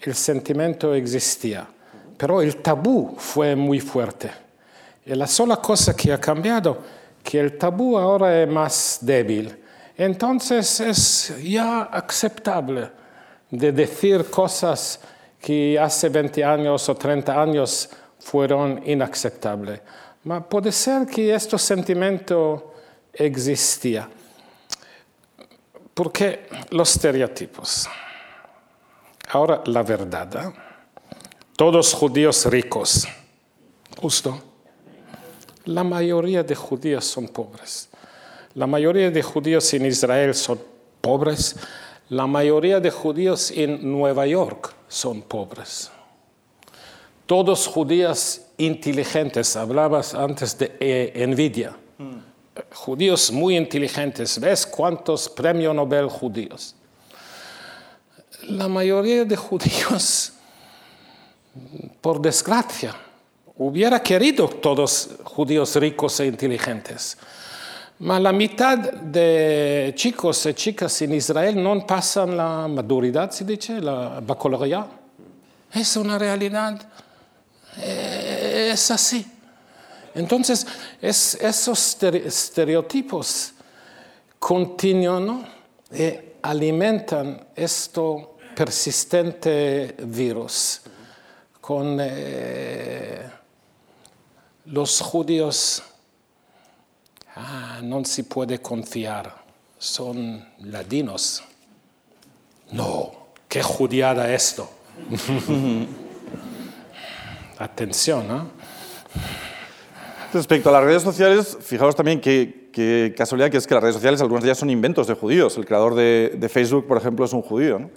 el 0.00 0.14
sentimiento 0.16 0.92
existía, 0.94 1.64
pero 2.16 2.42
el 2.42 2.56
tabú 2.56 3.14
fue 3.16 3.54
muy 3.54 3.78
fuerte. 3.78 4.32
Y 5.04 5.14
la 5.14 5.28
sola 5.28 5.58
cosa 5.58 5.94
que 5.94 6.12
ha 6.12 6.18
cambiado 6.18 6.78
que 7.22 7.38
el 7.38 7.56
tabú 7.56 7.96
ahora 7.96 8.42
es 8.42 8.48
más 8.48 8.98
débil. 9.00 9.56
Entonces 9.96 10.80
es 10.80 11.34
ya 11.40 11.82
aceptable 11.82 12.90
de 13.48 13.70
decir 13.70 14.24
cosas 14.24 14.98
que 15.40 15.78
hace 15.78 16.08
20 16.08 16.42
años 16.42 16.88
o 16.88 16.96
30 16.96 17.40
años 17.40 17.88
fueron 18.26 18.82
inaceptables. 18.84 19.80
Pero 20.24 20.48
puede 20.48 20.72
ser 20.72 21.06
que 21.06 21.32
este 21.32 21.56
sentimiento 21.58 22.74
existía. 23.12 24.08
Porque 25.94 26.48
los 26.70 26.90
estereotipos. 26.90 27.88
Ahora 29.30 29.62
la 29.66 29.82
verdad. 29.84 30.28
¿eh? 30.44 30.52
Todos 31.56 31.94
judíos 31.94 32.46
ricos. 32.46 33.06
Justo. 33.96 34.42
La 35.64 35.84
mayoría 35.84 36.42
de 36.42 36.56
judíos 36.56 37.04
son 37.04 37.28
pobres. 37.28 37.88
La 38.54 38.66
mayoría 38.66 39.10
de 39.12 39.22
judíos 39.22 39.72
en 39.72 39.86
Israel 39.86 40.34
son 40.34 40.60
pobres. 41.00 41.54
La 42.08 42.26
mayoría 42.26 42.80
de 42.80 42.90
judíos 42.90 43.52
en 43.52 43.88
Nueva 43.88 44.26
York 44.26 44.74
son 44.88 45.22
pobres. 45.22 45.92
Todos 47.26 47.66
judíos 47.66 48.40
inteligentes. 48.56 49.56
Hablabas 49.56 50.14
antes 50.14 50.56
de 50.56 50.76
eh, 50.80 51.26
Nvidia. 51.26 51.76
Judíos 52.72 53.30
muy 53.30 53.56
inteligentes. 53.56 54.38
¿Ves 54.40 54.64
cuántos 54.64 55.28
premios 55.28 55.74
Nobel 55.74 56.08
judíos? 56.08 56.74
La 58.48 58.68
mayoría 58.68 59.24
de 59.24 59.36
judíos, 59.36 60.32
por 62.00 62.20
desgracia, 62.20 62.94
hubiera 63.56 64.00
querido 64.00 64.48
todos 64.48 65.10
judíos 65.24 65.74
ricos 65.76 66.20
e 66.20 66.26
inteligentes. 66.26 67.16
Pero 67.98 68.18
la 68.18 68.32
mitad 68.32 68.78
de 68.78 69.92
chicos 69.96 70.44
y 70.46 70.54
chicas 70.54 71.00
en 71.02 71.14
Israel 71.14 71.62
no 71.62 71.86
pasan 71.86 72.36
la 72.36 72.68
maduridad, 72.68 73.30
se 73.30 73.44
dice, 73.44 73.80
la 73.80 74.20
baccalaureat. 74.20 74.86
Es 75.72 75.96
una 75.96 76.18
realidad, 76.18 76.78
eh, 77.78 78.70
es 78.72 78.90
así. 78.90 79.26
Entonces, 80.14 80.66
esos 81.00 82.02
estereotipos 82.02 83.52
continúan 84.38 85.46
y 85.92 86.12
alimentan 86.42 87.46
este 87.54 88.00
persistente 88.54 89.94
virus 89.98 90.80
con 91.60 91.98
eh, 92.00 93.28
los 94.64 95.00
judíos. 95.00 95.82
Ah, 97.34 97.80
no 97.82 98.02
se 98.06 98.24
puede 98.24 98.62
confiar, 98.62 99.44
son 99.78 100.48
ladinos. 100.60 101.42
No, 102.72 103.12
qué 103.48 103.62
judiada 103.62 104.32
esto. 104.32 104.70
Atención, 107.58 108.28
¿no? 108.28 108.46
Respecto 110.32 110.68
a 110.68 110.72
las 110.72 110.84
redes 110.84 111.02
sociales, 111.02 111.56
fijaos 111.60 111.96
también 111.96 112.20
qué 112.20 113.14
casualidad 113.16 113.50
que 113.50 113.56
es 113.56 113.66
que 113.66 113.74
las 113.74 113.82
redes 113.82 113.96
sociales, 113.96 114.20
algunas 114.20 114.42
de 114.42 114.50
ellas 114.50 114.58
son 114.58 114.68
inventos 114.68 115.06
de 115.06 115.14
judíos. 115.14 115.56
El 115.56 115.64
creador 115.64 115.94
de, 115.94 116.48
Facebook, 116.50 116.86
por 116.86 116.98
ejemplo, 116.98 117.24
es 117.24 117.32
un 117.32 117.40
judío. 117.40 117.90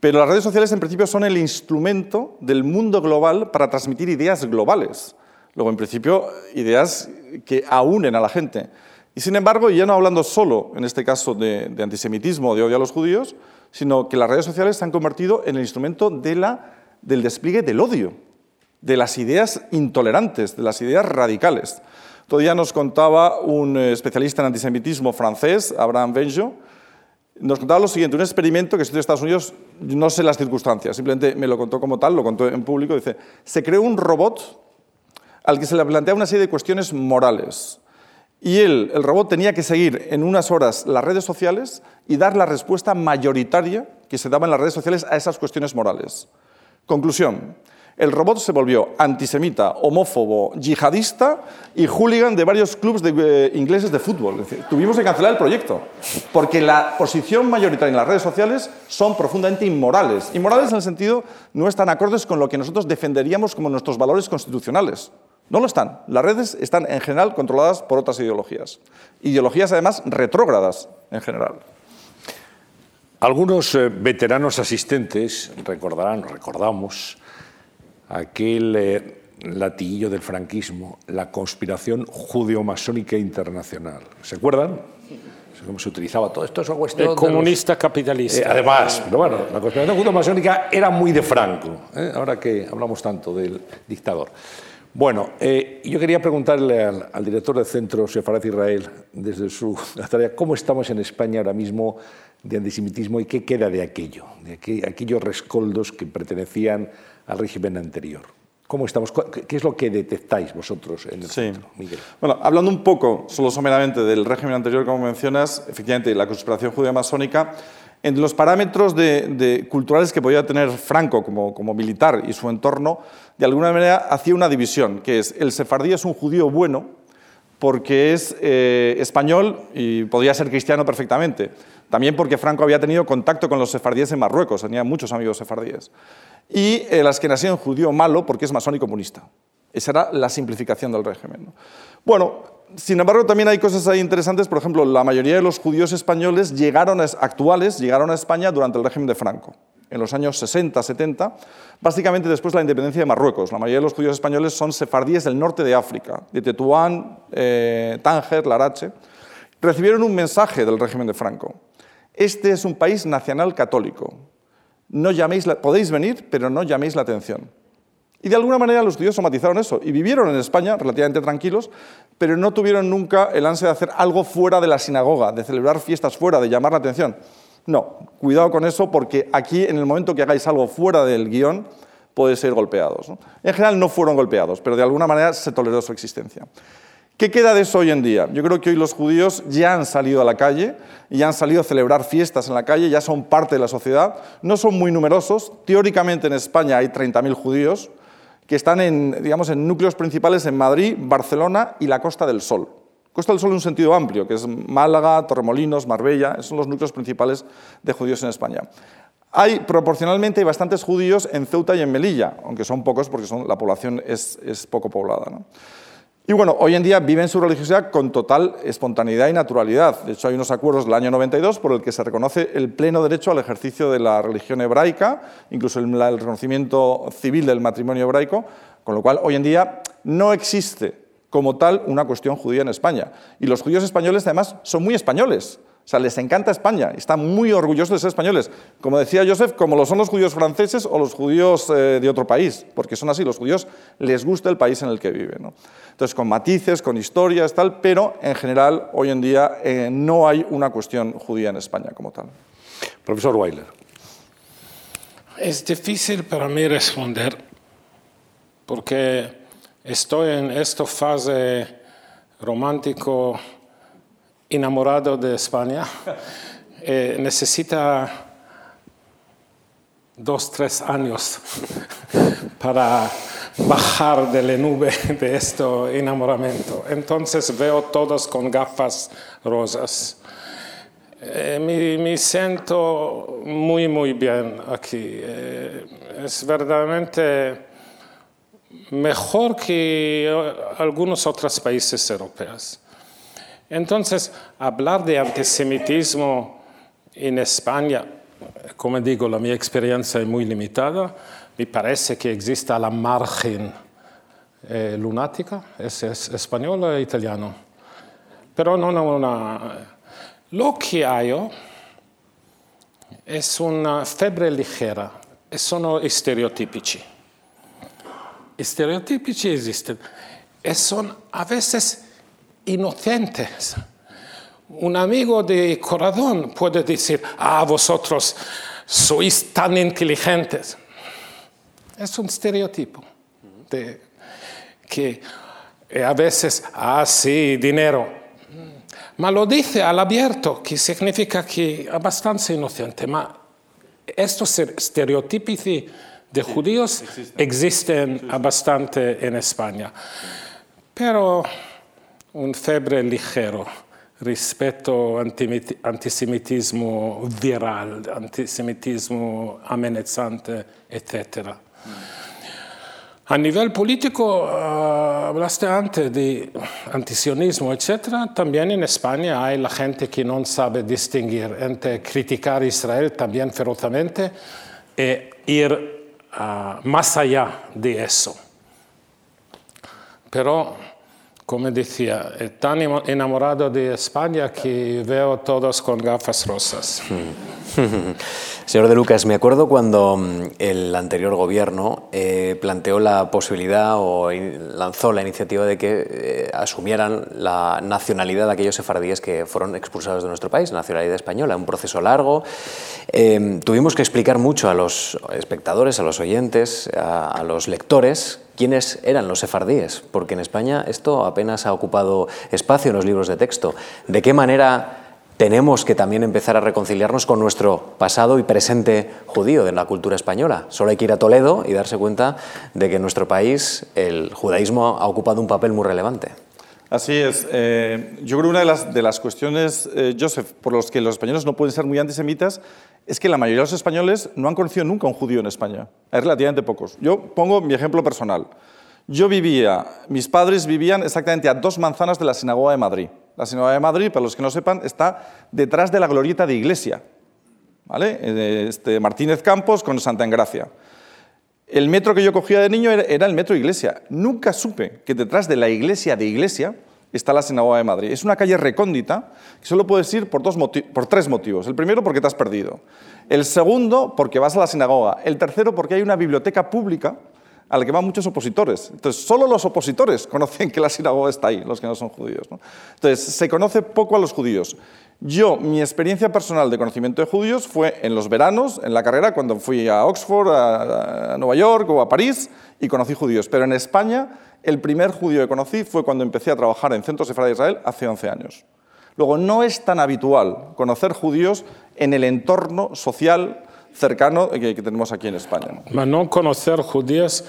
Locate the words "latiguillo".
79.42-80.10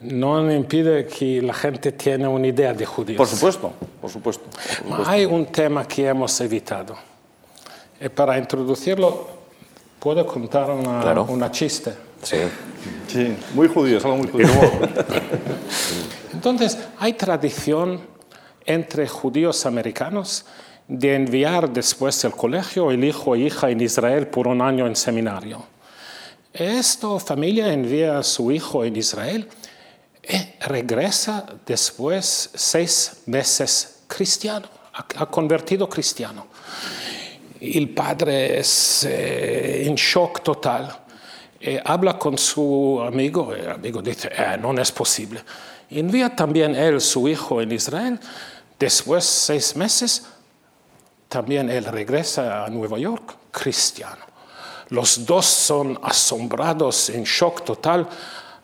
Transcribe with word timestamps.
no 0.00 0.52
impide 0.52 1.06
que 1.06 1.40
la 1.40 1.54
gente 1.54 1.92
tenga 1.92 2.28
una 2.28 2.46
idea 2.46 2.74
de 2.74 2.84
judíos. 2.84 3.16
Por 3.16 3.26
supuesto, 3.26 3.72
por 4.00 4.10
supuesto. 4.10 4.44
Hay 5.06 5.24
un 5.24 5.46
tema 5.46 5.86
que 5.86 6.06
hemos 6.06 6.38
evitado. 6.40 6.96
Y 7.98 8.08
para 8.10 8.36
introducirlo, 8.36 9.26
¿puedo 9.98 10.26
contar 10.26 10.70
una, 10.70 11.20
una 11.22 11.50
chiste? 11.50 11.94
Sí. 12.22 12.36
Sí, 13.08 13.36
muy 13.54 13.68
judío, 13.68 13.98
es 13.98 14.04
algo 14.04 14.18
muy 14.18 14.28
judío. 14.28 14.48
Entonces, 16.32 16.78
hay 16.98 17.14
tradición 17.14 18.00
entre 18.64 19.08
judíos 19.08 19.64
americanos 19.64 20.44
de 20.88 21.14
enviar 21.14 21.72
después 21.72 22.20
del 22.22 22.32
colegio 22.32 22.90
el 22.90 23.04
hijo 23.04 23.34
e 23.34 23.40
hija 23.40 23.70
en 23.70 23.80
Israel 23.80 24.28
por 24.28 24.46
un 24.46 24.60
año 24.60 24.86
en 24.86 24.96
seminario. 24.96 25.64
Esta 26.52 27.18
familia 27.18 27.72
envía 27.72 28.18
a 28.18 28.22
su 28.22 28.50
hijo 28.50 28.84
en 28.84 28.96
Israel 28.96 29.48
y 30.22 30.64
regresa 30.64 31.46
después 31.66 32.50
seis 32.54 33.22
meses 33.26 34.02
cristiano, 34.06 34.68
ha 34.92 35.26
convertido 35.26 35.88
cristiano. 35.88 36.46
El 37.60 37.88
padre 37.90 38.58
es 38.58 39.04
eh, 39.04 39.86
en 39.86 39.94
shock 39.94 40.42
total. 40.42 41.04
Eh, 41.60 41.80
habla 41.84 42.18
con 42.18 42.36
su 42.36 43.00
amigo, 43.00 43.54
el 43.54 43.70
amigo 43.70 44.02
dice, 44.02 44.30
eh, 44.36 44.58
no 44.60 44.72
es 44.80 44.92
posible. 44.92 45.40
Envía 45.90 46.34
también 46.34 46.74
él 46.74 47.00
su 47.00 47.28
hijo 47.28 47.62
en 47.62 47.72
Israel. 47.72 48.20
Después, 48.78 49.24
seis 49.24 49.74
meses, 49.74 50.26
también 51.28 51.70
él 51.70 51.84
regresa 51.84 52.64
a 52.64 52.68
Nueva 52.70 52.98
York 52.98 53.36
cristiano. 53.50 54.24
Los 54.90 55.26
dos 55.26 55.46
son 55.46 55.98
asombrados, 56.02 57.10
en 57.10 57.24
shock 57.24 57.64
total, 57.64 58.06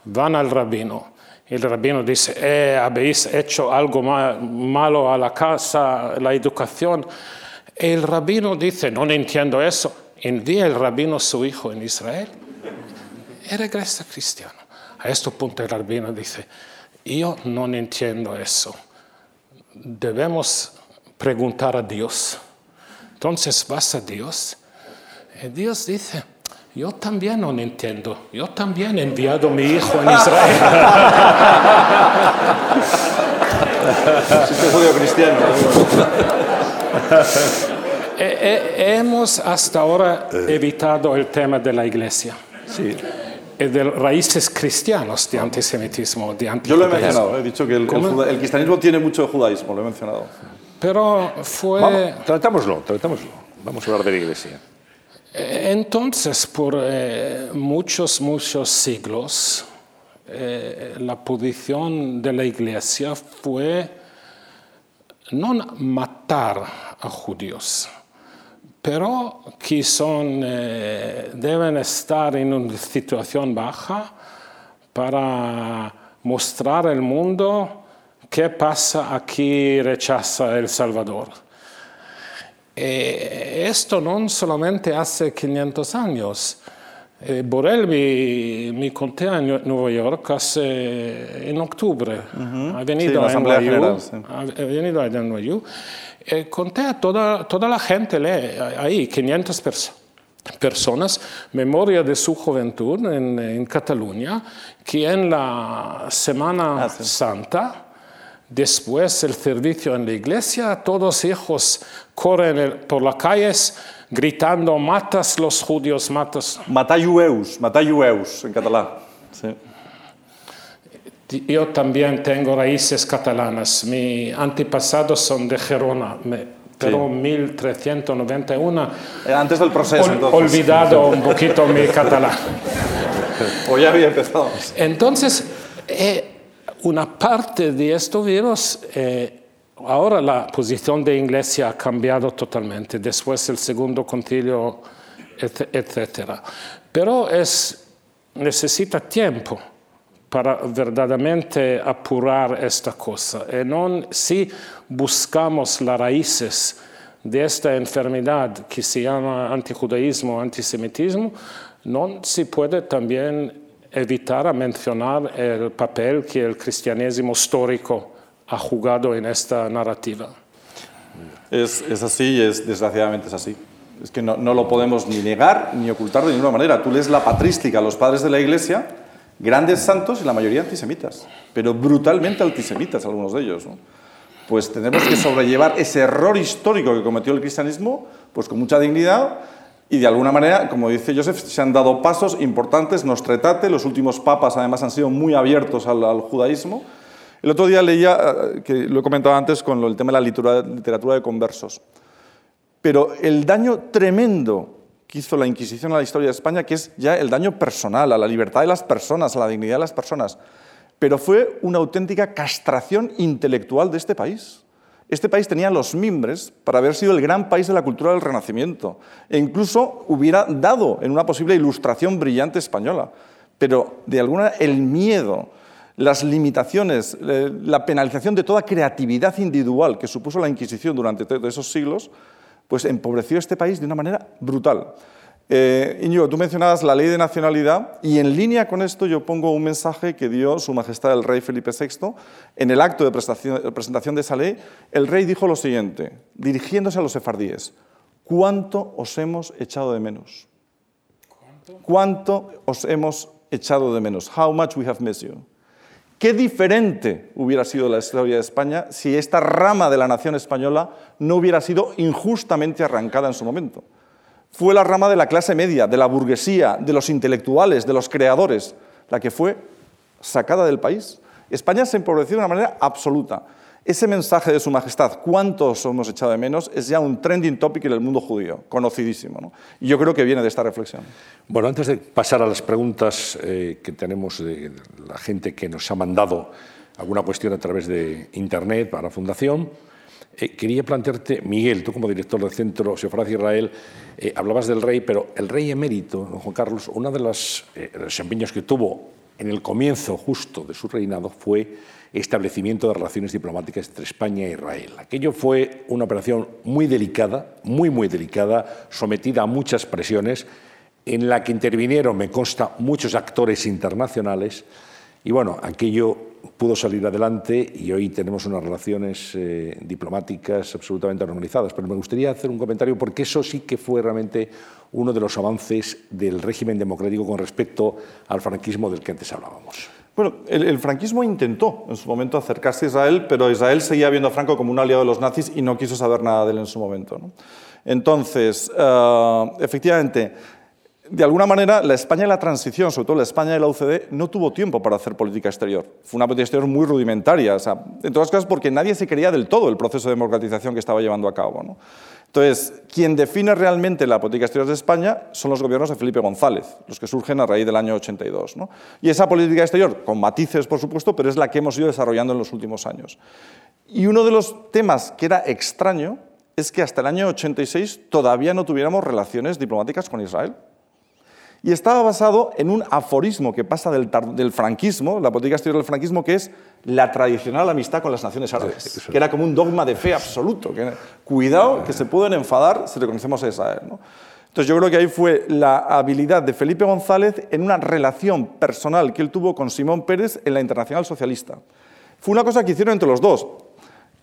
van 0.05 0.37
al 0.37 0.51
rabino. 0.51 1.13
El 1.47 1.63
rabino 1.63 2.03
dice, 2.03 2.35
eh, 2.37 2.79
habéis 2.81 3.27
hecho 3.27 3.73
algo 3.73 4.03
malo 4.03 5.13
a 5.13 5.19
la 5.19 5.35
casa, 5.35 6.15
la 6.21 6.33
educación. 6.33 7.05
El 7.75 8.03
rabino 8.03 8.55
dice, 8.57 8.91
no 8.91 9.05
entiendo 9.11 9.61
eso. 9.61 10.13
Envía 10.17 10.67
el 10.67 10.75
rabino 10.75 11.17
a 11.17 11.21
su 11.21 11.45
hijo 11.45 11.73
en 11.73 11.83
Israel 11.83 12.29
y 13.51 13.57
regresa 13.57 14.05
cristiano. 14.05 14.55
A 15.01 15.09
este 15.09 15.31
punto 15.33 15.65
el 15.65 15.69
rabino 15.69 16.13
dice, 16.13 16.47
yo 17.05 17.37
no 17.45 17.67
entiendo 17.67 18.37
eso. 18.37 18.75
Debemos 19.75 20.75
preguntar 21.19 21.77
a 21.77 21.83
Dios. 21.83 22.39
Entonces 23.23 23.65
vas 23.69 23.95
a 23.95 24.01
Dios 24.01 24.57
y 25.41 25.47
Dios 25.47 25.87
dice, 25.87 26.25
yo 26.75 26.91
también 26.91 27.41
no 27.41 27.51
entiendo, 27.53 28.27
yo 28.33 28.49
también 28.49 28.99
he 28.99 29.03
enviado 29.03 29.47
a 29.47 29.51
mi 29.53 29.63
hijo 29.63 30.03
en 30.03 30.11
Israel. 30.11 30.57
Soy 34.59 34.71
judío 34.73 34.91
cristiano. 34.99 35.39
hemos 38.19 39.39
hasta 39.39 39.79
ahora 39.79 40.29
evitado 40.33 41.15
el 41.15 41.29
tema 41.29 41.61
de 41.61 41.73
la 41.73 41.87
iglesia. 41.87 42.35
Sí. 42.67 42.97
Y 43.57 43.65
de 43.67 43.85
raíces 43.85 44.51
cristianos 44.51 45.31
de 45.31 45.39
antisemitismo. 45.39 46.35
De 46.35 46.51
Yo 46.65 46.75
lo 46.75 46.87
he 46.87 46.89
mencionado, 46.89 47.39
he 47.39 47.45
dicho 47.45 47.69
que 47.69 47.77
el, 47.77 47.83
el, 47.83 48.39
cristianismo 48.39 48.81
tiene 48.81 48.99
mucho 48.99 49.29
judaísmo, 49.29 49.75
lo 49.75 49.83
he 49.83 49.85
mencionado. 49.85 50.27
Pero 50.83 51.33
fue... 51.45 51.81
Vamos, 51.81 52.25
tratámoslo, 52.25 52.79
tratámoslo. 52.85 53.31
Vamos 53.65 53.87
a 53.87 53.91
hablar 53.93 54.05
de 54.05 54.11
la 54.11 54.17
iglesia. 54.17 54.61
Entonces, 55.33 56.45
por 56.45 56.77
eh, 56.77 57.51
muchos, 57.55 58.21
muchos 58.21 58.69
siglos, 58.69 59.65
eh, 60.27 60.97
la 60.99 61.17
posición 61.17 62.21
de 62.21 62.33
la 62.33 62.45
iglesia 62.45 63.15
fue 63.15 63.89
no 65.31 65.55
matar 65.79 66.65
a 67.01 67.09
judíos, 67.09 67.89
pero 68.83 69.41
que 69.59 69.85
son, 69.85 70.43
eh, 70.45 71.31
deben 71.33 71.77
estar 71.77 72.35
en 72.37 72.53
una 72.53 72.77
situación 72.77 73.55
baja 73.55 74.13
para 74.93 75.95
mostrar 76.25 76.89
al 76.89 77.01
mundo 77.01 77.82
¿Qué 78.33 78.49
pasa 78.49 79.15
aquí 79.15 79.83
rechaza 79.83 80.59
El 80.59 80.67
Salvador? 80.67 81.29
Eh, 82.75 83.67
esto 83.69 84.01
no 84.01 84.27
solamente 84.27 84.95
hace 84.95 85.35
500 85.35 85.95
años. 85.95 86.59
Eh, 87.21 87.43
Borel 87.45 87.87
mi, 87.87 88.73
mi 88.73 88.91
conté 88.91 89.27
en 89.27 89.61
Nueva 89.69 89.91
York 89.91 90.31
hace, 90.31 91.51
en 91.51 91.61
octubre. 91.61 92.23
Ha 92.75 92.83
venido 92.85 93.23
a 93.23 93.35
NYU. 93.35 93.99
Ha 94.31 94.45
venido 94.65 95.03
a 95.03 95.11
NYU. 95.11 95.63
Eh, 96.25 96.49
conté 96.49 96.87
a 96.87 96.99
toda, 96.99 97.47
toda 97.47 97.69
la 97.69 97.79
gente 97.79 98.19
lee, 98.19 98.59
ahí, 98.79 99.09
500 99.09 99.63
personas 100.59 101.21
memoria 101.53 102.03
de 102.03 102.17
su 102.17 102.35
juventud 102.35 103.13
en, 103.13 103.39
en 103.39 103.67
Cataluña, 103.67 104.43
que 104.83 105.07
en 105.07 105.29
la 105.29 106.07
Semana 106.09 106.85
ah, 106.85 106.89
Santa 106.89 107.92
Después 108.55 109.25
el 109.25 109.33
servicio 109.33 109.95
en 109.95 110.05
la 110.05 110.13
iglesia, 110.13 110.77
todos 110.77 111.25
hijos 111.25 111.81
corren 112.15 112.81
por 112.87 113.01
las 113.01 113.15
calles 113.15 113.79
gritando, 114.11 114.77
matas 114.79 115.39
los 115.39 115.63
judíos, 115.63 116.11
matas. 116.11 116.61
Matayueus, 116.67 117.59
matayueus 117.59 118.45
en 118.45 118.53
catalán. 118.53 118.89
Yo 121.49 121.69
también 121.69 122.23
tengo 122.23 122.55
raíces 122.55 123.07
catalanas. 123.07 123.85
Mis 123.85 124.35
antepasados 124.35 125.19
son 125.21 125.49
de 125.49 125.57
Gerona, 125.57 126.19
pero 126.77 127.07
en 127.07 127.23
1391. 127.23 128.91
Eh, 129.27 129.33
antes 129.33 129.59
del 129.61 129.73
proceso, 129.73 130.13
entonces. 130.13 130.39
Olvidado 130.39 131.07
un 131.07 131.23
poquito 131.23 131.67
mi 131.67 131.87
catalán. 131.87 132.37
o 133.71 133.79
ya 133.79 133.89
había 133.89 134.09
empezado. 134.09 134.51
Entonces, 134.77 135.43
eh, 135.89 136.32
una 136.83 137.19
parte 137.19 137.73
de 137.73 137.93
estos 137.93 138.25
virus, 138.25 138.79
eh, 138.95 139.41
ahora 139.77 140.21
la 140.21 140.47
posición 140.47 141.05
de 141.05 141.17
Iglesia 141.17 141.71
ha 141.71 141.77
cambiado 141.77 142.31
totalmente, 142.33 142.99
después 142.99 143.47
del 143.47 143.59
segundo 143.59 144.05
concilio, 144.05 144.81
etc. 145.39 146.41
Pero 146.91 147.29
es, 147.29 147.87
necesita 148.35 149.01
tiempo 149.01 149.59
para 150.29 150.61
verdaderamente 150.65 151.81
apurar 151.85 152.65
esta 152.65 152.93
cosa. 152.93 153.45
Y 153.53 153.65
no, 153.65 154.03
si 154.11 154.51
buscamos 154.89 155.81
las 155.83 156.01
raíces 156.01 156.81
de 157.23 157.45
esta 157.45 157.77
enfermedad 157.77 158.67
que 158.67 158.83
se 158.83 159.03
llama 159.03 159.53
antijudaísmo, 159.53 160.41
antisemitismo, 160.41 161.33
no 161.85 162.21
se 162.23 162.47
puede 162.47 162.83
también 162.83 163.62
evitar 163.93 164.47
a 164.47 164.53
mencionar 164.53 165.39
el 165.39 165.71
papel 165.73 166.25
que 166.25 166.45
el 166.45 166.57
cristianismo 166.57 167.33
histórico 167.33 168.13
ha 168.49 168.59
jugado 168.59 169.15
en 169.15 169.27
esta 169.27 169.69
narrativa. 169.69 170.31
Es, 171.51 171.83
es 171.83 172.03
así 172.03 172.37
y 172.37 172.41
es, 172.41 172.67
desgraciadamente 172.67 173.29
es 173.29 173.35
así. 173.35 173.57
Es 174.03 174.11
que 174.11 174.23
no, 174.23 174.37
no, 174.37 174.55
lo 174.55 174.67
podemos 174.67 175.07
ni 175.07 175.19
negar 175.19 175.73
ni 175.75 175.91
ocultar 175.91 176.25
de 176.25 176.33
ninguna 176.33 176.51
manera. 176.51 176.83
Tú 176.83 176.91
lees 176.91 177.09
la 177.09 177.23
patrística, 177.23 177.81
los 177.81 177.97
padres 177.97 178.23
de 178.23 178.31
la 178.31 178.41
Iglesia, 178.41 178.87
grandes 179.39 179.81
santos 179.81 180.21
y 180.23 180.25
la 180.25 180.33
mayoría 180.33 180.63
antisemitas, 180.63 181.27
pero 181.53 181.75
brutalmente 181.75 182.43
antisemitas 182.43 183.05
algunos 183.05 183.33
de 183.35 183.43
ellos. 183.43 183.65
Pues 184.49 184.73
tenemos 184.73 185.03
que 185.05 185.17
sobrellevar 185.17 185.75
ese 185.79 186.01
error 186.01 186.37
histórico 186.37 186.95
que 186.95 187.03
cometió 187.03 187.33
el 187.33 187.41
cristianismo 187.41 188.07
pues 188.33 188.49
con 188.49 188.59
mucha 188.59 188.79
dignidad 188.81 189.39
y 189.93 189.99
de 189.99 190.07
alguna 190.07 190.33
manera, 190.33 190.71
como 190.71 190.89
dice 190.89 191.15
Joseph, 191.15 191.37
se 191.37 191.61
han 191.61 191.71
dado 191.71 192.01
pasos 192.01 192.39
importantes. 192.41 193.05
Nostretate, 193.05 193.69
los 193.69 193.85
últimos 193.85 194.19
papas 194.19 194.57
además 194.57 194.83
han 194.83 194.91
sido 194.91 195.11
muy 195.11 195.35
abiertos 195.35 195.87
al, 195.87 196.23
judaísmo. 196.23 196.83
El 197.43 197.51
otro 197.51 197.67
día 197.67 197.83
leía, 197.83 198.19
eh, 198.55 198.63
que 198.63 198.73
lo 198.73 199.01
he 199.01 199.03
comentado 199.03 199.35
antes 199.35 199.63
con 199.63 199.85
el 199.85 199.95
tema 199.95 200.11
de 200.11 200.13
la 200.15 200.21
literatura 200.23 201.15
de 201.15 201.21
conversos, 201.21 201.83
pero 202.81 203.13
el 203.21 203.45
daño 203.45 203.81
tremendo 203.91 204.79
que 205.07 205.19
hizo 205.19 205.37
la 205.37 205.47
Inquisición 205.47 205.93
a 205.93 205.99
la 205.99 206.03
historia 206.03 206.29
de 206.29 206.33
España, 206.33 206.65
que 206.65 206.73
es 206.73 206.91
ya 206.97 207.19
el 207.19 207.29
daño 207.29 207.59
personal, 207.59 208.13
a 208.13 208.17
la 208.17 208.27
libertad 208.27 208.63
de 208.63 208.69
las 208.69 208.83
personas, 208.83 209.37
a 209.37 209.41
la 209.41 209.49
dignidad 209.49 209.75
de 209.75 209.81
las 209.81 209.93
personas. 209.93 210.39
pero 210.99 211.19
fue 211.19 211.59
una 211.61 211.77
auténtica 211.77 212.33
castración 212.33 213.13
intelectual 213.19 213.91
de 213.91 213.99
este 213.99 214.15
país. 214.15 214.65
Este 215.13 215.29
país 215.29 215.47
tenía 215.47 215.71
los 215.71 215.95
mimbres 215.95 216.55
para 216.65 216.79
haber 216.79 216.95
sido 216.95 217.13
el 217.13 217.21
gran 217.21 217.51
país 217.51 217.67
de 217.67 217.75
la 217.75 217.83
cultura 217.83 218.13
del 218.13 218.23
Renacimiento 218.23 218.99
e 219.29 219.37
incluso 219.37 220.07
hubiera 220.09 220.47
dado 220.47 221.01
en 221.03 221.11
una 221.13 221.27
posible 221.27 221.55
ilustración 221.55 222.19
brillante 222.19 222.59
española. 222.59 223.13
Pero 223.59 223.99
de 224.07 224.21
alguna 224.21 224.45
manera 224.45 224.57
el 224.59 224.79
miedo, 224.79 225.51
las 225.99 226.25
limitaciones, 226.25 227.15
eh, 227.21 227.53
la 227.61 227.85
penalización 227.85 228.35
de 228.35 228.43
toda 228.43 228.63
creatividad 228.63 229.37
individual 229.37 229.99
que 229.99 230.09
supuso 230.09 230.39
la 230.39 230.49
Inquisición 230.49 230.97
durante 230.97 231.27
esos 231.47 231.71
siglos, 231.71 232.11
pues 232.67 232.87
empobreció 232.87 233.39
este 233.39 233.59
país 233.59 233.81
de 233.81 233.85
una 233.85 233.95
manera 233.95 234.29
brutal. 234.41 234.95
Eh, 235.49 236.01
Íñigo, 236.03 236.29
tú 236.29 236.39
mencionabas 236.39 236.83
la 236.83 236.95
ley 236.95 237.09
de 237.09 237.19
nacionalidad 237.19 237.99
y 238.03 238.19
en 238.19 238.35
línea 238.37 238.69
con 238.69 238.81
esto 238.81 239.07
yo 239.07 239.27
pongo 239.27 239.51
un 239.51 239.65
mensaje 239.65 240.17
que 240.17 240.29
dio 240.29 240.59
Su 240.59 240.73
Majestad 240.73 241.13
el 241.13 241.25
Rey 241.25 241.41
Felipe 241.41 241.71
VI. 241.79 242.15
En 242.57 242.71
el 242.71 242.81
acto 242.81 243.05
de 243.05 243.11
presentación 243.11 244.15
de 244.15 244.21
esa 244.21 244.37
ley, 244.37 244.57
el 244.93 245.07
rey 245.07 245.25
dijo 245.25 245.47
lo 245.47 245.57
siguiente, 245.57 246.13
dirigiéndose 246.35 246.99
a 246.99 247.03
los 247.03 247.13
sefardíes, 247.13 247.75
¿cuánto 248.25 248.95
os 248.97 249.19
hemos 249.19 249.53
echado 249.59 249.93
de 249.93 250.01
menos? 250.01 250.49
¿Cuánto 251.83 252.51
os 252.65 252.85
hemos 252.85 253.29
echado 253.51 253.95
de 253.95 254.01
menos? 254.01 254.31
How 254.37 254.53
much 254.53 254.77
we 254.77 254.87
have 254.87 255.01
missed 255.01 255.29
you. 255.29 255.45
Qué 256.19 256.33
diferente 256.33 257.33
hubiera 257.35 257.65
sido 257.65 257.89
la 257.89 257.99
historia 257.99 258.37
de 258.37 258.41
España 258.41 258.87
si 258.91 259.17
esta 259.17 259.41
rama 259.41 259.91
de 259.91 259.97
la 259.97 260.07
nación 260.07 260.37
española 260.37 260.91
no 261.19 261.35
hubiera 261.35 261.61
sido 261.61 261.93
injustamente 261.97 262.85
arrancada 262.85 263.27
en 263.27 263.35
su 263.35 263.45
momento. 263.45 263.83
Fue 264.53 264.75
la 264.75 264.85
rama 264.85 265.09
de 265.09 265.17
la 265.17 265.27
clase 265.27 265.55
media, 265.55 265.87
de 265.87 265.97
la 265.97 266.07
burguesía, 266.07 266.77
de 266.79 266.93
los 266.93 267.09
intelectuales, 267.09 267.87
de 267.87 267.95
los 267.95 268.09
creadores, 268.09 268.75
la 269.09 269.19
que 269.19 269.31
fue 269.31 269.57
sacada 270.21 270.67
del 270.67 270.79
país. 270.79 271.21
España 271.49 271.87
se 271.87 271.97
empobreció 271.97 272.37
de 272.37 272.41
una 272.41 272.49
manera 272.49 272.77
absoluta. 272.81 273.43
Ese 273.85 274.07
mensaje 274.07 274.53
de 274.53 274.61
Su 274.61 274.71
Majestad, 274.71 275.21
¿cuántos 275.25 275.85
hemos 275.87 276.09
echado 276.09 276.31
de 276.31 276.39
menos? 276.39 276.71
Es 276.73 276.87
ya 276.87 277.01
un 277.01 277.21
trending 277.21 277.59
topic 277.59 277.87
en 277.87 277.93
el 277.93 278.01
mundo 278.01 278.21
judío, 278.21 278.63
conocidísimo. 278.69 279.53
Y 279.81 279.89
yo 279.89 279.99
creo 279.99 280.15
que 280.15 280.23
viene 280.23 280.41
de 280.41 280.49
esta 280.49 280.63
reflexión. 280.63 281.03
Bueno, 281.49 281.67
antes 281.67 281.89
de 281.89 281.97
pasar 281.97 282.43
a 282.43 282.47
las 282.47 282.63
preguntas 282.63 283.37
eh, 283.43 283.81
que 283.83 283.93
tenemos 283.93 284.39
de 284.39 284.71
la 285.09 285.19
gente 285.19 285.55
que 285.55 285.69
nos 285.69 285.91
ha 285.91 285.95
mandado 285.97 286.53
alguna 286.99 287.23
cuestión 287.23 287.55
a 287.55 287.59
través 287.59 287.87
de 287.87 288.29
Internet 288.35 288.91
para 288.91 289.05
la 289.05 289.11
Fundación, 289.11 289.71
eh, 290.37 290.51
quería 290.57 290.83
plantearte, 290.83 291.43
Miguel, 291.43 291.85
tú 291.85 291.93
como 291.93 292.09
director 292.09 292.41
del 292.41 292.51
Centro 292.51 292.97
Seofraz 292.97 293.31
Israel, 293.31 293.71
eh, 294.17 294.33
hablabas 294.35 294.67
del 294.67 294.83
rey, 294.83 295.01
pero 295.01 295.29
el 295.37 295.49
rey 295.49 295.71
emérito, 295.71 296.19
don 296.19 296.41
Juan 296.41 296.55
Carlos, 296.55 296.91
uno 296.93 297.11
de 297.11 297.21
los 297.21 297.65
desempeños 297.75 298.53
que 298.53 298.63
tuvo 298.63 299.11
en 299.39 299.51
el 299.51 299.63
comienzo 299.63 300.17
justo 300.17 300.65
de 300.65 300.75
su 300.75 300.89
reinado 300.89 301.29
fue 301.29 301.77
establecimiento 302.13 302.89
de 302.89 302.95
relaciones 302.95 303.33
diplomáticas 303.33 303.89
entre 303.89 304.05
España 304.05 304.47
e 304.47 304.53
Israel. 304.53 304.93
Aquello 304.99 305.33
fue 305.33 305.85
una 305.89 306.05
operación 306.05 306.47
muy 306.65 306.87
delicada, 306.87 307.57
muy, 307.65 307.91
muy 307.91 308.09
delicada, 308.09 308.87
sometida 308.91 309.43
a 309.43 309.47
muchas 309.47 309.87
presiones, 309.87 310.47
en 311.07 311.29
la 311.29 311.43
que 311.43 311.53
intervinieron, 311.53 312.17
me 312.17 312.31
consta, 312.31 312.77
muchos 312.79 313.15
actores 313.15 313.67
internacionales. 313.67 314.65
Y 315.25 315.33
bueno, 315.33 315.59
aquello 315.63 316.32
pudo 316.57 316.77
salir 316.77 317.07
adelante 317.07 317.73
y 317.75 317.93
hoy 317.93 318.09
tenemos 318.09 318.47
unas 318.47 318.63
relaciones 318.63 319.35
eh, 319.35 319.77
diplomáticas 319.81 320.75
absolutamente 320.75 321.27
normalizadas. 321.27 321.73
Pero 321.73 321.89
me 321.89 321.95
gustaría 321.95 322.31
hacer 322.31 322.51
un 322.51 322.59
comentario 322.59 322.97
porque 322.97 323.23
eso 323.23 323.43
sí 323.43 323.61
que 323.61 323.77
fue 323.77 324.03
realmente 324.03 324.49
uno 324.93 325.13
de 325.13 325.21
los 325.21 325.37
avances 325.39 326.05
del 326.11 326.43
régimen 326.43 326.79
democrático 326.79 327.27
con 327.27 327.39
respecto 327.39 327.97
al 328.29 328.41
franquismo 328.41 328.91
del 328.91 329.01
que 329.01 329.13
antes 329.13 329.33
hablábamos. 329.33 329.89
Bueno, 330.15 330.37
el, 330.47 330.79
franquismo 330.79 331.25
intentó 331.25 331.87
en 331.89 331.97
su 331.97 332.07
momento 332.07 332.37
acercarse 332.37 332.85
a 332.85 332.89
Israel, 332.89 333.27
pero 333.27 333.51
Israel 333.51 333.81
seguía 333.81 334.11
viendo 334.11 334.29
a 334.29 334.31
Franco 334.31 334.59
como 334.59 334.71
un 334.71 334.79
aliado 334.79 335.01
de 335.01 335.07
los 335.07 335.21
nazis 335.21 335.51
y 335.55 335.63
no 335.63 335.79
quiso 335.79 335.97
saber 335.97 336.23
nada 336.23 336.45
de 336.45 336.53
él 336.53 336.59
en 336.59 336.67
su 336.67 336.79
momento. 336.79 337.19
Entonces, 337.85 338.71
eh, 338.77 339.51
efectivamente, 339.61 340.35
de 341.13 341.25
alguna 341.25 341.45
manera, 341.45 341.83
la 341.83 341.93
España 341.93 342.23
de 342.23 342.29
la 342.29 342.39
transición, 342.39 342.91
sobre 342.91 343.05
todo 343.05 343.19
la 343.19 343.23
España 343.23 343.53
de 343.53 343.61
la 343.61 343.67
UCD, 343.67 344.11
no 344.13 344.31
tuvo 344.31 344.51
tiempo 344.51 344.81
para 344.81 344.97
hacer 344.97 345.15
política 345.15 345.51
exterior. 345.51 345.85
Fue 346.03 346.17
una 346.17 346.27
política 346.27 346.45
exterior 346.45 346.67
muy 346.67 346.87
rudimentaria, 346.87 347.55
o 347.55 347.59
sea, 347.59 347.85
en 348.03 348.15
todas 348.15 348.31
casos 348.31 348.47
porque 348.47 348.71
nadie 348.71 348.95
se 348.95 349.07
creía 349.07 349.31
del 349.31 349.47
todo 349.47 349.69
el 349.69 349.77
proceso 349.77 350.09
de 350.09 350.15
democratización 350.15 350.73
que 350.73 350.81
estaba 350.81 351.03
llevando 351.03 351.29
a 351.29 351.35
cabo. 351.35 351.63
¿no? 351.63 351.77
Entonces, 352.29 352.83
quien 352.91 353.15
define 353.15 353.55
realmente 353.55 354.07
la 354.07 354.21
política 354.21 354.47
exterior 354.47 354.67
de 354.67 354.73
España 354.73 355.25
son 355.33 355.51
los 355.51 355.63
gobiernos 355.63 355.91
de 355.91 355.97
Felipe 355.97 356.19
González, 356.19 356.79
los 356.89 356.99
que 356.99 357.07
surgen 357.07 357.41
a 357.41 357.47
raíz 357.47 357.67
del 357.67 357.77
año 357.77 357.95
82. 357.95 358.55
Y 359.03 359.11
esa 359.11 359.29
política 359.29 359.61
exterior, 359.61 360.05
con 360.05 360.19
matices 360.19 360.67
por 360.67 360.79
supuesto, 360.79 361.15
pero 361.15 361.29
es 361.29 361.37
la 361.37 361.51
que 361.51 361.59
hemos 361.59 361.77
ido 361.77 361.89
desarrollando 361.89 362.33
en 362.33 362.39
los 362.39 362.55
últimos 362.55 362.87
años. 362.87 363.19
Y 363.87 364.07
uno 364.07 364.25
de 364.25 364.31
los 364.31 364.73
temas 364.73 365.13
que 365.19 365.27
era 365.27 365.43
extraño 365.45 366.21
es 366.57 366.73
que 366.73 366.81
hasta 366.81 367.03
el 367.03 367.07
año 367.07 367.29
86 367.29 368.09
todavía 368.09 368.55
no 368.55 368.65
tuviéramos 368.65 369.05
relaciones 369.05 369.59
diplomáticas 369.59 370.09
con 370.09 370.23
Israel 370.23 370.55
y 371.63 371.71
estaba 371.71 372.03
basado 372.03 372.51
en 372.57 372.71
un 372.71 372.83
aforismo 372.91 373.53
que 373.53 373.63
pasa 373.63 373.91
del, 373.91 374.53
franquismo, 374.53 375.21
la 375.21 375.31
política 375.31 375.55
exterior 375.55 375.77
del 375.77 375.87
franquismo, 375.87 376.25
que 376.25 376.35
es 376.35 376.51
la 376.85 377.13
tradicional 377.13 377.69
amistad 377.71 378.03
con 378.03 378.11
las 378.11 378.25
naciones 378.25 378.53
árabes, 378.53 379.07
que 379.09 379.17
era 379.17 379.31
como 379.31 379.45
un 379.45 379.55
dogma 379.55 379.85
de 379.85 379.95
fe 379.95 380.13
absoluto. 380.13 380.75
Que, 380.75 380.93
cuidado, 381.25 381.85
que 381.85 381.93
se 381.93 382.05
pueden 382.05 382.33
enfadar 382.33 382.89
si 382.89 382.99
reconocemos 382.99 383.45
a 383.45 383.49
Israel. 383.49 383.81
Entonces 384.49 384.67
yo 384.67 384.77
creo 384.77 384.91
que 384.91 384.97
ahí 384.97 385.07
fue 385.07 385.47
la 385.49 385.79
habilidad 385.79 386.43
de 386.43 386.53
Felipe 386.53 386.85
González 386.85 387.47
en 387.51 387.63
una 387.63 387.77
relación 387.77 388.45
personal 388.45 389.13
que 389.13 389.23
él 389.23 389.31
tuvo 389.31 389.55
con 389.55 389.71
Simón 389.71 390.05
Pérez 390.05 390.41
en 390.45 390.55
la 390.55 390.61
Internacional 390.61 391.07
Socialista. 391.07 391.59
Fue 392.19 392.33
una 392.33 392.43
cosa 392.43 392.65
que 392.65 392.73
hicieron 392.73 392.93
entre 392.93 393.09
los 393.09 393.21
dos. 393.21 393.47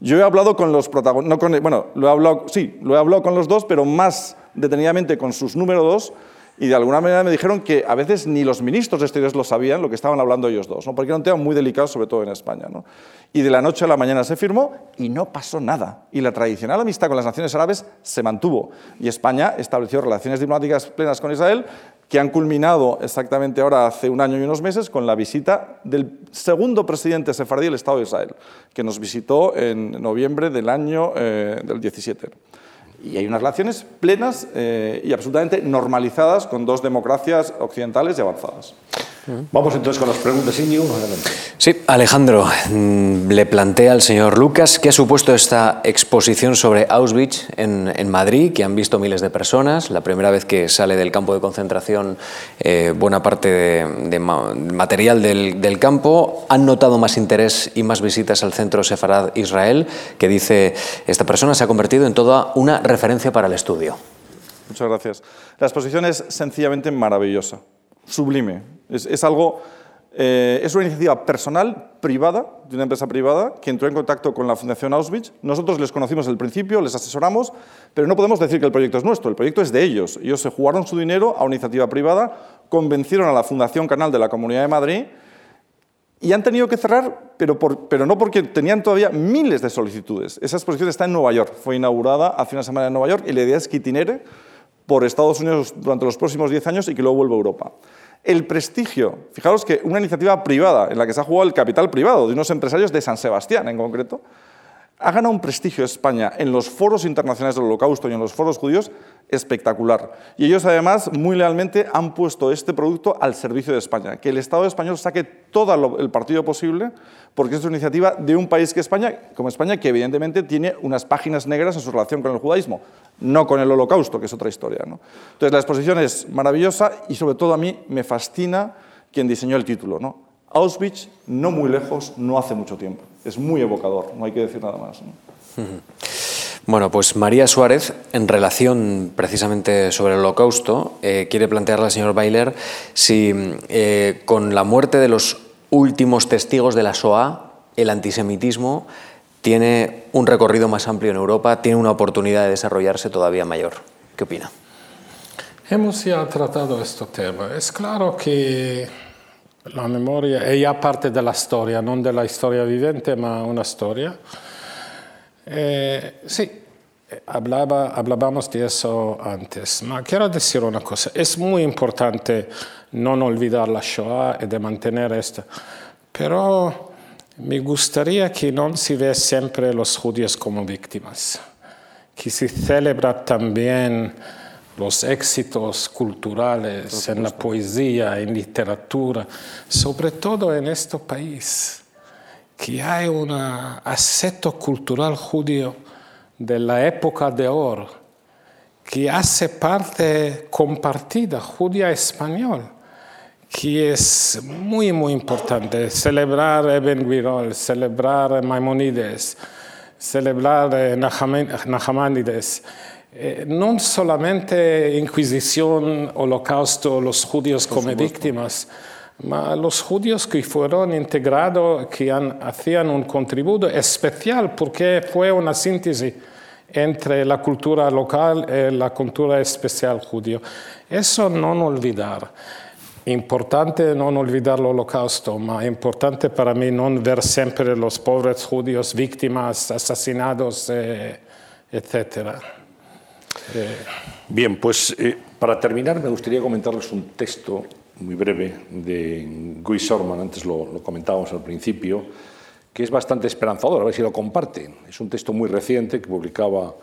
Yo 0.02 0.18
he 0.18 0.24
hablado 0.24 0.56
con 0.56 0.72
los 0.72 0.88
protagonistas, 0.90 1.62
bueno, 1.62 1.88
lo 1.96 2.08
he 2.08 2.12
hablado, 2.12 2.46
sí, 2.48 2.78
lo 2.82 2.96
he 2.96 2.98
hablado 3.00 3.24
con 3.24 3.34
los 3.34 3.48
dos, 3.48 3.66
pero 3.66 3.86
más 3.86 4.38
detenidamente 4.54 5.18
con 5.18 5.34
sus 5.34 5.56
número 5.56 5.84
dos, 5.84 6.14
y 6.60 6.68
de 6.68 6.76
alguna 6.76 7.00
manera 7.00 7.24
me 7.24 7.32
dijeron 7.32 7.62
que 7.62 7.86
a 7.88 7.96
veces 7.96 8.28
ni 8.28 8.44
los 8.44 8.62
ministros 8.62 9.00
de 9.00 9.06
Exteriores 9.06 9.34
lo 9.34 9.46
sabían, 9.46 9.82
lo 9.82 9.88
que 9.88 9.96
estaban 9.96 10.20
hablando 10.20 10.50
ellos 10.50 10.68
dos, 10.68 10.86
¿no? 10.86 10.94
porque 10.94 11.10
era 11.10 11.16
un 11.16 11.24
tema 11.24 11.38
muy 11.38 11.56
delicado, 11.56 11.88
sobre 11.88 12.08
todo 12.08 12.22
en 12.22 12.30
España. 12.30 12.68
¿no? 12.70 12.84
Y 13.32 13.42
de 13.42 13.50
la 13.50 13.62
noche 13.62 13.86
a 13.86 13.88
la 13.88 13.96
mañana 13.96 14.26
se 14.26 14.36
firmó 14.36 14.76
y 14.98 15.08
no 15.08 15.32
pasó 15.32 15.62
nada. 15.62 16.08
Y 16.12 16.20
la 16.20 16.34
tradicional 16.34 16.82
amistad 16.82 17.08
con 17.08 17.16
las 17.16 17.26
naciones 17.26 17.56
árabes 17.56 17.86
se 18.02 18.24
mantuvo. 18.24 18.72
Y 19.00 19.08
España 19.08 19.56
estableció 19.58 20.02
relaciones 20.02 20.42
diplomáticas 20.42 20.88
plenas 20.88 21.22
con 21.22 21.32
Israel, 21.32 21.66
que 22.10 22.20
han 22.20 22.30
culminado 22.30 22.98
exactamente 23.02 23.62
ahora 23.62 23.88
hace 23.88 24.10
un 24.10 24.20
año 24.20 24.38
y 24.38 24.42
unos 24.42 24.62
meses 24.62 24.90
con 24.90 25.06
la 25.06 25.16
visita 25.16 25.80
del 25.84 26.20
segundo 26.32 26.86
presidente 26.86 27.34
sefardí 27.34 27.66
del 27.66 27.76
Estado 27.76 27.98
de 27.98 28.04
Israel, 28.04 28.36
que 28.74 28.84
nos 28.84 29.00
visitó 29.00 29.56
en 29.56 29.92
noviembre 29.92 30.50
del 30.50 30.68
año 30.68 31.14
eh, 31.16 31.62
del 31.64 31.80
17. 31.80 32.30
Y 33.04 33.18
hay 33.18 33.28
unas 33.28 33.42
relaciones 33.42 33.86
plenas 34.00 34.48
eh, 34.54 35.02
y 35.04 35.14
absolutamente 35.14 35.62
normalizadas 35.62 36.48
con 36.48 36.66
dos 36.66 36.82
democracias 36.82 37.54
occidentales 37.60 38.18
y 38.18 38.22
avanzadas. 38.22 38.74
Vamos 39.52 39.76
entonces 39.76 40.00
con 40.00 40.10
las 40.10 40.18
preguntas, 40.18 40.60
Íñigo. 40.60 40.86
Sí, 41.58 41.76
Alejandro, 41.88 42.46
mm, 42.70 43.30
le 43.30 43.46
plantea 43.46 43.92
al 43.92 44.02
señor 44.02 44.38
Lucas 44.38 44.80
qué 44.80 44.90
ha 44.90 44.92
supuesto 44.92 45.36
esta 45.36 45.82
exposición 45.84 46.56
sobre 46.56 46.88
Auschwitz 46.90 47.48
en, 47.58 48.10
Madrid, 48.10 48.54
que 48.54 48.64
han 48.64 48.76
visto 48.76 48.98
miles 48.98 49.22
de 49.22 49.30
personas, 49.30 49.92
la 49.92 50.02
primera 50.02 50.32
vez 50.32 50.46
que 50.46 50.68
sale 50.70 50.96
del 50.96 51.12
campo 51.12 51.34
de 51.34 51.42
concentración 51.42 52.18
eh, 52.60 52.94
buena 52.96 53.22
parte 53.22 53.50
de, 53.50 54.20
material 54.20 55.22
del, 55.22 55.62
del, 55.62 55.80
campo. 55.80 56.46
Han 56.50 56.66
notado 56.66 56.98
más 56.98 57.18
interés 57.18 57.72
y 57.76 57.84
más 57.84 58.02
visitas 58.02 58.44
al 58.44 58.54
centro 58.54 58.84
Sefarad 58.84 59.36
Israel, 59.36 59.88
que 60.18 60.28
dice 60.28 60.74
esta 61.08 61.26
persona 61.26 61.54
se 61.54 61.64
ha 61.64 61.68
convertido 61.68 62.08
en 62.08 62.14
toda 62.14 62.52
una 62.56 62.80
referencia 62.80 63.32
para 63.32 63.48
el 63.48 63.54
estudio. 63.54 63.96
Muchas 64.70 64.88
gracias. 64.88 65.24
La 65.60 65.68
exposición 65.68 66.06
es 66.06 66.24
sencillamente 66.30 66.92
maravillosa 66.92 67.60
sublime. 68.10 68.64
Es, 68.90 69.24
algo, 69.24 69.62
eh, 70.12 70.60
es 70.64 70.74
una 70.74 70.86
iniciativa 70.86 71.26
personal, 71.26 71.92
privada, 72.02 72.46
de 72.68 72.76
una 72.76 72.84
empresa 72.84 73.08
privada, 73.08 73.54
que 73.62 73.70
entró 73.70 73.88
en 73.88 73.94
contacto 73.94 74.34
con 74.34 74.48
la 74.48 74.56
Fundación 74.56 74.94
Auschwitz. 74.94 75.32
Nosotros 75.42 75.80
les 75.80 75.92
conocimos 75.92 76.28
al 76.28 76.38
principio, 76.38 76.82
les 76.82 76.96
asesoramos, 76.96 77.54
pero 77.94 78.08
no 78.08 78.16
podemos 78.16 78.40
decir 78.40 78.60
que 78.60 78.66
el 78.66 78.72
proyecto 78.72 78.98
es 78.98 79.04
nuestro, 79.04 79.30
el 79.30 79.36
proyecto 79.36 79.62
es 79.62 79.72
de 79.72 79.84
ellos. 79.84 80.20
Ellos 80.22 80.42
se 80.42 80.50
jugaron 80.50 80.88
su 80.88 80.98
dinero 80.98 81.36
a 81.38 81.44
una 81.44 81.56
iniciativa 81.56 81.88
privada, 81.88 82.62
convencieron 82.70 83.28
a 83.28 83.34
la 83.34 83.44
Fundación 83.44 83.88
Canal 83.88 84.12
de 84.12 84.20
la 84.20 84.30
Comunidad 84.30 84.62
de 84.62 84.68
Madrid 84.68 85.06
y 86.22 86.34
han 86.34 86.44
tenido 86.44 86.68
que 86.68 86.78
cerrar, 86.78 87.34
pero, 87.38 87.58
pero, 87.58 88.06
no 88.06 88.18
porque 88.18 88.44
tenían 88.44 88.84
todavía 88.84 89.10
miles 89.10 89.62
de 89.62 89.70
solicitudes. 89.70 90.38
Esa 90.42 90.58
exposición 90.58 90.90
está 90.90 91.06
en 91.06 91.14
Nueva 91.14 91.32
York, 91.32 91.54
fue 91.54 91.78
inaugurada 91.78 92.30
hace 92.30 92.56
una 92.56 92.64
semana 92.64 92.88
en 92.88 92.94
Nueva 92.94 93.08
York 93.08 93.24
y 93.28 93.32
la 93.32 93.44
idea 93.44 93.58
es 93.58 93.68
que 93.68 93.78
itinere 93.78 94.24
por 94.90 95.06
Estados 95.06 95.40
Unidos 95.40 95.76
durante 95.78 96.04
los 96.04 96.18
próximos 96.18 96.50
10 96.50 96.66
años 96.66 96.88
y 96.90 96.96
que 96.96 97.04
luego 97.04 97.18
vuelva 97.18 97.36
a 97.36 97.38
Europa. 97.38 97.72
El 98.24 98.48
prestigio, 98.48 99.30
fijaros 99.34 99.64
que 99.64 99.80
una 99.84 100.00
iniciativa 100.00 100.44
privada 100.44 100.90
en 100.92 100.98
la 100.98 101.06
que 101.06 101.14
se 101.14 101.22
ha 101.22 101.24
jugado 101.24 101.48
el 101.48 101.54
capital 101.54 101.92
privado 101.92 102.28
de 102.28 102.34
unos 102.34 102.50
empresarios 102.50 102.92
de 102.92 103.00
San 103.00 103.16
Sebastián 103.16 103.70
en 103.70 103.78
concreto, 103.78 104.22
ha 105.02 105.12
ganado 105.12 105.34
un 105.34 105.40
prestigio 105.40 105.86
España 105.86 106.34
en 106.38 106.52
los 106.52 106.70
foros 106.70 107.06
internacionales 107.06 107.56
del 107.56 107.64
Holocausto 107.64 108.10
y 108.10 108.14
en 108.14 108.20
los 108.20 108.34
foros 108.34 108.58
judíos 108.58 108.92
espectacular. 109.30 110.12
Y 110.38 110.46
ellos 110.46 110.66
además 110.66 111.10
muy 111.14 111.38
lealmente 111.38 111.86
han 111.94 112.14
puesto 112.14 112.52
este 112.52 112.74
producto 112.74 113.18
al 113.22 113.34
servicio 113.34 113.72
de 113.72 113.80
España, 113.80 114.18
que 114.18 114.28
el 114.28 114.38
Estado 114.38 114.66
español 114.66 114.98
saque 114.98 115.24
todo 115.24 115.98
el 115.98 116.10
partido 116.10 116.44
posible, 116.44 116.92
porque 117.34 117.56
es 117.56 117.64
una 117.64 117.78
iniciativa 117.78 118.16
de 118.20 118.36
un 118.36 118.50
país 118.50 118.74
que 118.74 118.82
España, 118.82 119.32
como 119.36 119.48
España, 119.48 119.78
que 119.78 119.88
evidentemente 119.88 120.44
tiene 120.44 120.76
unas 120.82 121.06
páginas 121.06 121.48
negras 121.48 121.78
en 121.78 121.82
su 121.82 121.92
relación 121.92 122.22
con 122.22 122.34
el 122.34 122.40
judaísmo, 122.40 122.82
no 123.22 123.48
con 123.48 123.62
el 123.62 123.72
Holocausto, 123.72 124.20
que 124.20 124.26
es 124.26 124.34
otra 124.34 124.50
historia. 124.50 124.80
Entonces 124.84 125.52
la 125.52 125.60
exposición 125.60 125.98
es 126.00 126.28
maravillosa 126.28 126.92
y 127.08 127.16
sobre 127.16 127.36
todo 127.36 127.54
a 127.54 127.58
mí 127.58 127.80
me 127.88 128.04
fascina 128.04 128.76
quien 129.14 129.30
diseñó 129.30 129.56
el 129.56 129.64
título. 129.64 129.98
¿no? 129.98 130.29
Auschwitz, 130.52 131.08
no 131.28 131.52
muy 131.52 131.70
lejos, 131.70 132.14
no 132.18 132.38
hace 132.38 132.56
mucho 132.56 132.76
tiempo. 132.76 133.04
Es 133.24 133.38
muy 133.38 133.62
evocador, 133.62 134.14
no 134.16 134.26
hay 134.26 134.32
que 134.32 134.42
decir 134.42 134.62
nada 134.62 134.78
más. 134.78 135.02
Bueno, 136.66 136.92
pues 136.92 137.16
María 137.16 137.48
Suárez, 137.48 137.94
en 138.14 138.28
relación 138.28 139.12
precisamente 139.16 139.92
sobre 139.92 140.14
el 140.14 140.20
holocausto, 140.20 141.00
eh, 141.02 141.28
quiere 141.30 141.48
plantearle 141.48 141.86
al 141.86 141.92
señor 141.92 142.14
Bailer 142.14 142.56
si 142.94 143.34
eh, 143.70 144.22
con 144.26 144.54
la 144.54 144.64
muerte 144.64 145.00
de 145.00 145.08
los 145.08 145.38
últimos 145.72 146.30
testigos 146.30 146.76
de 146.76 146.84
la 146.84 146.94
SOA, 146.94 147.54
el 147.76 147.90
antisemitismo 147.90 148.88
tiene 149.42 150.04
un 150.12 150.28
recorrido 150.28 150.68
más 150.68 150.88
amplio 150.88 151.12
en 151.12 151.18
Europa, 151.18 151.62
tiene 151.62 151.78
una 151.78 151.92
oportunidad 151.92 152.44
de 152.44 152.52
desarrollarse 152.52 153.10
todavía 153.10 153.46
mayor. 153.46 153.74
¿Qué 154.16 154.26
opina? 154.26 154.52
Hemos 155.70 156.04
ya 156.04 156.28
tratado 156.28 156.82
este 156.82 157.06
tema. 157.06 157.50
Es 157.56 157.72
claro 157.72 158.18
que 158.18 158.88
la 159.64 159.88
memoria 159.88 160.42
è 160.42 160.54
ya 160.54 160.74
parte 160.74 161.12
della 161.12 161.34
storia, 161.34 161.82
non 161.82 162.02
della 162.02 162.28
storia 162.28 162.64
vivente, 162.64 163.16
ma 163.16 163.42
una 163.42 163.64
storia. 163.64 164.18
Eh, 165.44 166.14
sí, 166.26 166.50
hablaba, 167.26 167.94
de 168.52 168.66
eso 168.66 169.18
antes, 169.22 169.82
ma 169.82 170.02
quiero 170.02 170.30
decir 170.30 170.64
una 170.64 170.82
cosa, 170.82 171.12
es 171.14 171.38
muy 171.38 171.64
importante 171.64 172.50
non 172.92 173.22
olvidar 173.22 173.68
la 173.68 173.82
Shoah 173.82 174.38
e 174.40 174.48
de 174.48 174.60
mantener 174.60 175.12
esto, 175.14 175.44
pero 176.12 176.92
me 177.38 177.60
gustaría 177.60 178.32
que 178.32 178.52
non 178.52 178.78
si 178.78 178.96
ve 178.96 179.14
sempre 179.16 179.74
los 179.74 179.98
judíos 179.98 180.38
como 180.38 180.66
víctimas, 180.66 181.40
que 182.16 182.30
si 182.30 182.48
celebra 182.48 183.26
también 183.26 184.14
los 184.80 185.04
éxitos 185.04 185.90
culturales 185.90 187.10
en 187.10 187.22
la 187.22 187.32
poesía, 187.32 188.18
en 188.18 188.34
literatura, 188.34 189.28
sobre 189.68 190.12
todo 190.12 190.56
en 190.56 190.68
este 190.68 190.98
país, 190.98 191.84
que 192.56 192.82
hay 192.82 193.10
un 193.10 193.32
aspecto 193.32 194.54
cultural 194.54 195.16
judío 195.18 195.76
de 196.38 196.60
la 196.60 196.88
época 196.88 197.30
de 197.30 197.48
oro, 197.50 197.90
que 198.84 199.10
hace 199.10 199.50
parte 199.50 200.48
compartida 200.50 201.42
judía 201.42 201.92
español, 201.92 202.64
que 203.50 203.92
es 203.92 204.40
muy, 204.44 204.94
muy 204.94 205.12
importante. 205.12 205.90
Celebrar 205.90 206.70
Eben 206.70 207.08
Guirol, 207.08 207.54
celebrar 207.54 208.44
Maimonides, 208.44 209.38
celebrar 209.98 210.98
Nachmanides 210.98 212.64
eh, 213.12 213.44
non 213.46 213.80
solamente 213.80 214.98
Inquisición, 214.98 216.12
Holocausto, 216.14 217.02
los 217.02 217.26
judíos 217.26 217.66
como 217.66 217.96
víctimas, 217.96 218.68
ma 219.24 219.56
los 219.56 219.82
judíos 219.82 220.28
que 220.28 220.44
fueron 220.44 220.94
integrados, 220.94 221.88
que 221.88 222.12
han, 222.12 222.38
hacían 222.42 222.90
un 222.90 223.04
contributo 223.04 223.68
especial 223.68 224.54
porque 224.56 225.02
fue 225.12 225.32
una 225.32 225.54
síntesis 225.54 226.14
entre 226.72 227.26
la 227.26 227.42
cultura 227.42 227.90
local 227.90 228.46
y 228.48 228.76
la 228.76 228.92
cultura 228.92 229.42
especial 229.42 230.00
judía. 230.02 230.40
Eso 230.88 231.30
no 231.30 231.52
olvidar. 231.66 232.32
Importante 233.06 233.96
no 233.96 234.08
olvidar 234.08 234.60
el 234.60 234.68
holocausto, 234.68 235.40
ma 235.40 235.66
importante 235.66 236.30
para 236.30 236.54
mí 236.54 236.70
no 236.70 236.92
ver 237.02 237.24
siempre 237.24 237.76
los 237.76 237.98
pobres 237.98 238.46
judíos 238.46 238.94
víctimas, 238.94 239.72
asesinados, 239.72 240.70
eh, 240.70 241.20
etc. 241.72 242.59
Eh, 243.56 243.76
bien, 244.28 244.58
pues 244.58 244.96
eh, 244.98 245.18
para 245.38 245.60
terminar 245.60 246.02
me 246.02 246.10
gustaría 246.10 246.42
comentarles 246.42 246.92
un 246.92 247.10
texto 247.10 247.66
muy 248.00 248.16
breve 248.16 248.56
de 248.70 249.56
Guy 249.62 249.80
Sorman, 249.80 250.20
antes 250.20 250.46
lo, 250.46 250.82
comentábamos 250.84 251.32
al 251.34 251.44
principio, 251.44 252.06
que 252.72 252.84
es 252.84 252.90
bastante 252.90 253.28
esperanzador, 253.28 253.82
a 253.82 253.86
ver 253.86 253.94
si 253.94 254.02
lo 254.02 254.12
comparten. 254.12 254.76
Es 254.88 255.00
un 255.00 255.10
texto 255.10 255.34
muy 255.34 255.50
reciente 255.50 256.00
que 256.00 256.08
publicaba 256.08 256.76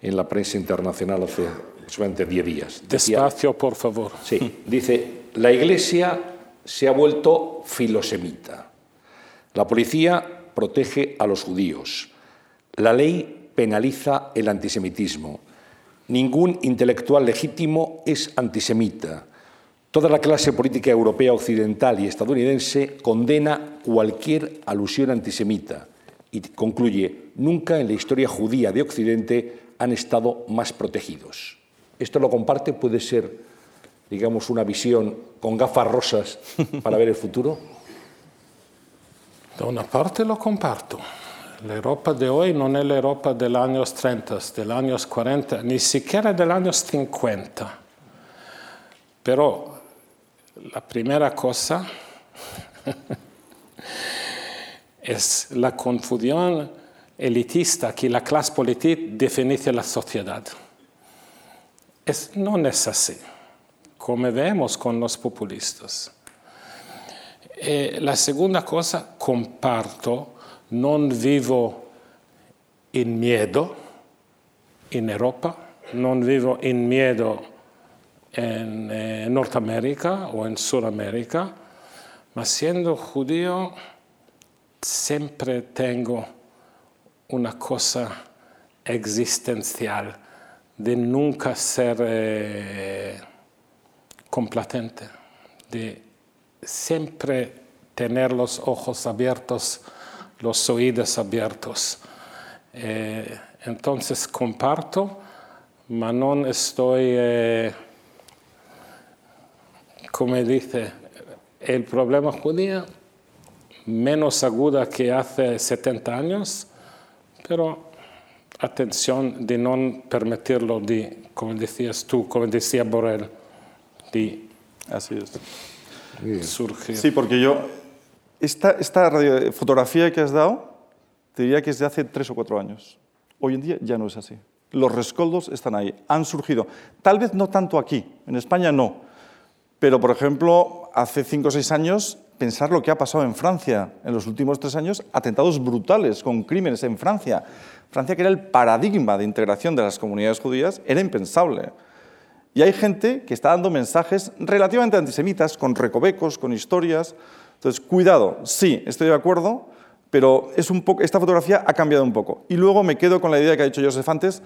en 0.00 0.16
la 0.16 0.28
prensa 0.28 0.56
internacional 0.56 1.22
hace 1.24 1.44
solamente 1.86 2.24
10 2.24 2.44
días. 2.44 2.82
Despacio, 2.88 3.56
por 3.56 3.74
favor. 3.74 4.12
Sí, 4.22 4.60
dice, 4.66 5.22
la 5.34 5.52
Iglesia 5.52 6.18
se 6.64 6.86
ha 6.86 6.92
vuelto 6.92 7.62
filosemita. 7.64 8.70
La 9.54 9.66
policía 9.66 10.24
protege 10.54 11.16
a 11.18 11.26
los 11.26 11.42
judíos. 11.42 12.10
La 12.74 12.92
ley 12.92 13.50
penaliza 13.54 14.30
el 14.34 14.48
antisemitismo. 14.48 15.40
Ningún 16.10 16.58
intelectual 16.62 17.24
legítimo 17.24 18.02
es 18.04 18.32
antisemita. 18.34 19.26
Toda 19.92 20.08
la 20.08 20.18
clase 20.18 20.52
política 20.52 20.90
europea 20.90 21.32
occidental 21.32 22.00
y 22.00 22.08
estadounidense 22.08 22.96
condena 22.96 23.78
cualquier 23.84 24.60
alusión 24.66 25.10
antisemita 25.10 25.86
y 26.32 26.40
concluye, 26.40 27.30
nunca 27.36 27.78
en 27.78 27.86
la 27.86 27.92
historia 27.92 28.26
judía 28.26 28.72
de 28.72 28.82
Occidente 28.82 29.58
han 29.78 29.92
estado 29.92 30.44
más 30.48 30.72
protegidos. 30.72 31.58
¿Esto 31.96 32.18
lo 32.18 32.28
comparte? 32.28 32.72
¿Puede 32.72 32.98
ser, 32.98 33.32
digamos, 34.10 34.50
una 34.50 34.64
visión 34.64 35.16
con 35.38 35.56
gafas 35.56 35.86
rosas 35.86 36.38
para 36.82 36.98
ver 36.98 37.06
el 37.06 37.14
futuro? 37.14 37.56
De 39.56 39.62
una 39.62 39.84
parte 39.84 40.24
lo 40.24 40.36
comparto. 40.36 40.98
La 41.66 41.74
Europa 41.74 42.14
de 42.14 42.26
hoy 42.26 42.54
no 42.54 42.68
es 42.68 42.84
la 42.86 42.96
Europa 42.96 43.34
de 43.34 43.50
los 43.50 43.62
años 43.62 43.92
30, 43.92 44.38
de 44.56 44.64
los 44.64 44.78
años 44.78 45.06
40, 45.06 45.62
ni 45.62 45.78
siquiera 45.78 46.32
de 46.32 46.46
los 46.46 46.56
años 46.56 46.76
50. 46.78 47.78
Pero 49.22 49.82
la 50.72 50.80
primera 50.80 51.34
cosa 51.34 51.86
es 55.02 55.48
la 55.50 55.76
confusión 55.76 56.70
elitista 57.18 57.94
que 57.94 58.08
la 58.08 58.24
clase 58.24 58.52
política 58.52 59.02
define 59.10 59.58
la 59.70 59.82
sociedad. 59.82 60.42
Es, 62.06 62.34
no 62.36 62.56
es 62.56 62.88
así, 62.88 63.18
como 63.98 64.32
vemos 64.32 64.78
con 64.78 64.98
los 64.98 65.18
populistas. 65.18 66.10
Eh, 67.54 67.98
la 68.00 68.16
segunda 68.16 68.64
cosa, 68.64 69.14
comparto 69.18 70.39
non 70.70 71.08
vivo 71.08 71.90
in 72.90 73.16
miedo 73.16 73.76
in 74.88 75.08
Europa, 75.08 75.56
non 75.92 76.20
vivo 76.20 76.58
in 76.60 76.86
miedo 76.86 77.48
in 78.32 78.88
eh, 78.90 79.28
Norteamérica 79.28 80.34
o 80.34 80.46
in 80.46 80.56
Sudamérica, 80.56 81.52
ma 82.32 82.44
siendo 82.44 82.94
judío 82.96 83.74
sempre 84.80 85.72
tengo 85.72 86.26
una 87.28 87.54
cosa 87.56 88.24
existencial 88.84 90.16
de 90.76 90.96
nunca 90.96 91.54
ser 91.54 91.96
eh, 92.00 93.20
completamente, 94.30 95.08
de 95.70 96.02
siempre 96.62 97.52
tener 97.94 98.32
los 98.32 98.60
ojos 98.64 99.06
abiertos 99.06 99.82
los 100.40 100.68
oídos 100.70 101.18
abiertos. 101.18 101.98
Eh, 102.72 103.38
entonces 103.64 104.26
comparto, 104.28 105.18
pero 105.88 106.12
no 106.12 106.46
estoy, 106.46 107.02
eh, 107.04 107.72
como 110.10 110.36
dice, 110.36 110.92
el 111.60 111.84
problema 111.84 112.32
judío 112.32 112.84
menos 113.86 114.42
aguda 114.44 114.88
que 114.88 115.10
hace 115.12 115.58
70 115.58 116.16
años, 116.16 116.66
pero 117.46 117.90
atención 118.60 119.46
de 119.46 119.58
no 119.58 120.02
permitirlo 120.08 120.80
de, 120.80 121.24
como 121.34 121.54
decías 121.54 122.04
tú, 122.04 122.28
como 122.28 122.46
decía 122.46 122.84
Borrell, 122.84 123.28
de 124.12 124.48
Así 124.90 125.16
es. 125.16 126.46
surgir. 126.46 126.96
Sí, 126.96 127.10
porque 127.10 127.40
yo 127.40 127.66
esta, 128.40 128.76
fotografía 129.52 130.12
que 130.12 130.20
has 130.20 130.32
dado, 130.32 130.74
te 131.34 131.44
diría 131.44 131.62
que 131.62 131.70
es 131.70 131.78
de 131.78 131.86
hace 131.86 132.04
tres 132.04 132.30
o 132.30 132.34
cuatro 132.34 132.58
años. 132.58 132.98
Hoy 133.38 133.54
en 133.54 133.60
día 133.60 133.78
ya 133.80 133.98
no 133.98 134.06
es 134.06 134.16
así. 134.16 134.38
Los 134.72 134.94
rescoldos 134.94 135.48
están 135.48 135.74
ahí, 135.74 135.94
han 136.08 136.24
surgido. 136.24 136.66
Tal 137.02 137.18
vez 137.18 137.34
no 137.34 137.48
tanto 137.48 137.78
aquí, 137.78 138.04
en 138.26 138.36
España 138.36 138.72
no. 138.72 138.96
Pero, 139.78 139.98
por 139.98 140.10
ejemplo, 140.10 140.90
hace 140.94 141.24
cinco 141.24 141.48
o 141.48 141.50
seis 141.50 141.72
años 141.72 142.18
pensar 142.38 142.70
lo 142.70 142.82
que 142.82 142.90
ha 142.90 142.96
pasado 142.96 143.24
en 143.24 143.34
Francia 143.34 143.92
en 144.04 144.14
los 144.14 144.26
últimos 144.26 144.58
tres 144.58 144.74
años, 144.74 145.04
atentados 145.12 145.62
brutales 145.62 146.22
con 146.22 146.42
crímenes 146.42 146.82
en 146.84 146.96
Francia. 146.96 147.44
Francia, 147.90 148.16
que 148.16 148.22
era 148.22 148.30
el 148.30 148.40
paradigma 148.40 149.18
de 149.18 149.24
integración 149.24 149.76
de 149.76 149.82
las 149.82 149.98
comunidades 149.98 150.40
judías, 150.40 150.80
era 150.86 151.00
impensable. 151.00 151.72
Y 152.54 152.62
hay 152.62 152.72
gente 152.72 153.22
que 153.22 153.34
está 153.34 153.50
dando 153.50 153.70
mensajes 153.70 154.32
relativamente 154.38 154.96
antisemitas, 154.96 155.56
con 155.56 155.74
recovecos, 155.74 156.38
con 156.38 156.52
historias. 156.52 157.14
Entonces, 157.60 157.78
cuidado, 157.78 158.38
sí, 158.44 158.82
estoy 158.86 159.08
de 159.08 159.14
acuerdo, 159.14 159.66
pero 160.08 160.48
esta 160.56 161.20
fotografía 161.20 161.62
ha 161.66 161.74
cambiado 161.74 162.02
un 162.02 162.12
poco. 162.14 162.46
Y 162.48 162.56
luego 162.56 162.82
me 162.82 162.96
quedo 162.96 163.20
con 163.20 163.30
la 163.30 163.38
idea 163.38 163.54
que 163.54 163.62
ha 163.62 163.66
dicho 163.66 163.82
Joseph 163.84 164.08
antes, 164.08 164.42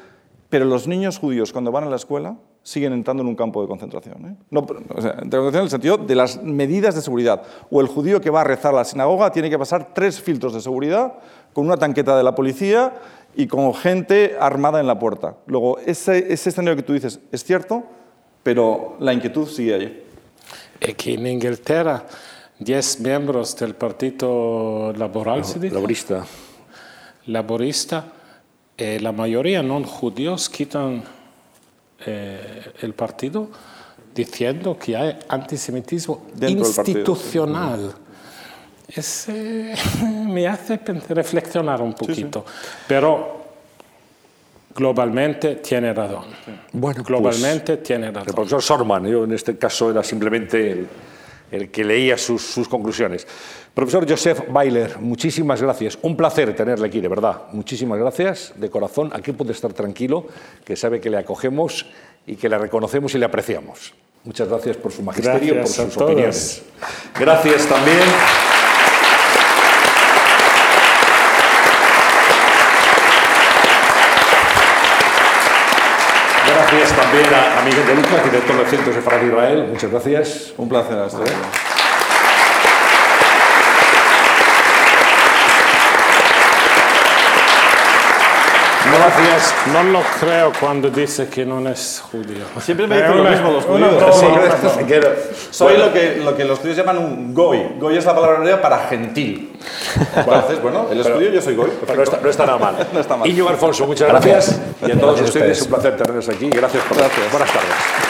pero 0.51 0.65
los 0.65 0.89
niños 0.89 1.19
judíos 1.19 1.53
cuando 1.53 1.71
van 1.71 1.85
a 1.85 1.91
la 1.91 1.95
escuela 1.95 2.37
siguen 2.65 2.93
entrando 2.93 3.23
en 3.23 3.29
un 3.29 3.37
campo 3.37 3.63
de 3.63 3.69
concentración. 3.69 4.27
¿eh? 4.27 4.37
No, 4.51 4.67
o 4.97 5.01
sea, 5.01 5.17
en 5.21 5.55
el 5.55 5.71
sentido 5.71 5.97
de 5.97 6.17
las 6.17 6.43
medidas 6.43 6.97
de 6.97 7.03
seguridad. 7.03 7.43
O 7.71 7.81
el 7.81 7.87
judío 7.87 8.21
que 8.21 8.31
va 8.31 8.41
a 8.41 8.45
rezar 8.45 8.75
a 8.75 8.79
la 8.79 8.85
sinagoga 8.85 9.31
tiene 9.31 9.49
que 9.49 9.59
pasar 9.59 9.95
tres 9.95 10.21
filtros 10.21 10.53
de 10.55 10.61
seguridad 10.61 11.15
con 11.53 11.67
una 11.67 11.77
tanqueta 11.77 12.17
de 12.17 12.25
la 12.25 12.35
policía 12.35 12.95
y 13.37 13.47
con 13.47 13.73
gente 13.75 14.37
armada 14.41 14.81
en 14.81 14.89
la 14.89 14.99
puerta. 14.99 15.37
Luego, 15.47 15.79
ese, 15.79 16.33
ese 16.33 16.49
escenario 16.49 16.75
que 16.75 16.83
tú 16.83 16.95
dices 16.95 17.21
es 17.31 17.45
cierto, 17.45 17.85
pero 18.43 18.97
la 18.99 19.13
inquietud 19.13 19.47
sigue 19.47 19.75
allí. 19.75 20.01
Que 20.97 21.15
en 21.15 21.27
Inglaterra, 21.29 22.05
10 22.59 23.01
miembros 23.01 23.57
del 23.57 23.75
Partido 23.75 24.93
Laboral, 24.97 25.45
¿se 25.45 25.59
dice? 25.59 25.75
Laborista. 25.75 26.25
Laborista, 27.27 28.05
eh, 28.77 28.99
la 29.01 29.13
mayoría 29.13 29.63
no 29.63 29.83
judíos 29.85 30.49
quitan 30.49 31.03
eh, 32.07 32.73
el 32.81 32.93
partido 32.95 33.49
diciendo 34.15 34.79
que 34.79 34.97
hay 34.97 35.19
antisemitismo 35.29 36.27
Dentro 36.35 36.67
institucional. 36.67 37.95
Es, 38.89 39.29
eh, 39.29 39.75
me 40.29 40.47
hace 40.47 40.77
reflexionar 41.09 41.81
un 41.83 41.95
poquito. 41.95 42.45
Pero 42.87 43.43
globalmente 44.75 45.57
tiene 45.57 45.93
razón. 45.93 46.27
Bueno, 46.73 47.03
pues, 47.03 47.07
globalmente 47.07 47.79
tiene 47.79 48.09
El 48.09 48.15
razón. 48.15 48.35
profesor 48.35 48.63
Sorman, 48.63 49.07
yo 49.07 49.25
en 49.25 49.33
este 49.33 49.57
caso 49.57 49.91
era 49.91 50.03
simplemente 50.03 50.73
el, 50.73 50.89
el 51.51 51.71
que 51.71 51.85
leía 51.85 52.19
sus, 52.19 52.43
sus 52.43 52.69
conclusiones. 52.69 53.27
Profesor 53.75 54.09
Joseph 54.09 54.43
Weiler, 54.49 54.99
muchísimas 55.01 55.61
gracias. 55.61 55.99
Un 56.03 56.17
placer 56.17 56.55
tenerle 56.55 56.87
aquí, 56.87 57.01
de 57.01 57.09
verdad. 57.09 57.43
Muchísimas 57.53 57.99
gracias, 57.99 58.53
de 58.55 58.71
corazón. 58.71 59.11
Aquí 59.13 59.33
puede 59.33 59.53
estar 59.53 59.73
tranquilo, 59.73 60.27
que 60.65 60.77
sabe 60.77 61.01
que 61.01 61.11
le 61.11 61.19
acogemos 61.19 61.87
y 62.27 62.37
que 62.37 62.49
le 62.49 62.57
reconocemos 62.57 63.15
y 63.15 63.19
le 63.19 63.25
apreciamos. 63.25 63.93
Muchas 64.25 64.49
gracias 64.49 64.77
por 64.77 64.93
su 64.93 65.03
magisterio, 65.03 65.55
Gracias 65.55 65.77
por 65.77 65.93
sus 65.93 66.03
opiniones. 66.03 66.63
Gracias 67.19 67.67
también. 67.67 67.99
Gracias 76.47 76.97
también 77.15 77.35
a, 77.35 77.61
a 77.61 77.65
Miguel 77.65 77.87
de 77.87 77.95
Luca, 77.95 78.23
director 78.25 78.57
del 78.57 78.67
Centro 78.67 78.93
Sefarad 78.93 79.21
de 79.21 79.27
Israel. 79.27 79.67
Muchas 79.71 79.91
gracias. 79.91 80.55
Un 80.57 80.69
placer, 80.69 80.99
hasta 80.99 81.19
luego. 81.19 81.64
Gracias. 89.05 89.55
No 89.73 89.83
lo 89.83 90.03
creo 90.19 90.53
cuando 90.59 90.89
dice 90.91 91.29
que 91.29 91.45
no 91.45 91.67
es 91.69 92.03
judío. 92.11 92.45
Siempre 92.61 92.87
me 92.87 92.97
dicen 92.97 93.23
lo 93.23 93.31
mismo 93.31 93.51
los 93.51 93.65
judíos. 93.65 94.17
Soy 95.51 95.77
lo, 95.77 95.93
que, 95.93 96.17
lo 96.25 96.37
que 96.37 96.45
los 96.45 96.59
judíos 96.59 96.77
llaman 96.77 96.99
un 96.99 97.35
goy. 97.35 97.77
Goy 97.79 97.97
es 97.99 98.05
la 98.05 98.15
palabra 98.15 98.39
hebrea 98.39 98.61
para 98.61 98.79
gentil. 98.87 99.53
Entonces, 100.17 100.61
bueno, 100.63 100.87
él 100.91 101.01
es 101.01 101.09
judío, 101.11 101.31
yo 101.31 101.43
soy 101.43 101.55
goy. 101.55 101.71
No 101.95 102.03
está, 102.03 102.19
no 102.23 102.31
está 102.31 102.47
nada 102.47 102.59
mal. 102.59 102.89
No 102.93 103.01
está 103.01 103.17
mal. 103.17 103.29
Íñigo 103.29 103.49
Alfonso, 103.49 103.87
muchas 103.87 104.09
gracias. 104.09 104.61
Y 104.83 104.91
a 104.91 104.99
todos 104.99 105.19
Gracias 105.19 105.21
a 105.21 105.25
ustedes, 105.25 105.61
ustedes. 105.61 105.63
un 105.63 105.69
placer 105.69 105.97
tenerlos 105.97 106.29
aquí. 106.29 106.51
Gracias 106.51 106.83
por 106.85 106.97
Gracias. 106.97 107.31
Buenas 107.31 107.53
tardes. 107.53 108.04